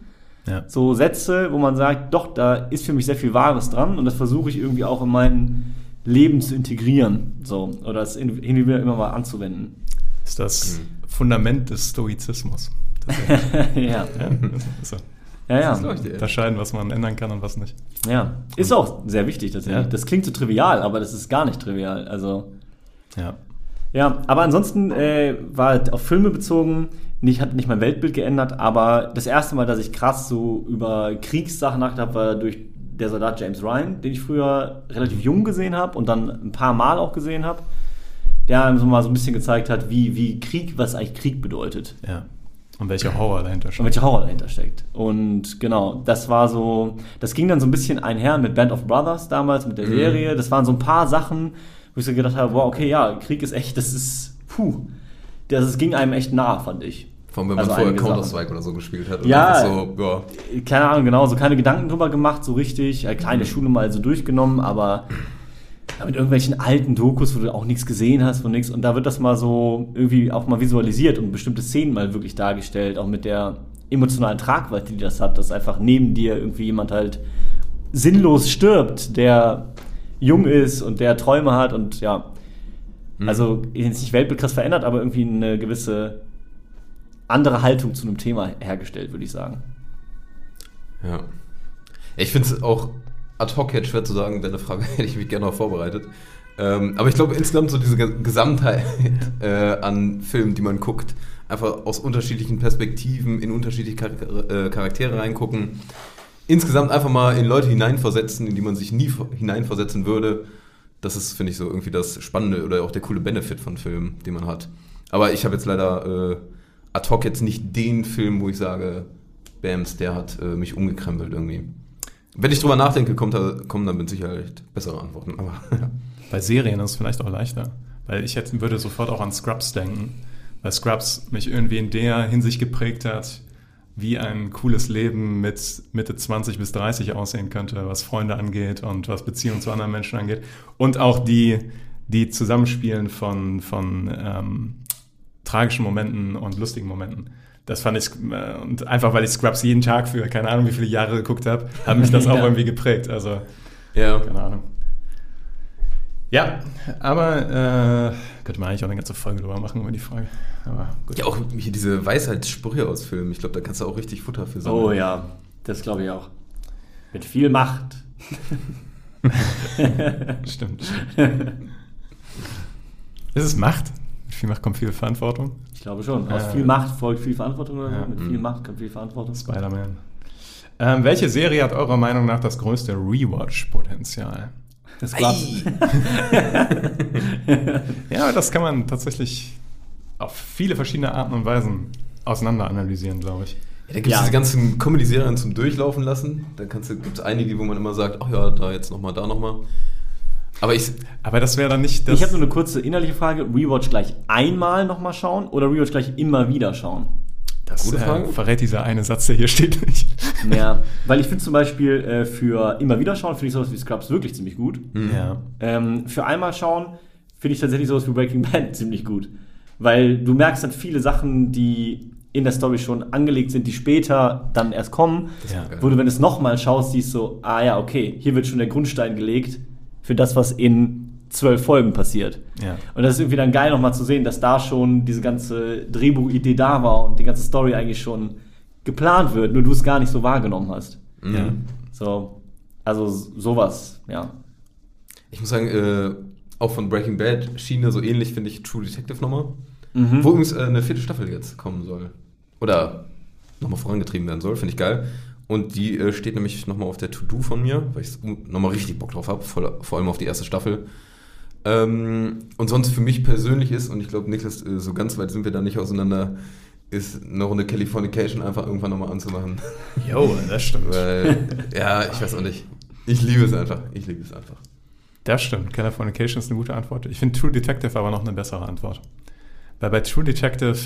Ja. 0.47 0.65
So 0.69 0.93
Sätze, 0.95 1.53
wo 1.53 1.59
man 1.59 1.77
sagt, 1.77 2.13
doch, 2.15 2.35
da 2.35 2.55
ist 2.55 2.85
für 2.85 2.93
mich 2.93 3.07
sehr 3.07 3.15
viel 3.17 3.33
Wahres 3.33 3.71
dran 3.71 3.99
und 3.99 4.05
das 4.05 4.15
versuche 4.15 4.51
ich 4.51 4.59
irgendwie 4.59 4.85
auch 4.85 5.01
in 5.03 5.09
mein 5.09 5.75
Leben 6.05 6.41
zu 6.41 6.55
integrieren. 6.57 7.35
So, 7.45 7.71
oder 7.85 8.03
es 8.03 8.17
in- 8.17 8.43
hin 8.43 8.57
und 8.57 8.67
wieder 8.67 8.81
immer 8.81 8.97
mal 8.97 9.11
anzuwenden. 9.11 9.77
Ist 10.25 10.39
das 10.41 10.79
Mhm. 10.81 11.07
Fundament 11.09 11.71
des 11.71 11.91
Stoizismus. 11.91 12.71
ja. 13.77 13.83
Ja, 13.83 14.07
das 14.81 14.91
so. 14.91 14.97
Ja, 15.49 15.61
ja. 15.61 15.95
dir. 15.95 16.13
Unterscheiden, 16.15 16.59
was 16.59 16.73
man 16.73 16.91
ändern 16.91 17.17
kann 17.17 17.31
und 17.31 17.43
was 17.43 17.57
nicht. 17.57 17.75
Ja. 18.09 18.33
Ist 18.57 18.73
auch 18.73 19.03
sehr 19.07 19.27
wichtig 19.27 19.53
tatsächlich. 19.53 19.85
Ja. 19.85 19.89
Das 19.89 20.07
klingt 20.07 20.25
so 20.25 20.31
trivial, 20.31 20.83
aber 20.83 21.01
das 21.01 21.13
ist 21.13 21.29
gar 21.29 21.45
nicht 21.45 21.61
trivial. 21.61 22.09
Also. 22.09 22.53
Ja. 23.17 23.35
Ja, 23.93 24.23
aber 24.27 24.43
ansonsten 24.43 24.91
äh, 24.91 25.37
war 25.53 25.69
halt 25.69 25.93
auf 25.93 26.01
Filme 26.01 26.31
bezogen, 26.31 26.89
nicht, 27.21 27.41
hat 27.43 27.53
nicht 27.53 27.69
mein 27.69 27.81
Weltbild 27.81 28.15
geändert, 28.15 28.59
aber 28.59 29.13
das 29.15 29.27
erste 29.27 29.55
Mal, 29.55 29.67
dass 29.67 29.79
ich 29.79 29.93
krass 29.93 30.29
so 30.29 30.65
über 30.67 31.15
Kriegssachen 31.17 31.79
nachgedacht 31.79 32.09
habe, 32.09 32.15
war 32.15 32.35
durch 32.35 32.59
der 32.75 33.11
Soldat 33.11 33.39
James 33.41 33.63
Ryan, 33.63 34.01
den 34.01 34.13
ich 34.13 34.21
früher 34.21 34.83
relativ 34.91 35.21
jung 35.21 35.45
gesehen 35.45 35.77
habe 35.77 35.99
und 35.99 36.09
dann 36.09 36.31
ein 36.31 36.53
paar 36.53 36.73
Mal 36.73 36.99
auch 36.99 37.13
gesehen 37.13 37.45
habe, 37.45 37.63
der 38.49 38.65
einem 38.65 38.79
so 38.79 38.87
mal 38.87 39.03
so 39.03 39.11
ein 39.11 39.13
bisschen 39.13 39.35
gezeigt 39.35 39.69
hat, 39.69 39.91
wie, 39.91 40.17
wie 40.17 40.41
Krieg, 40.41 40.79
was 40.79 40.95
eigentlich 40.95 41.15
Krieg 41.15 41.43
bedeutet. 41.43 41.97
ja. 42.07 42.25
Und 42.83 42.89
welcher 42.89 43.17
Horror 43.17 43.45
dahinter 43.45 43.69
Und 43.69 43.75
steht. 43.75 43.87
welcher 43.87 44.03
Horror 44.03 44.23
dahinter 44.23 44.49
steckt. 44.49 44.83
Und 44.93 45.61
genau, 45.61 46.03
das 46.05 46.29
war 46.29 46.49
so, 46.49 46.97
das 47.21 47.33
ging 47.33 47.47
dann 47.47 47.61
so 47.61 47.67
ein 47.67 47.71
bisschen 47.71 48.03
einher 48.03 48.39
mit 48.39 48.57
Band 48.57 48.73
of 48.73 48.87
Brothers 48.89 49.29
damals, 49.29 49.67
mit 49.69 49.79
der 49.79 49.87
Serie. 49.87 50.35
Das 50.35 50.51
waren 50.51 50.65
so 50.65 50.73
ein 50.73 50.81
paar 50.81 51.07
Sachen, 51.07 51.53
wo 51.95 52.01
ich 52.01 52.05
so 52.07 52.13
gedacht 52.13 52.35
habe, 52.35 52.53
wow, 52.55 52.65
okay, 52.65 52.89
ja, 52.89 53.15
Krieg 53.15 53.41
ist 53.45 53.53
echt, 53.53 53.77
das 53.77 53.93
ist, 53.95 54.37
puh, 54.49 54.87
das, 55.47 55.65
das 55.65 55.79
ging 55.79 55.95
einem 55.95 56.13
echt 56.13 56.33
nah, 56.33 56.59
fand 56.59 56.83
ich. 56.83 57.07
Vor 57.29 57.45
allem, 57.45 57.51
wenn 57.51 57.59
Also 57.61 57.71
man 57.71 57.77
vorher 57.77 57.89
einige 57.93 58.03
Sachen. 58.03 58.15
Counter-Strike 58.15 58.51
oder 58.51 58.63
so 58.63 58.75
gespielt 58.75 59.09
hat. 59.09 59.23
und 59.23 59.29
Ja. 59.29 59.61
So, 59.65 59.95
ja. 59.99 60.23
Keine 60.67 60.89
Ahnung, 60.91 61.05
genau, 61.05 61.27
so 61.27 61.37
keine 61.37 61.55
Gedanken 61.57 61.89
drüber 61.89 62.11
gemacht, 62.11 62.43
so 62.45 62.55
richtig. 62.55 63.05
Äh, 63.07 63.13
in 63.13 63.39
der 63.39 63.47
Schule 63.47 63.69
mal 63.69 63.91
so 63.93 64.01
durchgenommen, 64.01 64.59
aber 64.59 65.05
ja, 65.99 66.07
mit 66.07 66.15
irgendwelchen 66.15 66.61
alten 66.61 66.95
Dokus, 66.95 67.37
wo 67.37 67.41
du 67.41 67.53
auch 67.55 67.65
nichts 67.65 67.87
gesehen 67.87 68.25
hast 68.25 68.45
und 68.45 68.53
nichts. 68.53 68.71
Und 68.71 68.83
da 68.83 68.95
wird 68.95 69.07
das 69.07 69.21
mal 69.21 69.37
so 69.37 69.91
irgendwie 69.95 70.33
auch 70.33 70.47
mal 70.47 70.61
visualisiert 70.61 71.19
und 71.19 71.33
bestimmte 71.33 71.63
Szenen 71.63 71.93
mal 71.93 72.13
wirklich 72.15 72.35
dargestellt, 72.35 72.99
auch 72.99 73.07
mit 73.07 73.25
der 73.25 73.57
emotionalen 73.91 74.39
Tragweite, 74.39 74.93
die 74.93 74.99
das 74.99 75.21
hat, 75.21 75.39
dass 75.39 75.53
einfach 75.53 75.79
neben 75.79 76.15
dir 76.15 76.37
irgendwie 76.37 76.65
jemand 76.65 76.91
halt 76.91 77.21
sinnlos 77.93 78.51
stirbt, 78.51 79.17
der 79.17 79.67
jung 80.19 80.47
ist 80.47 80.83
und 80.83 81.01
der 81.01 81.17
Träume 81.17 81.53
hat 81.53 81.73
und 81.73 82.01
ja, 82.01 82.33
also 83.27 83.63
jetzt 83.75 84.01
nicht 84.01 84.13
Weltbild 84.13 84.41
krass 84.41 84.53
verändert, 84.53 84.85
aber 84.85 84.99
irgendwie 84.99 85.23
eine 85.23 85.59
gewisse 85.59 86.23
andere 87.29 87.63
Haltung 87.63 87.95
zu 87.95 88.07
einem 88.07 88.19
Thema 88.19 88.51
hergestellt, 88.61 89.13
würde 89.13 89.25
ich 89.25 89.31
sagen. 89.31 89.63
Ja. 91.03 91.21
Ich 92.17 92.31
finde 92.31 92.49
es 92.49 92.63
auch 92.63 92.91
ad 93.43 93.57
hoc 93.57 93.75
jetzt 93.75 93.89
schwer 93.89 94.05
zu 94.05 94.13
sagen, 94.15 94.41
deine 94.43 94.59
Frage 94.59 94.83
hätte 94.97 95.03
ich 95.05 95.17
mich 95.17 95.29
gerne 95.29 95.47
noch 95.47 95.55
vorbereitet. 95.55 96.07
Ähm, 96.59 96.95
aber 96.99 97.09
ich 97.09 97.15
glaube 97.15 97.35
insgesamt 97.35 97.71
so 97.71 97.79
diese 97.79 97.97
Ge- 97.97 98.23
Gesamtheit 98.23 98.85
äh, 99.41 99.47
an 99.81 100.21
Filmen, 100.21 100.55
die 100.55 100.63
man 100.63 100.81
guckt, 100.81 101.15
einfach 101.49 101.87
aus 101.87 101.99
unterschiedlichen 101.99 102.59
Perspektiven 102.59 103.41
in 103.41 103.51
unterschiedliche 103.51 103.97
Char 103.97 104.11
äh, 104.51 104.69
Charaktere 104.71 105.19
reingucken, 105.19 105.81
insgesamt 106.47 106.91
einfach 106.91 107.09
mal 107.11 107.37
in 107.39 107.47
Leute 107.47 107.69
hineinversetzen, 107.69 108.47
in 108.47 108.55
die 108.55 108.61
man 108.61 108.77
sich 108.77 108.93
nie 108.93 109.09
ver- 109.09 109.29
hineinversetzen 109.35 110.05
würde. 110.07 110.45
Das 111.01 111.17
ist, 111.17 111.33
finde 111.33 111.51
ich, 111.53 111.57
so 111.59 111.67
irgendwie 111.67 111.91
das 111.91 112.23
Spannende 112.23 112.65
oder 112.65 112.83
auch 112.83 112.91
der 112.91 113.03
coole 113.03 113.21
Benefit 113.21 113.59
von 113.59 113.77
Filmen, 113.77 114.19
den 114.25 114.35
man 114.35 114.47
hat. 114.47 114.69
Aber 115.11 115.33
ich 115.33 115.45
habe 115.45 115.55
jetzt 115.55 115.65
leider 115.67 116.33
äh, 116.33 116.37
ad 116.93 117.09
hoc 117.11 117.25
jetzt 117.25 117.43
nicht 117.43 117.75
den 117.75 118.05
Film, 118.05 118.41
wo 118.41 118.49
ich 118.49 118.57
sage, 118.59 119.07
Bams, 119.63 119.97
der 119.97 120.15
hat 120.15 120.39
äh, 120.41 120.45
mich 120.57 120.77
umgekrempelt 120.77 121.33
irgendwie. 121.33 121.65
Wenn 122.35 122.51
ich 122.51 122.61
drüber 122.61 122.77
nachdenke, 122.77 123.15
kommt 123.15 123.35
kommen 123.69 123.87
dann 123.87 123.97
mit 123.97 124.09
Sicherheit 124.09 124.63
bessere 124.75 125.01
Antworten. 125.01 125.39
Aber 125.39 125.53
ja. 125.71 125.91
Bei 126.31 126.41
Serien 126.41 126.81
ist 126.81 126.93
es 126.93 126.97
vielleicht 126.97 127.21
auch 127.21 127.29
leichter. 127.29 127.73
Weil 128.07 128.25
ich 128.25 128.37
hätte, 128.37 128.61
würde 128.61 128.79
sofort 128.79 129.11
auch 129.11 129.21
an 129.21 129.33
Scrubs 129.33 129.73
denken. 129.73 130.15
Weil 130.63 130.73
Scrubs 130.73 131.31
mich 131.31 131.49
irgendwie 131.49 131.79
in 131.79 131.91
der 131.91 132.23
Hinsicht 132.23 132.59
geprägt 132.59 133.05
hat, 133.05 133.43
wie 133.97 134.19
ein 134.19 134.51
cooles 134.51 134.89
Leben 134.89 135.41
mit 135.41 135.83
Mitte 135.93 136.17
20 136.17 136.59
bis 136.59 136.73
30 136.73 137.13
aussehen 137.13 137.51
könnte, 137.51 137.87
was 137.87 138.03
Freunde 138.03 138.37
angeht 138.37 138.83
und 138.83 139.09
was 139.09 139.25
Beziehungen 139.25 139.61
zu 139.61 139.71
anderen 139.71 139.93
Menschen 139.93 140.19
angeht. 140.19 140.43
Und 140.79 140.97
auch 140.97 141.19
die, 141.19 141.59
die 142.09 142.31
Zusammenspielen 142.31 143.09
von, 143.11 143.61
von 143.61 144.11
ähm, 144.17 144.75
tragischen 145.45 145.85
Momenten 145.85 146.37
und 146.37 146.59
lustigen 146.59 146.87
Momenten. 146.87 147.31
Das 147.67 147.81
fand 147.81 147.97
ich, 147.97 148.11
äh, 148.31 148.61
und 148.61 148.87
einfach 148.87 149.13
weil 149.15 149.25
ich 149.25 149.31
Scrubs 149.31 149.63
jeden 149.63 149.83
Tag 149.83 150.09
für 150.09 150.27
keine 150.29 150.49
Ahnung 150.49 150.67
wie 150.67 150.73
viele 150.73 150.87
Jahre 150.87 151.17
geguckt 151.17 151.47
habe, 151.47 151.69
hat 151.87 151.97
mich 151.99 152.11
das 152.11 152.27
auch 152.29 152.37
Ja. 152.37 152.43
irgendwie 152.45 152.65
geprägt. 152.65 153.09
Also 153.09 153.43
ja. 153.95 154.19
keine 154.21 154.43
Ahnung. 154.43 154.63
Ja, 156.31 156.61
aber 156.99 157.37
äh, 158.13 158.45
könnte 158.45 158.59
man 158.59 158.71
eigentlich 158.71 158.83
auch 158.85 158.89
eine 158.89 158.97
ganze 158.97 159.13
Folge 159.15 159.43
drüber 159.43 159.61
machen 159.61 159.83
über 159.83 159.93
die 159.93 159.99
Frage. 159.99 160.27
Aber 160.65 160.97
gut. 161.07 161.19
Ja, 161.19 161.27
auch 161.27 161.37
hier 161.57 161.71
diese 161.73 162.05
Weisheitssprüche 162.07 162.89
aus 162.89 163.05
Filmen. 163.05 163.31
Ich 163.33 163.39
glaube, 163.39 163.55
da 163.55 163.61
kannst 163.61 163.81
du 163.83 163.87
auch 163.87 163.97
richtig 163.99 164.23
Futter 164.23 164.47
für 164.47 164.61
sammeln. 164.63 164.85
Oh 164.85 164.93
ja, 164.93 165.37
das 165.65 165.83
glaube 165.83 166.05
ich 166.05 166.11
auch. 166.11 166.31
Mit 167.13 167.25
viel 167.27 167.51
Macht. 167.51 167.97
Stimmt. 170.49 170.83
stimmt. 171.15 171.53
Ist 173.35 173.45
es 173.45 173.57
Macht? 173.57 173.93
Mit 174.33 174.39
viel 174.39 174.49
Macht 174.49 174.63
kommt 174.63 174.79
viel 174.79 174.91
Verantwortung. 174.93 175.53
Ich 175.75 175.83
glaube 175.83 176.03
schon. 176.03 176.27
Aus 176.33 176.45
Äh, 176.45 176.51
viel 176.53 176.65
Macht 176.65 176.99
folgt 176.99 177.21
viel 177.21 177.35
Verantwortung 177.35 177.79
oder 177.79 177.91
ja, 177.93 178.07
Mit 178.07 178.19
viel 178.21 178.39
Macht 178.39 178.65
kommt 178.65 178.79
viel 178.79 178.89
Verantwortung. 178.89 179.35
Spider-Man. 179.35 179.97
Ähm, 180.79 181.05
welche 181.05 181.29
Serie 181.29 181.63
hat 181.63 181.73
eurer 181.73 181.99
Meinung 181.99 182.25
nach 182.25 182.41
das 182.41 182.57
größte 182.59 182.95
Rewatch-Potenzial? 182.95 184.49
Das 185.01 185.13
war's. 185.21 185.45
Ja, 188.11 188.33
das 188.33 188.51
kann 188.51 188.63
man 188.63 188.87
tatsächlich 188.87 189.53
auf 190.19 190.35
viele 190.35 190.77
verschiedene 190.77 191.13
Arten 191.15 191.35
und 191.35 191.45
Weisen 191.45 191.89
auseinander 192.25 192.69
analysieren, 192.69 193.21
glaube 193.21 193.45
ich. 193.45 193.53
Ja, 193.53 193.59
da 193.89 193.95
gibt 193.95 194.07
es 194.07 194.13
Ja. 194.13 194.19
diese 194.21 194.33
ganzen 194.33 194.79
Comedy-Serien 194.79 195.37
zum 195.37 195.53
Durchlaufen 195.55 196.03
lassen. 196.03 196.47
Da 196.57 196.65
gibt 196.65 196.85
es 196.87 197.21
einige, 197.21 197.59
wo 197.59 197.65
man 197.65 197.77
immer 197.77 197.93
sagt, 197.95 198.19
ach 198.21 198.31
ja, 198.31 198.51
da 198.51 198.73
jetzt 198.73 198.91
nochmal, 198.91 199.13
da 199.13 199.27
nochmal. 199.27 199.57
Aber 200.63 200.75
ich, 200.75 200.93
Aber 201.23 201.41
das 201.41 201.57
wäre 201.57 201.69
dann 201.69 201.83
nicht 201.83 202.09
das. 202.09 202.15
Ich 202.15 202.23
habe 202.23 202.33
nur 202.33 202.43
eine 202.43 202.49
kurze 202.49 202.81
innerliche 202.81 203.15
Frage. 203.15 203.43
Rewatch 203.43 203.91
gleich 203.91 204.15
einmal 204.29 204.87
nochmal 204.87 205.13
schauen 205.13 205.49
oder 205.49 205.71
Rewatch 205.71 205.91
gleich 205.91 206.13
immer 206.17 206.49
wieder 206.49 206.73
schauen? 206.73 207.09
das 207.65 207.85
Gute 207.85 207.97
äh, 207.97 208.01
Frage. 208.01 208.29
verrät 208.29 208.61
dieser 208.61 208.85
eine 208.85 209.03
Satz, 209.05 209.27
der 209.27 209.37
hier 209.37 209.49
steht, 209.49 209.85
nicht. 209.87 210.09
Ja, 210.55 210.81
weil 211.07 211.21
ich 211.21 211.27
finde 211.27 211.43
zum 211.43 211.53
Beispiel 211.53 212.05
äh, 212.05 212.25
für 212.25 212.79
immer 212.81 212.99
wieder 212.99 213.15
schauen, 213.17 213.35
finde 213.35 213.47
ich 213.47 213.53
sowas 213.53 213.71
wie 213.73 213.77
Scrubs 213.77 214.11
wirklich 214.11 214.35
ziemlich 214.35 214.57
gut. 214.57 214.81
Ja. 215.15 215.41
Ähm, 215.61 216.09
für 216.09 216.25
einmal 216.25 216.53
schauen 216.53 216.87
finde 217.39 217.55
ich 217.55 217.61
tatsächlich 217.61 217.89
sowas 217.89 218.07
wie 218.07 218.13
Breaking 218.13 218.43
Bad 218.43 218.77
ziemlich 218.77 219.05
gut. 219.05 219.29
Weil 219.79 220.19
du 220.19 220.35
merkst 220.35 220.63
dann 220.63 220.73
viele 220.73 221.01
Sachen, 221.01 221.51
die 221.51 222.13
in 222.33 222.45
der 222.45 222.53
Story 222.53 222.79
schon 222.79 223.13
angelegt 223.13 223.51
sind, 223.51 223.67
die 223.67 223.73
später 223.73 224.51
dann 224.55 224.73
erst 224.73 224.91
kommen. 224.91 225.31
Ja. 225.53 225.65
Wo 225.81 225.89
du, 225.89 225.99
wenn 225.99 226.07
du 226.07 226.13
es 226.13 226.19
nochmal 226.19 226.57
schaust, 226.57 226.93
siehst 226.93 227.11
so, 227.11 227.41
ah 227.43 227.63
ja, 227.63 227.79
okay, 227.79 228.17
hier 228.19 228.35
wird 228.35 228.47
schon 228.47 228.59
der 228.59 228.69
Grundstein 228.69 229.17
gelegt 229.17 229.59
für 230.03 230.15
das, 230.15 230.37
was 230.37 230.53
in 230.53 231.21
zwölf 231.29 231.65
Folgen 231.65 231.93
passiert. 231.93 232.39
Ja. 232.63 232.77
Und 232.95 233.03
das 233.03 233.15
ist 233.15 233.21
irgendwie 233.21 233.37
dann 233.37 233.53
geil 233.53 233.71
nochmal 233.71 233.95
zu 233.95 234.05
sehen, 234.05 234.23
dass 234.25 234.41
da 234.41 234.61
schon 234.61 235.05
diese 235.05 235.21
ganze 235.21 235.87
Drehbuchidee 235.87 236.55
da 236.55 236.83
war 236.83 237.05
und 237.05 237.19
die 237.19 237.25
ganze 237.25 237.43
Story 237.43 237.75
eigentlich 237.75 238.03
schon 238.03 238.35
geplant 238.85 239.35
wird, 239.35 239.53
nur 239.53 239.63
du 239.63 239.73
es 239.73 239.83
gar 239.83 239.99
nicht 239.99 240.11
so 240.11 240.23
wahrgenommen 240.23 240.71
hast. 240.71 241.01
Ja. 241.25 241.53
So, 241.93 242.43
also 242.85 243.07
sowas, 243.07 244.01
ja. 244.09 244.33
ich 245.31 245.41
muss 245.41 245.51
sagen, 245.51 245.69
äh, 245.69 246.15
auch 246.59 246.73
von 246.73 246.89
Breaking 246.89 247.17
Bad 247.17 247.61
Schiene 247.61 247.91
so 247.93 248.03
ähnlich 248.03 248.35
finde 248.35 248.51
ich 248.51 248.63
True 248.63 248.85
Detective 248.85 249.21
nochmal. 249.21 249.47
Mhm. 249.95 250.25
Wo 250.25 250.31
übrigens 250.31 250.53
äh, 250.53 250.63
eine 250.63 250.83
vierte 250.83 251.01
Staffel 251.01 251.29
jetzt 251.29 251.57
kommen 251.57 251.85
soll. 251.85 252.11
Oder 252.61 253.07
nochmal 253.61 253.79
vorangetrieben 253.79 254.27
werden 254.27 254.41
soll, 254.41 254.57
finde 254.57 254.71
ich 254.71 254.77
geil. 254.77 255.07
Und 255.49 255.75
die 255.75 255.99
äh, 255.99 256.13
steht 256.13 256.35
nämlich 256.35 256.67
nochmal 256.67 256.89
auf 256.89 256.97
der 256.97 257.11
To-Do 257.11 257.43
von 257.43 257.63
mir, 257.63 257.91
weil 257.95 258.03
ich 258.03 258.23
nochmal 258.23 258.73
richtig 258.73 258.99
Bock 258.99 259.13
drauf 259.13 259.29
habe, 259.29 259.43
vor 259.43 259.99
allem 259.99 260.09
auf 260.09 260.19
die 260.19 260.25
erste 260.25 260.45
Staffel. 260.45 260.87
Ähm, 261.65 262.47
und 262.57 262.69
sonst 262.69 262.91
für 262.91 263.01
mich 263.01 263.23
persönlich 263.23 263.71
ist, 263.71 263.89
und 263.89 264.01
ich 264.01 264.09
glaube, 264.09 264.31
Niklas, 264.31 264.63
äh, 264.63 264.81
so 264.81 264.95
ganz 264.95 265.19
weit 265.19 265.31
sind 265.31 265.45
wir 265.45 265.53
da 265.53 265.61
nicht 265.61 265.79
auseinander, 265.79 266.37
ist 266.91 267.23
eine 267.23 267.45
Runde 267.45 267.65
Californication 267.65 268.43
einfach 268.43 268.67
irgendwann 268.67 268.91
nochmal 268.91 269.11
anzumachen. 269.11 269.57
Jo, 270.11 270.37
das 270.49 270.63
stimmt. 270.63 270.91
Weil, 270.91 271.49
ja, 271.75 272.05
ich 272.11 272.21
weiß 272.21 272.35
auch 272.35 272.43
nicht. 272.43 272.67
Ich 273.07 273.23
liebe 273.23 273.45
es 273.45 273.55
einfach. 273.55 273.83
Ich 273.93 274.07
liebe 274.07 274.23
es 274.23 274.33
einfach. 274.33 274.57
Das 275.25 275.43
stimmt. 275.43 275.73
Californication 275.73 276.41
ist 276.41 276.51
eine 276.51 276.59
gute 276.59 276.75
Antwort. 276.75 277.07
Ich 277.07 277.19
finde 277.19 277.39
True 277.39 277.53
Detective 277.53 277.97
aber 277.99 278.11
noch 278.11 278.21
eine 278.21 278.33
bessere 278.33 278.69
Antwort. 278.69 279.01
Weil 279.81 279.91
bei 279.91 280.01
True 280.01 280.25
Detective, 280.25 280.77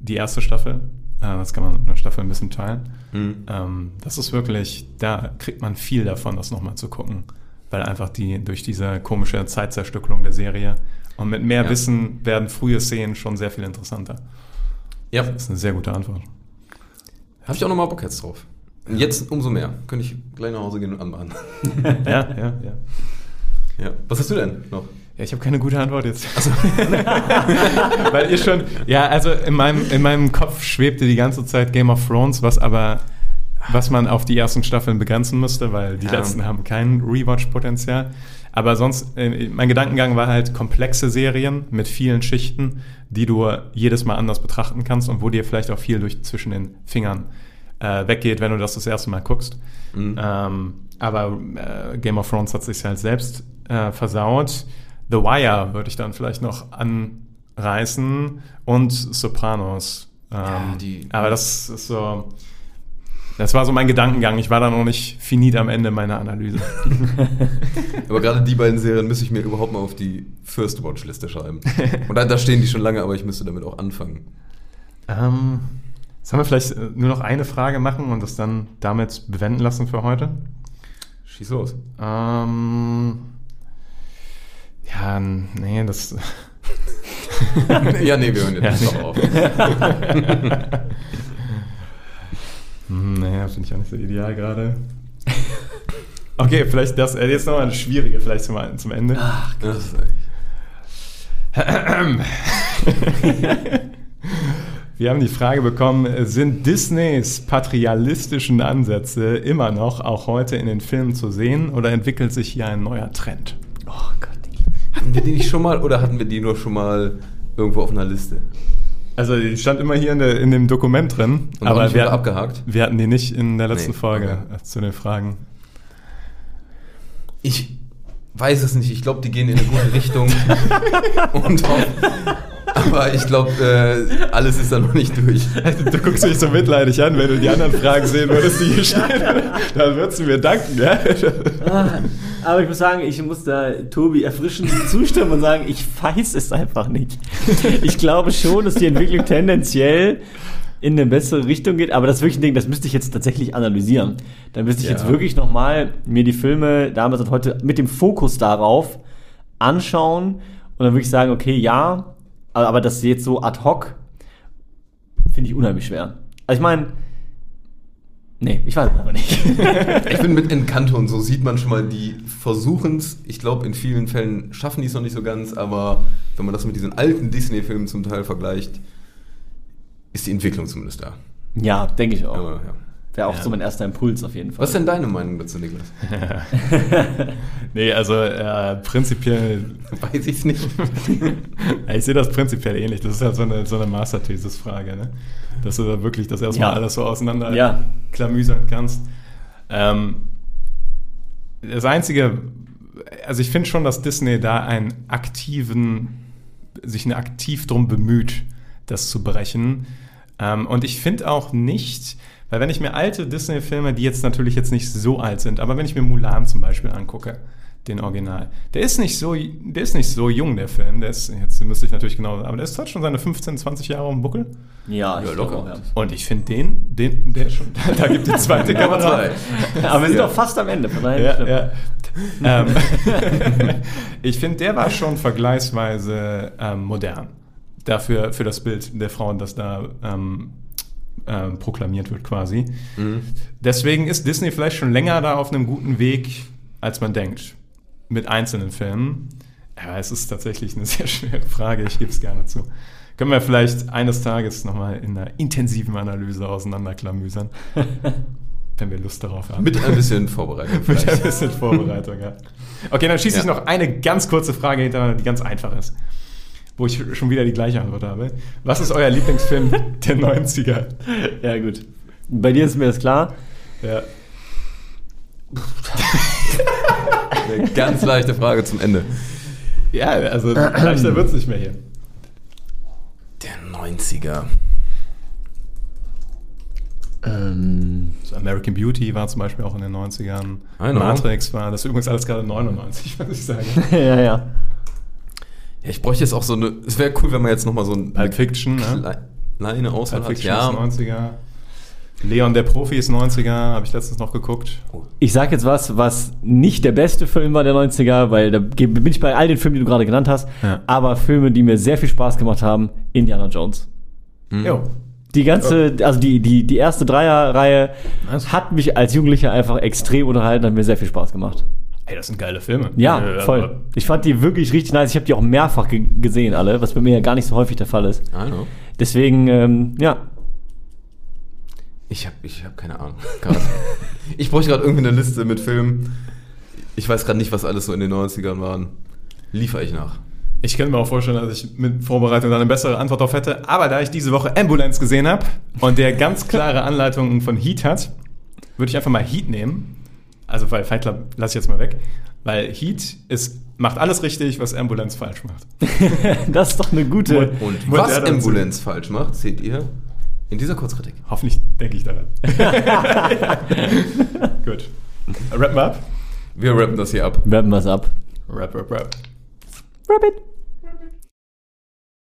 die 0.00 0.14
erste 0.14 0.40
Staffel, 0.40 0.80
das 1.22 1.52
kann 1.52 1.64
man 1.64 1.76
in 1.76 1.86
der 1.86 1.96
Staffel 1.96 2.20
ein 2.20 2.28
bisschen 2.28 2.50
teilen, 2.50 2.88
Mhm. 3.12 3.90
das 4.02 4.16
ist 4.18 4.32
wirklich, 4.32 4.86
da 4.98 5.30
kriegt 5.38 5.60
man 5.62 5.76
viel 5.76 6.04
davon, 6.04 6.36
das 6.36 6.50
nochmal 6.50 6.74
zu 6.76 6.88
gucken. 6.88 7.24
Weil 7.70 7.82
einfach 7.82 8.08
die, 8.10 8.38
durch 8.42 8.62
diese 8.62 9.00
komische 9.00 9.44
Zeitzerstückelung 9.46 10.22
der 10.22 10.32
Serie 10.32 10.76
und 11.16 11.28
mit 11.30 11.42
mehr 11.42 11.64
Ja. 11.64 11.70
Wissen 11.70 12.24
werden 12.24 12.48
frühe 12.48 12.80
Szenen 12.80 13.14
schon 13.14 13.36
sehr 13.36 13.50
viel 13.50 13.64
interessanter. 13.64 14.16
Ja, 15.10 15.22
Das 15.22 15.42
ist 15.44 15.48
eine 15.50 15.58
sehr 15.58 15.72
gute 15.72 15.92
Antwort. 15.92 16.22
habe 17.44 17.56
ich 17.56 17.64
auch 17.64 17.68
nochmal 17.68 17.86
Bock 17.88 18.02
jetzt 18.02 18.22
drauf. 18.22 18.46
Und 18.88 18.96
jetzt 18.98 19.30
umso 19.30 19.48
mehr. 19.50 19.72
Könnte 19.86 20.04
ich 20.04 20.16
gleich 20.34 20.52
nach 20.52 20.60
Hause 20.60 20.80
gehen 20.80 20.92
und 20.94 21.00
anmachen. 21.00 21.32
ja, 22.04 22.28
ja, 22.36 22.36
ja. 22.36 22.72
ja. 23.78 23.90
Was 24.08 24.18
hast 24.20 24.30
du 24.30 24.34
denn 24.34 24.64
noch? 24.70 24.84
Ja, 25.16 25.24
ich 25.24 25.32
habe 25.32 25.42
keine 25.42 25.58
gute 25.58 25.78
Antwort 25.78 26.04
jetzt. 26.06 26.26
Weil 28.12 28.30
ihr 28.30 28.38
schon, 28.38 28.62
ja, 28.86 29.06
also 29.08 29.30
in 29.30 29.54
meinem, 29.54 29.90
in 29.90 30.02
meinem 30.02 30.32
Kopf 30.32 30.62
schwebte 30.62 31.06
die 31.06 31.16
ganze 31.16 31.44
Zeit 31.44 31.72
Game 31.72 31.90
of 31.90 32.06
Thrones, 32.06 32.42
was 32.42 32.58
aber, 32.58 33.00
was 33.70 33.90
man 33.90 34.06
auf 34.06 34.24
die 34.24 34.36
ersten 34.38 34.62
Staffeln 34.62 34.98
begrenzen 34.98 35.38
müsste, 35.40 35.72
weil 35.72 35.98
die 35.98 36.06
Ja. 36.06 36.12
letzten 36.12 36.44
haben 36.44 36.64
kein 36.64 37.00
Rewatch-Potenzial. 37.02 38.10
Aber 38.52 38.76
sonst, 38.76 39.16
äh, 39.16 39.48
mein 39.48 39.68
Gedankengang 39.68 40.14
war 40.16 40.26
halt 40.26 40.52
komplexe 40.54 41.08
Serien 41.10 41.64
mit 41.70 41.88
vielen 41.88 42.20
Schichten, 42.22 42.82
die 43.08 43.24
du 43.26 43.50
jedes 43.72 44.04
Mal 44.04 44.16
anders 44.16 44.40
betrachten 44.40 44.84
kannst 44.84 45.08
und 45.08 45.20
wo 45.22 45.30
dir 45.30 45.44
vielleicht 45.44 45.70
auch 45.70 45.78
viel 45.78 46.00
durch 46.00 46.22
zwischen 46.22 46.52
den 46.52 46.74
Fingern 46.84 47.26
äh, 47.80 48.06
weggeht, 48.06 48.40
wenn 48.40 48.52
du 48.52 48.58
das 48.58 48.74
das 48.74 48.86
erste 48.86 49.10
Mal 49.10 49.20
guckst. 49.20 49.58
Mhm. 49.94 50.18
Ähm, 50.22 50.74
aber 50.98 51.38
äh, 51.94 51.98
Game 51.98 52.18
of 52.18 52.28
Thrones 52.28 52.52
hat 52.54 52.62
sich 52.62 52.84
halt 52.84 52.98
selbst 52.98 53.42
äh, 53.68 53.90
versaut. 53.92 54.66
The 55.12 55.18
Wire 55.18 55.74
würde 55.74 55.88
ich 55.88 55.96
dann 55.96 56.12
vielleicht 56.12 56.42
noch 56.42 56.66
anreißen 56.72 58.40
und 58.64 58.90
Sopranos. 58.92 60.08
Ähm, 60.30 60.38
Ja, 60.38 60.74
die- 60.80 61.06
aber 61.12 61.30
das 61.30 61.68
ist 61.68 61.86
so. 61.86 62.28
Das 63.38 63.54
war 63.54 63.64
so 63.64 63.72
mein 63.72 63.86
Gedankengang. 63.86 64.36
Ich 64.38 64.50
war 64.50 64.60
da 64.60 64.70
noch 64.70 64.84
nicht 64.84 65.16
finit 65.20 65.56
am 65.56 65.68
Ende 65.70 65.90
meiner 65.90 66.20
Analyse. 66.20 66.58
Aber 68.08 68.20
gerade 68.20 68.42
die 68.42 68.54
beiden 68.54 68.78
Serien 68.78 69.06
müsste 69.08 69.24
ich 69.24 69.30
mir 69.30 69.40
überhaupt 69.40 69.72
mal 69.72 69.78
auf 69.78 69.96
die 69.96 70.26
First 70.44 70.84
Watch 70.84 71.04
Liste 71.06 71.30
schreiben. 71.30 71.60
Und 72.08 72.14
da, 72.14 72.26
da 72.26 72.36
stehen 72.36 72.60
die 72.60 72.66
schon 72.66 72.82
lange, 72.82 73.02
aber 73.02 73.14
ich 73.14 73.24
müsste 73.24 73.44
damit 73.46 73.64
auch 73.64 73.78
anfangen. 73.78 74.26
ähm, 75.08 75.60
sollen 76.22 76.40
wir 76.40 76.44
vielleicht 76.44 76.72
äh, 76.72 76.90
nur 76.94 77.08
noch 77.08 77.20
eine 77.20 77.46
Frage 77.46 77.78
machen 77.80 78.12
und 78.12 78.22
das 78.22 78.36
dann 78.36 78.66
damit 78.80 79.24
bewenden 79.28 79.60
lassen 79.60 79.88
für 79.88 80.02
heute? 80.02 80.28
Schieß 81.24 81.48
los. 81.50 81.74
Ähm, 81.98 83.18
Nee, 85.60 85.84
das. 85.84 86.14
ja, 88.02 88.16
nee, 88.16 88.34
wir 88.34 88.42
hören 88.42 88.62
jetzt 88.62 88.82
Ja, 88.82 88.90
doch 88.90 89.02
auf. 89.02 89.16
Hm, 92.88 93.14
naja, 93.14 93.48
finde 93.48 93.66
ich 93.66 93.74
auch 93.74 93.78
nicht 93.78 93.90
so 93.90 93.96
ideal 93.96 94.34
gerade. 94.34 94.76
Okay, 96.36 96.66
vielleicht 96.68 96.98
das. 96.98 97.14
Äh, 97.14 97.28
jetzt 97.28 97.46
nochmal 97.46 97.62
eine 97.62 97.72
schwierige, 97.72 98.20
vielleicht 98.20 98.44
zum, 98.44 98.58
zum 98.76 98.92
Ende. 98.92 99.16
Das 99.60 99.76
ist 99.78 99.94
Wir 104.98 105.10
haben 105.10 105.20
die 105.20 105.28
Frage 105.28 105.62
bekommen, 105.62 106.26
sind 106.26 106.66
Disneys 106.66 107.40
patrialistischen 107.40 108.60
Ansätze 108.60 109.36
immer 109.36 109.70
noch 109.70 110.00
auch 110.00 110.26
heute 110.26 110.56
in 110.56 110.66
den 110.66 110.80
Filmen 110.80 111.14
zu 111.14 111.30
sehen 111.30 111.70
oder 111.70 111.90
entwickelt 111.90 112.32
sich 112.32 112.52
hier 112.52 112.66
ein 112.66 112.82
neuer 112.82 113.10
Trend? 113.12 113.56
Hatten 115.02 115.14
wir 115.16 115.20
die 115.22 115.32
nicht 115.32 115.48
schon 115.50 115.62
mal 115.62 115.82
oder 115.82 116.00
hatten 116.00 116.16
wir 116.20 116.26
die 116.26 116.40
nur 116.40 116.54
schon 116.54 116.74
mal 116.74 117.18
irgendwo 117.56 117.82
auf 117.82 117.90
einer 117.90 118.04
Liste? 118.04 118.36
Also 119.16 119.36
die 119.36 119.56
stand 119.56 119.80
immer 119.80 119.94
hier 119.96 120.12
in, 120.12 120.20
der, 120.20 120.40
in 120.40 120.52
dem 120.52 120.68
Dokument 120.68 121.16
drin, 121.16 121.48
Und 121.58 121.66
aber 121.66 121.92
wir 121.92 122.02
hatten, 122.04 122.12
abgehakt? 122.14 122.62
wir 122.66 122.84
hatten 122.84 122.96
die 122.98 123.08
nicht 123.08 123.34
in 123.36 123.58
der 123.58 123.66
letzten 123.66 123.90
Nee, 123.90 123.96
Folge 123.96 124.38
okay. 124.48 124.62
zu 124.62 124.80
den 124.80 124.92
Fragen. 124.92 125.36
Ich 127.42 127.76
weiß 128.34 128.62
es 128.62 128.76
nicht. 128.76 128.92
Ich 128.92 129.02
glaube, 129.02 129.20
die 129.22 129.32
gehen 129.32 129.48
in 129.48 129.58
eine 129.58 129.66
gute 129.66 129.92
Richtung. 129.92 130.28
Und 131.32 131.64
auch, 131.64 131.78
aber 132.74 133.12
ich 133.14 133.26
glaube, 133.26 133.50
äh, 133.60 134.24
alles 134.32 134.58
ist 134.58 134.72
da 134.72 134.78
noch 134.78 134.94
nicht 134.94 135.14
durch. 135.16 135.42
Du 135.90 135.98
guckst 135.98 136.24
mich 136.26 136.38
so 136.38 136.48
mitleidig 136.48 137.02
an, 137.02 137.16
wenn 137.18 137.28
du 137.28 137.38
die 137.38 137.48
anderen 137.48 137.72
Fragen 137.72 138.06
sehen 138.06 138.28
würdest, 138.28 138.60
die 138.60 138.64
hier 138.74 138.84
stehen. 138.84 139.02
Dann 139.74 139.96
würdest 139.96 140.20
du 140.20 140.24
mir 140.24 140.38
danken, 140.38 140.78
ja? 140.78 140.98
Ah, 141.66 141.98
Aber 142.44 142.62
ich 142.62 142.68
muss 142.68 142.78
sagen, 142.78 143.00
ich 143.02 143.22
muss 143.22 143.44
da 143.44 143.72
Tobi 143.90 144.24
erfrischend 144.24 144.70
zustimmen 144.88 145.32
und 145.32 145.40
sagen, 145.40 145.64
ich 145.68 145.84
weiß 146.00 146.34
es 146.34 146.50
einfach 146.52 146.88
nicht. 146.88 147.18
Ich 147.82 147.98
glaube 147.98 148.32
schon, 148.32 148.64
dass 148.64 148.74
die 148.74 148.86
Entwicklung 148.86 149.24
tendenziell 149.24 150.20
in 150.80 150.94
eine 150.94 151.06
bessere 151.06 151.46
Richtung 151.46 151.76
geht, 151.76 151.92
aber 151.92 152.08
das 152.08 152.16
ist 152.16 152.22
wirklich 152.22 152.38
ein 152.38 152.42
Ding, 152.42 152.54
das 152.54 152.66
müsste 152.66 152.88
ich 152.88 152.92
jetzt 152.92 153.12
tatsächlich 153.12 153.54
analysieren. 153.54 154.16
Da 154.52 154.64
müsste 154.64 154.82
ich 154.82 154.88
Ja. 154.88 154.96
jetzt 154.96 155.06
wirklich 155.06 155.36
nochmal 155.36 155.90
mir 156.06 156.24
die 156.24 156.32
Filme 156.32 156.90
damals 156.90 157.20
und 157.22 157.30
heute 157.30 157.58
mit 157.62 157.78
dem 157.78 157.86
Fokus 157.86 158.36
darauf 158.38 158.98
anschauen 159.60 160.36
und 160.76 160.84
dann 160.84 160.94
wirklich 160.94 161.10
sagen, 161.10 161.30
okay, 161.30 161.54
ja, 161.56 162.11
aber 162.52 162.80
das 162.80 163.02
jetzt 163.02 163.24
so 163.24 163.42
ad 163.42 163.60
hoc 163.64 163.94
finde 165.32 165.48
ich 165.50 165.56
unheimlich 165.56 165.86
schwer. 165.86 166.18
Also 166.46 166.58
ich 166.58 166.62
meine, 166.62 166.88
nee, 168.40 168.60
ich 168.66 168.76
weiß 168.76 168.90
es 168.92 168.98
einfach 168.98 169.12
nicht. 169.12 169.38
Ich 170.12 170.20
bin 170.20 170.34
mit 170.34 170.52
Encanto 170.52 170.96
und 170.96 171.08
so 171.08 171.20
sieht 171.20 171.42
man 171.42 171.58
schon 171.58 171.70
mal, 171.70 171.88
die 171.88 172.16
versuchen 172.26 172.96
es. 172.98 173.18
Ich 173.24 173.38
glaube, 173.38 173.66
in 173.66 173.74
vielen 173.74 174.08
Fällen 174.08 174.52
schaffen 174.52 174.82
die 174.82 174.88
es 174.88 174.94
noch 174.94 175.00
nicht 175.00 175.14
so 175.14 175.22
ganz, 175.22 175.54
aber 175.54 176.04
wenn 176.36 176.44
man 176.44 176.52
das 176.52 176.64
mit 176.64 176.76
diesen 176.76 176.92
alten 176.92 177.30
Disney-Filmen 177.30 177.86
zum 177.86 178.02
Teil 178.02 178.24
vergleicht, 178.24 178.80
ist 180.12 180.26
die 180.26 180.30
Entwicklung 180.30 180.66
zumindest 180.66 181.02
da. 181.02 181.14
ja, 181.54 181.86
denke 181.86 182.16
ich 182.16 182.26
auch. 182.26 182.36
Aber, 182.36 182.60
ja. 182.64 182.74
Wäre 183.14 183.26
auch 183.28 183.36
so 183.42 183.50
mein 183.50 183.60
erster 183.60 183.84
Impuls 183.84 184.24
auf 184.24 184.34
jeden 184.34 184.52
Fall. 184.52 184.62
Was 184.62 184.70
ist 184.70 184.74
denn 184.74 184.86
deine 184.86 185.06
Meinung 185.06 185.38
dazu, 185.38 185.58
Niklas? 185.58 185.92
Nee, 187.74 187.92
also 187.92 188.14
äh, 188.14 188.76
prinzipiell, 188.76 189.64
Weiß 190.12 190.26
ich 190.26 190.36
es 190.38 190.44
nicht. 190.44 190.68
ich 191.94 192.04
sehe 192.04 192.12
das 192.14 192.28
prinzipiell 192.30 192.76
ähnlich. 192.76 193.00
Das 193.00 193.14
ist 193.16 193.22
halt 193.22 193.34
so 193.34 193.42
eine, 193.42 193.64
so 193.64 193.76
eine 193.76 193.86
Masterthesis-Frage, 193.86 194.94
ne? 194.96 195.10
Dass 195.64 195.76
du 195.76 195.84
da 195.84 196.02
wirklich 196.02 196.26
das 196.28 196.42
erstmal 196.42 196.70
Ja. 196.70 196.74
alles 196.74 196.94
so 196.94 197.04
auseinander 197.04 197.54
Ja. 197.54 197.82
klamüsern 198.12 198.66
kannst. 198.68 199.00
Ähm, 199.70 200.16
das 201.62 201.84
Einzige, 201.86 202.42
also 203.26 203.40
ich 203.40 203.50
finde 203.50 203.68
schon, 203.68 203.84
dass 203.84 204.02
Disney 204.02 204.38
da 204.38 204.64
einen 204.64 204.92
aktiven, 205.08 206.08
sich 206.82 207.06
aktiv 207.14 207.66
drum 207.66 207.88
bemüht, 207.88 208.42
das 208.86 209.08
zu 209.08 209.22
brechen. 209.24 209.86
Ähm, 210.38 210.66
und 210.66 210.84
ich 210.84 211.00
finde 211.00 211.30
auch 211.30 211.52
nicht, 211.54 212.16
weil 212.52 212.60
wenn 212.60 212.68
ich 212.68 212.80
mir 212.80 212.92
alte 212.92 213.26
Disney-Filme, 213.26 213.94
die 213.94 214.02
jetzt 214.02 214.22
natürlich 214.22 214.54
jetzt 214.54 214.70
nicht 214.72 214.92
so 214.92 215.18
alt 215.18 215.40
sind, 215.40 215.58
aber 215.58 215.78
wenn 215.78 215.86
ich 215.86 215.94
mir 215.94 216.02
Mulan 216.02 216.44
zum 216.44 216.60
Beispiel 216.60 216.90
angucke, 216.90 217.38
den 217.88 217.98
Original, 217.98 218.50
der 218.74 218.82
ist 218.82 218.98
nicht 219.00 219.18
so, 219.18 219.34
der 219.34 219.82
ist 219.82 219.94
nicht 219.96 220.08
so 220.08 220.28
jung, 220.28 220.54
der 220.54 220.68
Film. 220.68 221.00
Der 221.00 221.10
ist, 221.10 221.32
jetzt 221.40 221.64
müsste 221.64 221.86
ich 221.86 221.90
natürlich 221.92 222.16
genau, 222.16 222.38
aber 222.44 222.56
der 222.56 222.62
ist 222.64 222.78
halt 222.78 222.88
schon 222.90 223.00
seine 223.02 223.18
15, 223.18 223.56
20 223.58 223.88
Jahre 223.88 224.08
dem 224.10 224.20
Buckel. 224.22 224.46
Ja, 224.86 225.20
ich 225.20 225.28
Ja, 225.30 225.34
locker. 225.34 225.56
auch, 225.56 225.66
ja. 225.66 225.74
Und 225.94 226.12
ich 226.12 226.24
finde 226.26 226.44
den, 226.44 226.94
den, 226.94 227.32
der 227.32 227.48
schon, 227.50 227.68
da 227.98 228.06
gibt 228.06 228.26
die 228.28 228.36
zweite 228.36 228.74
Kamera. 228.74 229.00
zwei. 229.00 229.30
Aber 229.88 230.02
wir 230.02 230.08
sind 230.08 230.18
Ja. 230.18 230.26
doch 230.26 230.32
fast 230.32 230.56
am 230.58 230.68
Ende. 230.68 230.88
Von 230.90 231.02
daher 231.02 231.20
Ja, 231.40 231.46
ja. 232.44 232.60
ähm, 232.60 232.66
ich 234.22 234.38
finde, 234.38 234.58
der 234.58 234.76
war 234.76 234.90
schon 234.90 235.16
vergleichsweise 235.16 236.52
ähm, 236.60 236.84
modern. 236.84 237.28
Dafür, 237.84 238.32
für 238.32 238.44
das 238.44 238.60
Bild 238.62 239.00
der 239.00 239.10
Frauen, 239.10 239.38
das 239.38 239.54
da 239.56 239.88
ähm, 240.04 240.50
ähm, 241.26 241.58
proklamiert 241.58 242.10
wird 242.10 242.24
quasi. 242.24 242.64
Deswegen 243.60 244.06
ist 244.08 244.26
Disney 244.26 244.50
vielleicht 244.50 244.76
schon 244.76 244.92
länger 244.92 245.20
da 245.20 245.34
auf 245.36 245.52
einem 245.52 245.66
guten 245.66 245.98
Weg, 245.98 246.44
als 246.80 247.00
man 247.00 247.12
denkt. 247.12 247.54
Mit 248.08 248.28
einzelnen 248.28 248.70
Filmen. 248.70 249.28
Aber 249.76 249.98
es 249.98 250.10
ist 250.12 250.26
tatsächlich 250.28 250.76
eine 250.76 250.86
sehr 250.86 251.06
schwere 251.06 251.42
Frage, 251.42 251.84
ich 251.84 251.98
gebe 251.98 252.10
es 252.10 252.20
gerne 252.20 252.44
zu. 252.46 252.66
Können 253.16 253.30
wir 253.30 253.40
vielleicht 253.40 253.88
eines 253.90 254.22
Tages 254.22 254.64
nochmal 254.64 254.96
in 254.98 255.16
einer 255.16 255.30
intensiven 255.38 255.96
Analyse 255.96 256.48
auseinanderklamüsern, 256.48 257.50
wenn 258.78 258.90
wir 258.90 258.98
Lust 258.98 259.22
darauf 259.22 259.50
haben. 259.50 259.64
Mit 259.64 259.82
ein 259.82 259.94
bisschen 259.94 260.28
Vorbereitung. 260.28 260.80
Mit 260.86 261.08
ein 261.08 261.20
bisschen 261.22 261.50
Vorbereitung, 261.50 262.20
ja. 262.20 262.36
Okay, 262.90 263.08
dann 263.08 263.18
schieße 263.18 263.38
ich 263.40 263.44
Ja. 263.44 263.54
noch 263.54 263.66
eine 263.66 264.00
ganz 264.00 264.28
kurze 264.28 264.52
Frage 264.54 264.82
hintereinander, 264.82 265.16
die 265.18 265.24
ganz 265.24 265.40
einfach 265.40 265.76
ist. 265.78 265.94
Wo 266.76 266.86
ich 266.86 267.02
schon 267.12 267.30
wieder 267.30 267.44
die 267.44 267.52
gleiche 267.52 267.80
Antwort 267.80 268.02
habe. 268.02 268.32
Was 268.64 268.80
ist 268.80 268.90
euer 268.92 269.10
Lieblingsfilm 269.10 269.70
der 270.06 270.16
90er? 270.16 270.86
Ja, 271.42 271.58
gut. 271.58 271.84
Bei 272.28 272.52
dir 272.52 272.64
ist 272.64 272.76
mir 272.76 272.86
das 272.86 272.98
klar. 272.98 273.34
Ja. 273.82 274.02
Eine 277.52 277.68
ganz 277.70 278.02
leichte 278.02 278.34
Frage 278.34 278.64
zum 278.64 278.80
Ende. 278.80 279.04
Ja, 279.92 280.08
also 280.10 280.52
leichter 280.52 281.14
wird 281.14 281.26
es 281.26 281.32
nicht 281.34 281.48
mehr 281.48 281.58
hier. 281.58 281.74
Der 283.42 283.58
90er. 283.70 284.44
Ähm, 287.24 288.12
So 288.24 288.36
American 288.36 288.74
Beauty 288.74 289.14
war 289.14 289.28
zum 289.28 289.40
Beispiel 289.40 289.64
auch 289.64 289.74
in 289.74 289.82
den 289.82 289.94
90ern. 289.94 290.56
I 290.80 290.90
know. 290.90 290.94
Matrix 290.94 291.52
war, 291.52 291.70
das 291.70 291.82
ist 291.82 291.84
übrigens 291.84 292.08
alles 292.08 292.26
gerade 292.26 292.42
99, 292.42 293.18
muss 293.28 293.28
ich 293.38 293.44
sagen. 293.44 293.66
ja, 293.90 294.20
ja. 294.20 294.46
Ja, 295.82 295.90
ich 295.90 296.00
bräuchte 296.02 296.24
jetzt 296.24 296.32
auch 296.32 296.42
so 296.42 296.54
eine. 296.54 296.72
Es 296.86 296.98
wäre 296.98 297.12
cool, 297.22 297.32
wenn 297.32 297.42
man 297.42 297.50
jetzt 297.50 297.66
nochmal 297.66 297.84
so 297.84 297.92
ein, 297.92 298.12
Pulp 298.12 298.34
Fiction, 298.34 298.76
ne? 298.76 298.82
klei- 298.82 299.18
kleine 299.58 299.92
Auswahl 299.92 300.20
Pulp 300.20 300.36
hat. 300.36 300.42
Fiction 300.42 300.52
ist 300.52 301.00
Ja, 301.00 301.06
90er. 301.06 301.30
Leon 302.24 302.54
der 302.54 302.62
Profi 302.62 302.94
ist 302.96 303.10
90er, 303.10 303.50
habe 303.50 303.84
ich 303.84 303.92
letztens 303.92 304.20
noch 304.20 304.32
geguckt. 304.32 304.78
Ich 305.18 305.32
sag 305.32 305.50
jetzt 305.50 305.64
was, 305.64 305.96
was 305.96 306.30
nicht 306.40 306.84
der 306.84 306.92
beste 306.92 307.26
Film 307.26 307.52
war 307.52 307.64
der 307.64 307.74
90er, 307.74 308.30
weil 308.30 308.52
da 308.52 308.60
bin 308.60 309.06
ich 309.06 309.18
bei 309.18 309.34
all 309.34 309.48
den 309.48 309.56
Filmen, 309.56 309.74
die 309.74 309.80
du 309.80 309.86
gerade 309.86 310.06
genannt 310.06 310.28
hast. 310.28 310.48
Ja. 310.62 310.82
Aber 310.86 311.16
Filme, 311.16 311.50
die 311.50 311.64
mir 311.64 311.76
sehr 311.78 311.98
viel 311.98 312.08
Spaß 312.08 312.38
gemacht 312.38 312.62
haben, 312.62 312.90
Indiana 313.12 313.46
Jones. 313.46 313.88
Jo. 314.52 314.82
Die 315.34 315.42
ganze, 315.44 315.96
also 316.02 316.20
die, 316.20 316.38
die, 316.40 316.64
die 316.64 316.76
erste 316.76 317.04
Dreierreihe 317.06 317.90
Was? 318.30 318.52
hat 318.52 318.70
mich 318.70 318.96
als 318.96 319.14
Jugendlicher 319.14 319.50
einfach 319.50 319.78
extrem 319.78 320.28
unterhalten, 320.28 320.66
hat 320.66 320.74
mir 320.74 320.84
sehr 320.84 320.98
viel 320.98 321.08
Spaß 321.08 321.32
gemacht. 321.32 321.64
Hey, 322.04 322.16
das 322.16 322.26
sind 322.26 322.38
geile 322.38 322.60
Filme. 322.60 322.90
Ja, 322.96 323.20
Äh, 323.24 323.40
voll. 323.42 323.80
Ich 323.94 324.06
fand 324.06 324.24
die 324.24 324.42
wirklich 324.42 324.72
richtig 324.72 324.92
nice. 324.92 325.10
Ich 325.10 325.16
habe 325.16 325.24
die 325.26 325.34
auch 325.34 325.40
mehrfach 325.40 325.88
ge 325.88 326.04
gesehen, 326.20 326.52
alle, 326.54 326.80
was 326.80 326.94
bei 326.94 327.00
mir 327.00 327.14
ja 327.14 327.20
gar 327.20 327.34
nicht 327.36 327.46
so 327.46 327.54
häufig 327.54 327.76
der 327.76 327.86
Fall 327.86 328.04
ist. 328.06 328.22
I 328.28 328.48
know. 328.48 328.66
Deswegen, 328.98 329.46
ähm, 329.48 329.94
ja, 330.00 330.28
Ich 332.08 332.26
habe 332.26 332.36
ich 332.42 332.64
hab 332.64 332.76
keine 332.76 332.98
Ahnung. 333.00 333.14
Ich 334.36 334.50
bräuchte 334.50 334.70
gerade 334.70 334.84
irgendwie 334.84 335.06
eine 335.06 335.16
Liste 335.16 335.44
mit 335.44 335.60
Filmen. 335.60 336.14
Ich 336.96 337.08
weiß 337.08 337.24
gerade 337.24 337.38
nicht, 337.38 337.52
was 337.52 337.64
alles 337.64 337.86
so 337.86 337.92
in 337.92 338.00
den 338.00 338.12
90ern 338.12 338.60
waren. 338.60 338.88
Liefer 339.50 339.82
ich 339.82 339.92
nach. 339.92 340.18
Ich 340.62 340.76
könnte 340.76 340.92
mir 340.92 340.98
auch 340.98 341.06
vorstellen, 341.08 341.36
dass 341.36 341.64
ich 341.64 341.76
mit 341.78 342.04
Vorbereitung 342.04 342.50
dann 342.50 342.60
eine 342.60 342.68
bessere 342.68 342.98
Antwort 342.98 343.20
darauf 343.20 343.32
hätte. 343.32 343.68
Aber 343.68 343.88
da 343.88 344.00
ich 344.00 344.10
diese 344.10 344.30
Woche 344.30 344.56
Ambulance 344.56 345.00
gesehen 345.00 345.26
habe 345.26 345.44
und 345.80 345.98
der 345.98 346.12
ganz 346.12 346.46
klare 346.48 346.82
Anleitungen 346.82 347.40
von 347.40 347.56
Heat 347.56 347.84
hat, 347.84 348.12
würde 348.76 348.90
ich 348.90 348.96
einfach 348.96 349.10
mal 349.10 349.24
Heat 349.24 349.48
nehmen. 349.50 349.96
Also, 350.52 350.70
weil 350.70 350.84
Fight 350.84 351.02
Club 351.02 351.34
lasse 351.36 351.58
ich 351.58 351.64
jetzt 351.64 351.68
mal 351.70 351.78
weg. 351.78 351.96
Weil 352.44 352.72
Heat 352.72 353.16
ist, 353.28 353.58
macht 353.78 353.98
alles 353.98 354.22
richtig, 354.22 354.58
was 354.60 354.74
Ambulance 354.74 355.16
falsch 355.16 355.42
macht. 355.44 355.66
das 356.52 356.70
ist 356.72 356.80
doch 356.80 356.92
eine 356.92 357.04
gute. 357.04 357.38
Und- 357.38 357.62
Und 357.62 357.90
was 357.90 358.12
Anzug. 358.12 358.34
Ambulanz 358.34 358.80
falsch 358.80 359.10
macht, 359.10 359.34
seht 359.34 359.60
ihr 359.60 359.88
in 360.50 360.58
dieser 360.58 360.74
Kurzkritik. 360.74 361.14
Hoffentlich 361.30 361.58
denke 361.80 361.96
ich 361.96 362.04
daran. 362.04 362.26
Gut. 364.64 364.88
Rappen 365.52 365.74
wir 365.76 365.82
ab? 365.84 365.98
Wir 366.54 366.76
rappen 366.76 366.96
das 366.96 367.12
hier 367.12 367.24
ab. 367.24 367.40
Werben 367.44 367.70
wir 367.70 367.78
es 367.78 367.86
ab. 367.86 368.10
Rap, 368.48 368.74
rap, 368.74 368.90
rap. 368.90 369.08
Rabbit. 370.08 370.42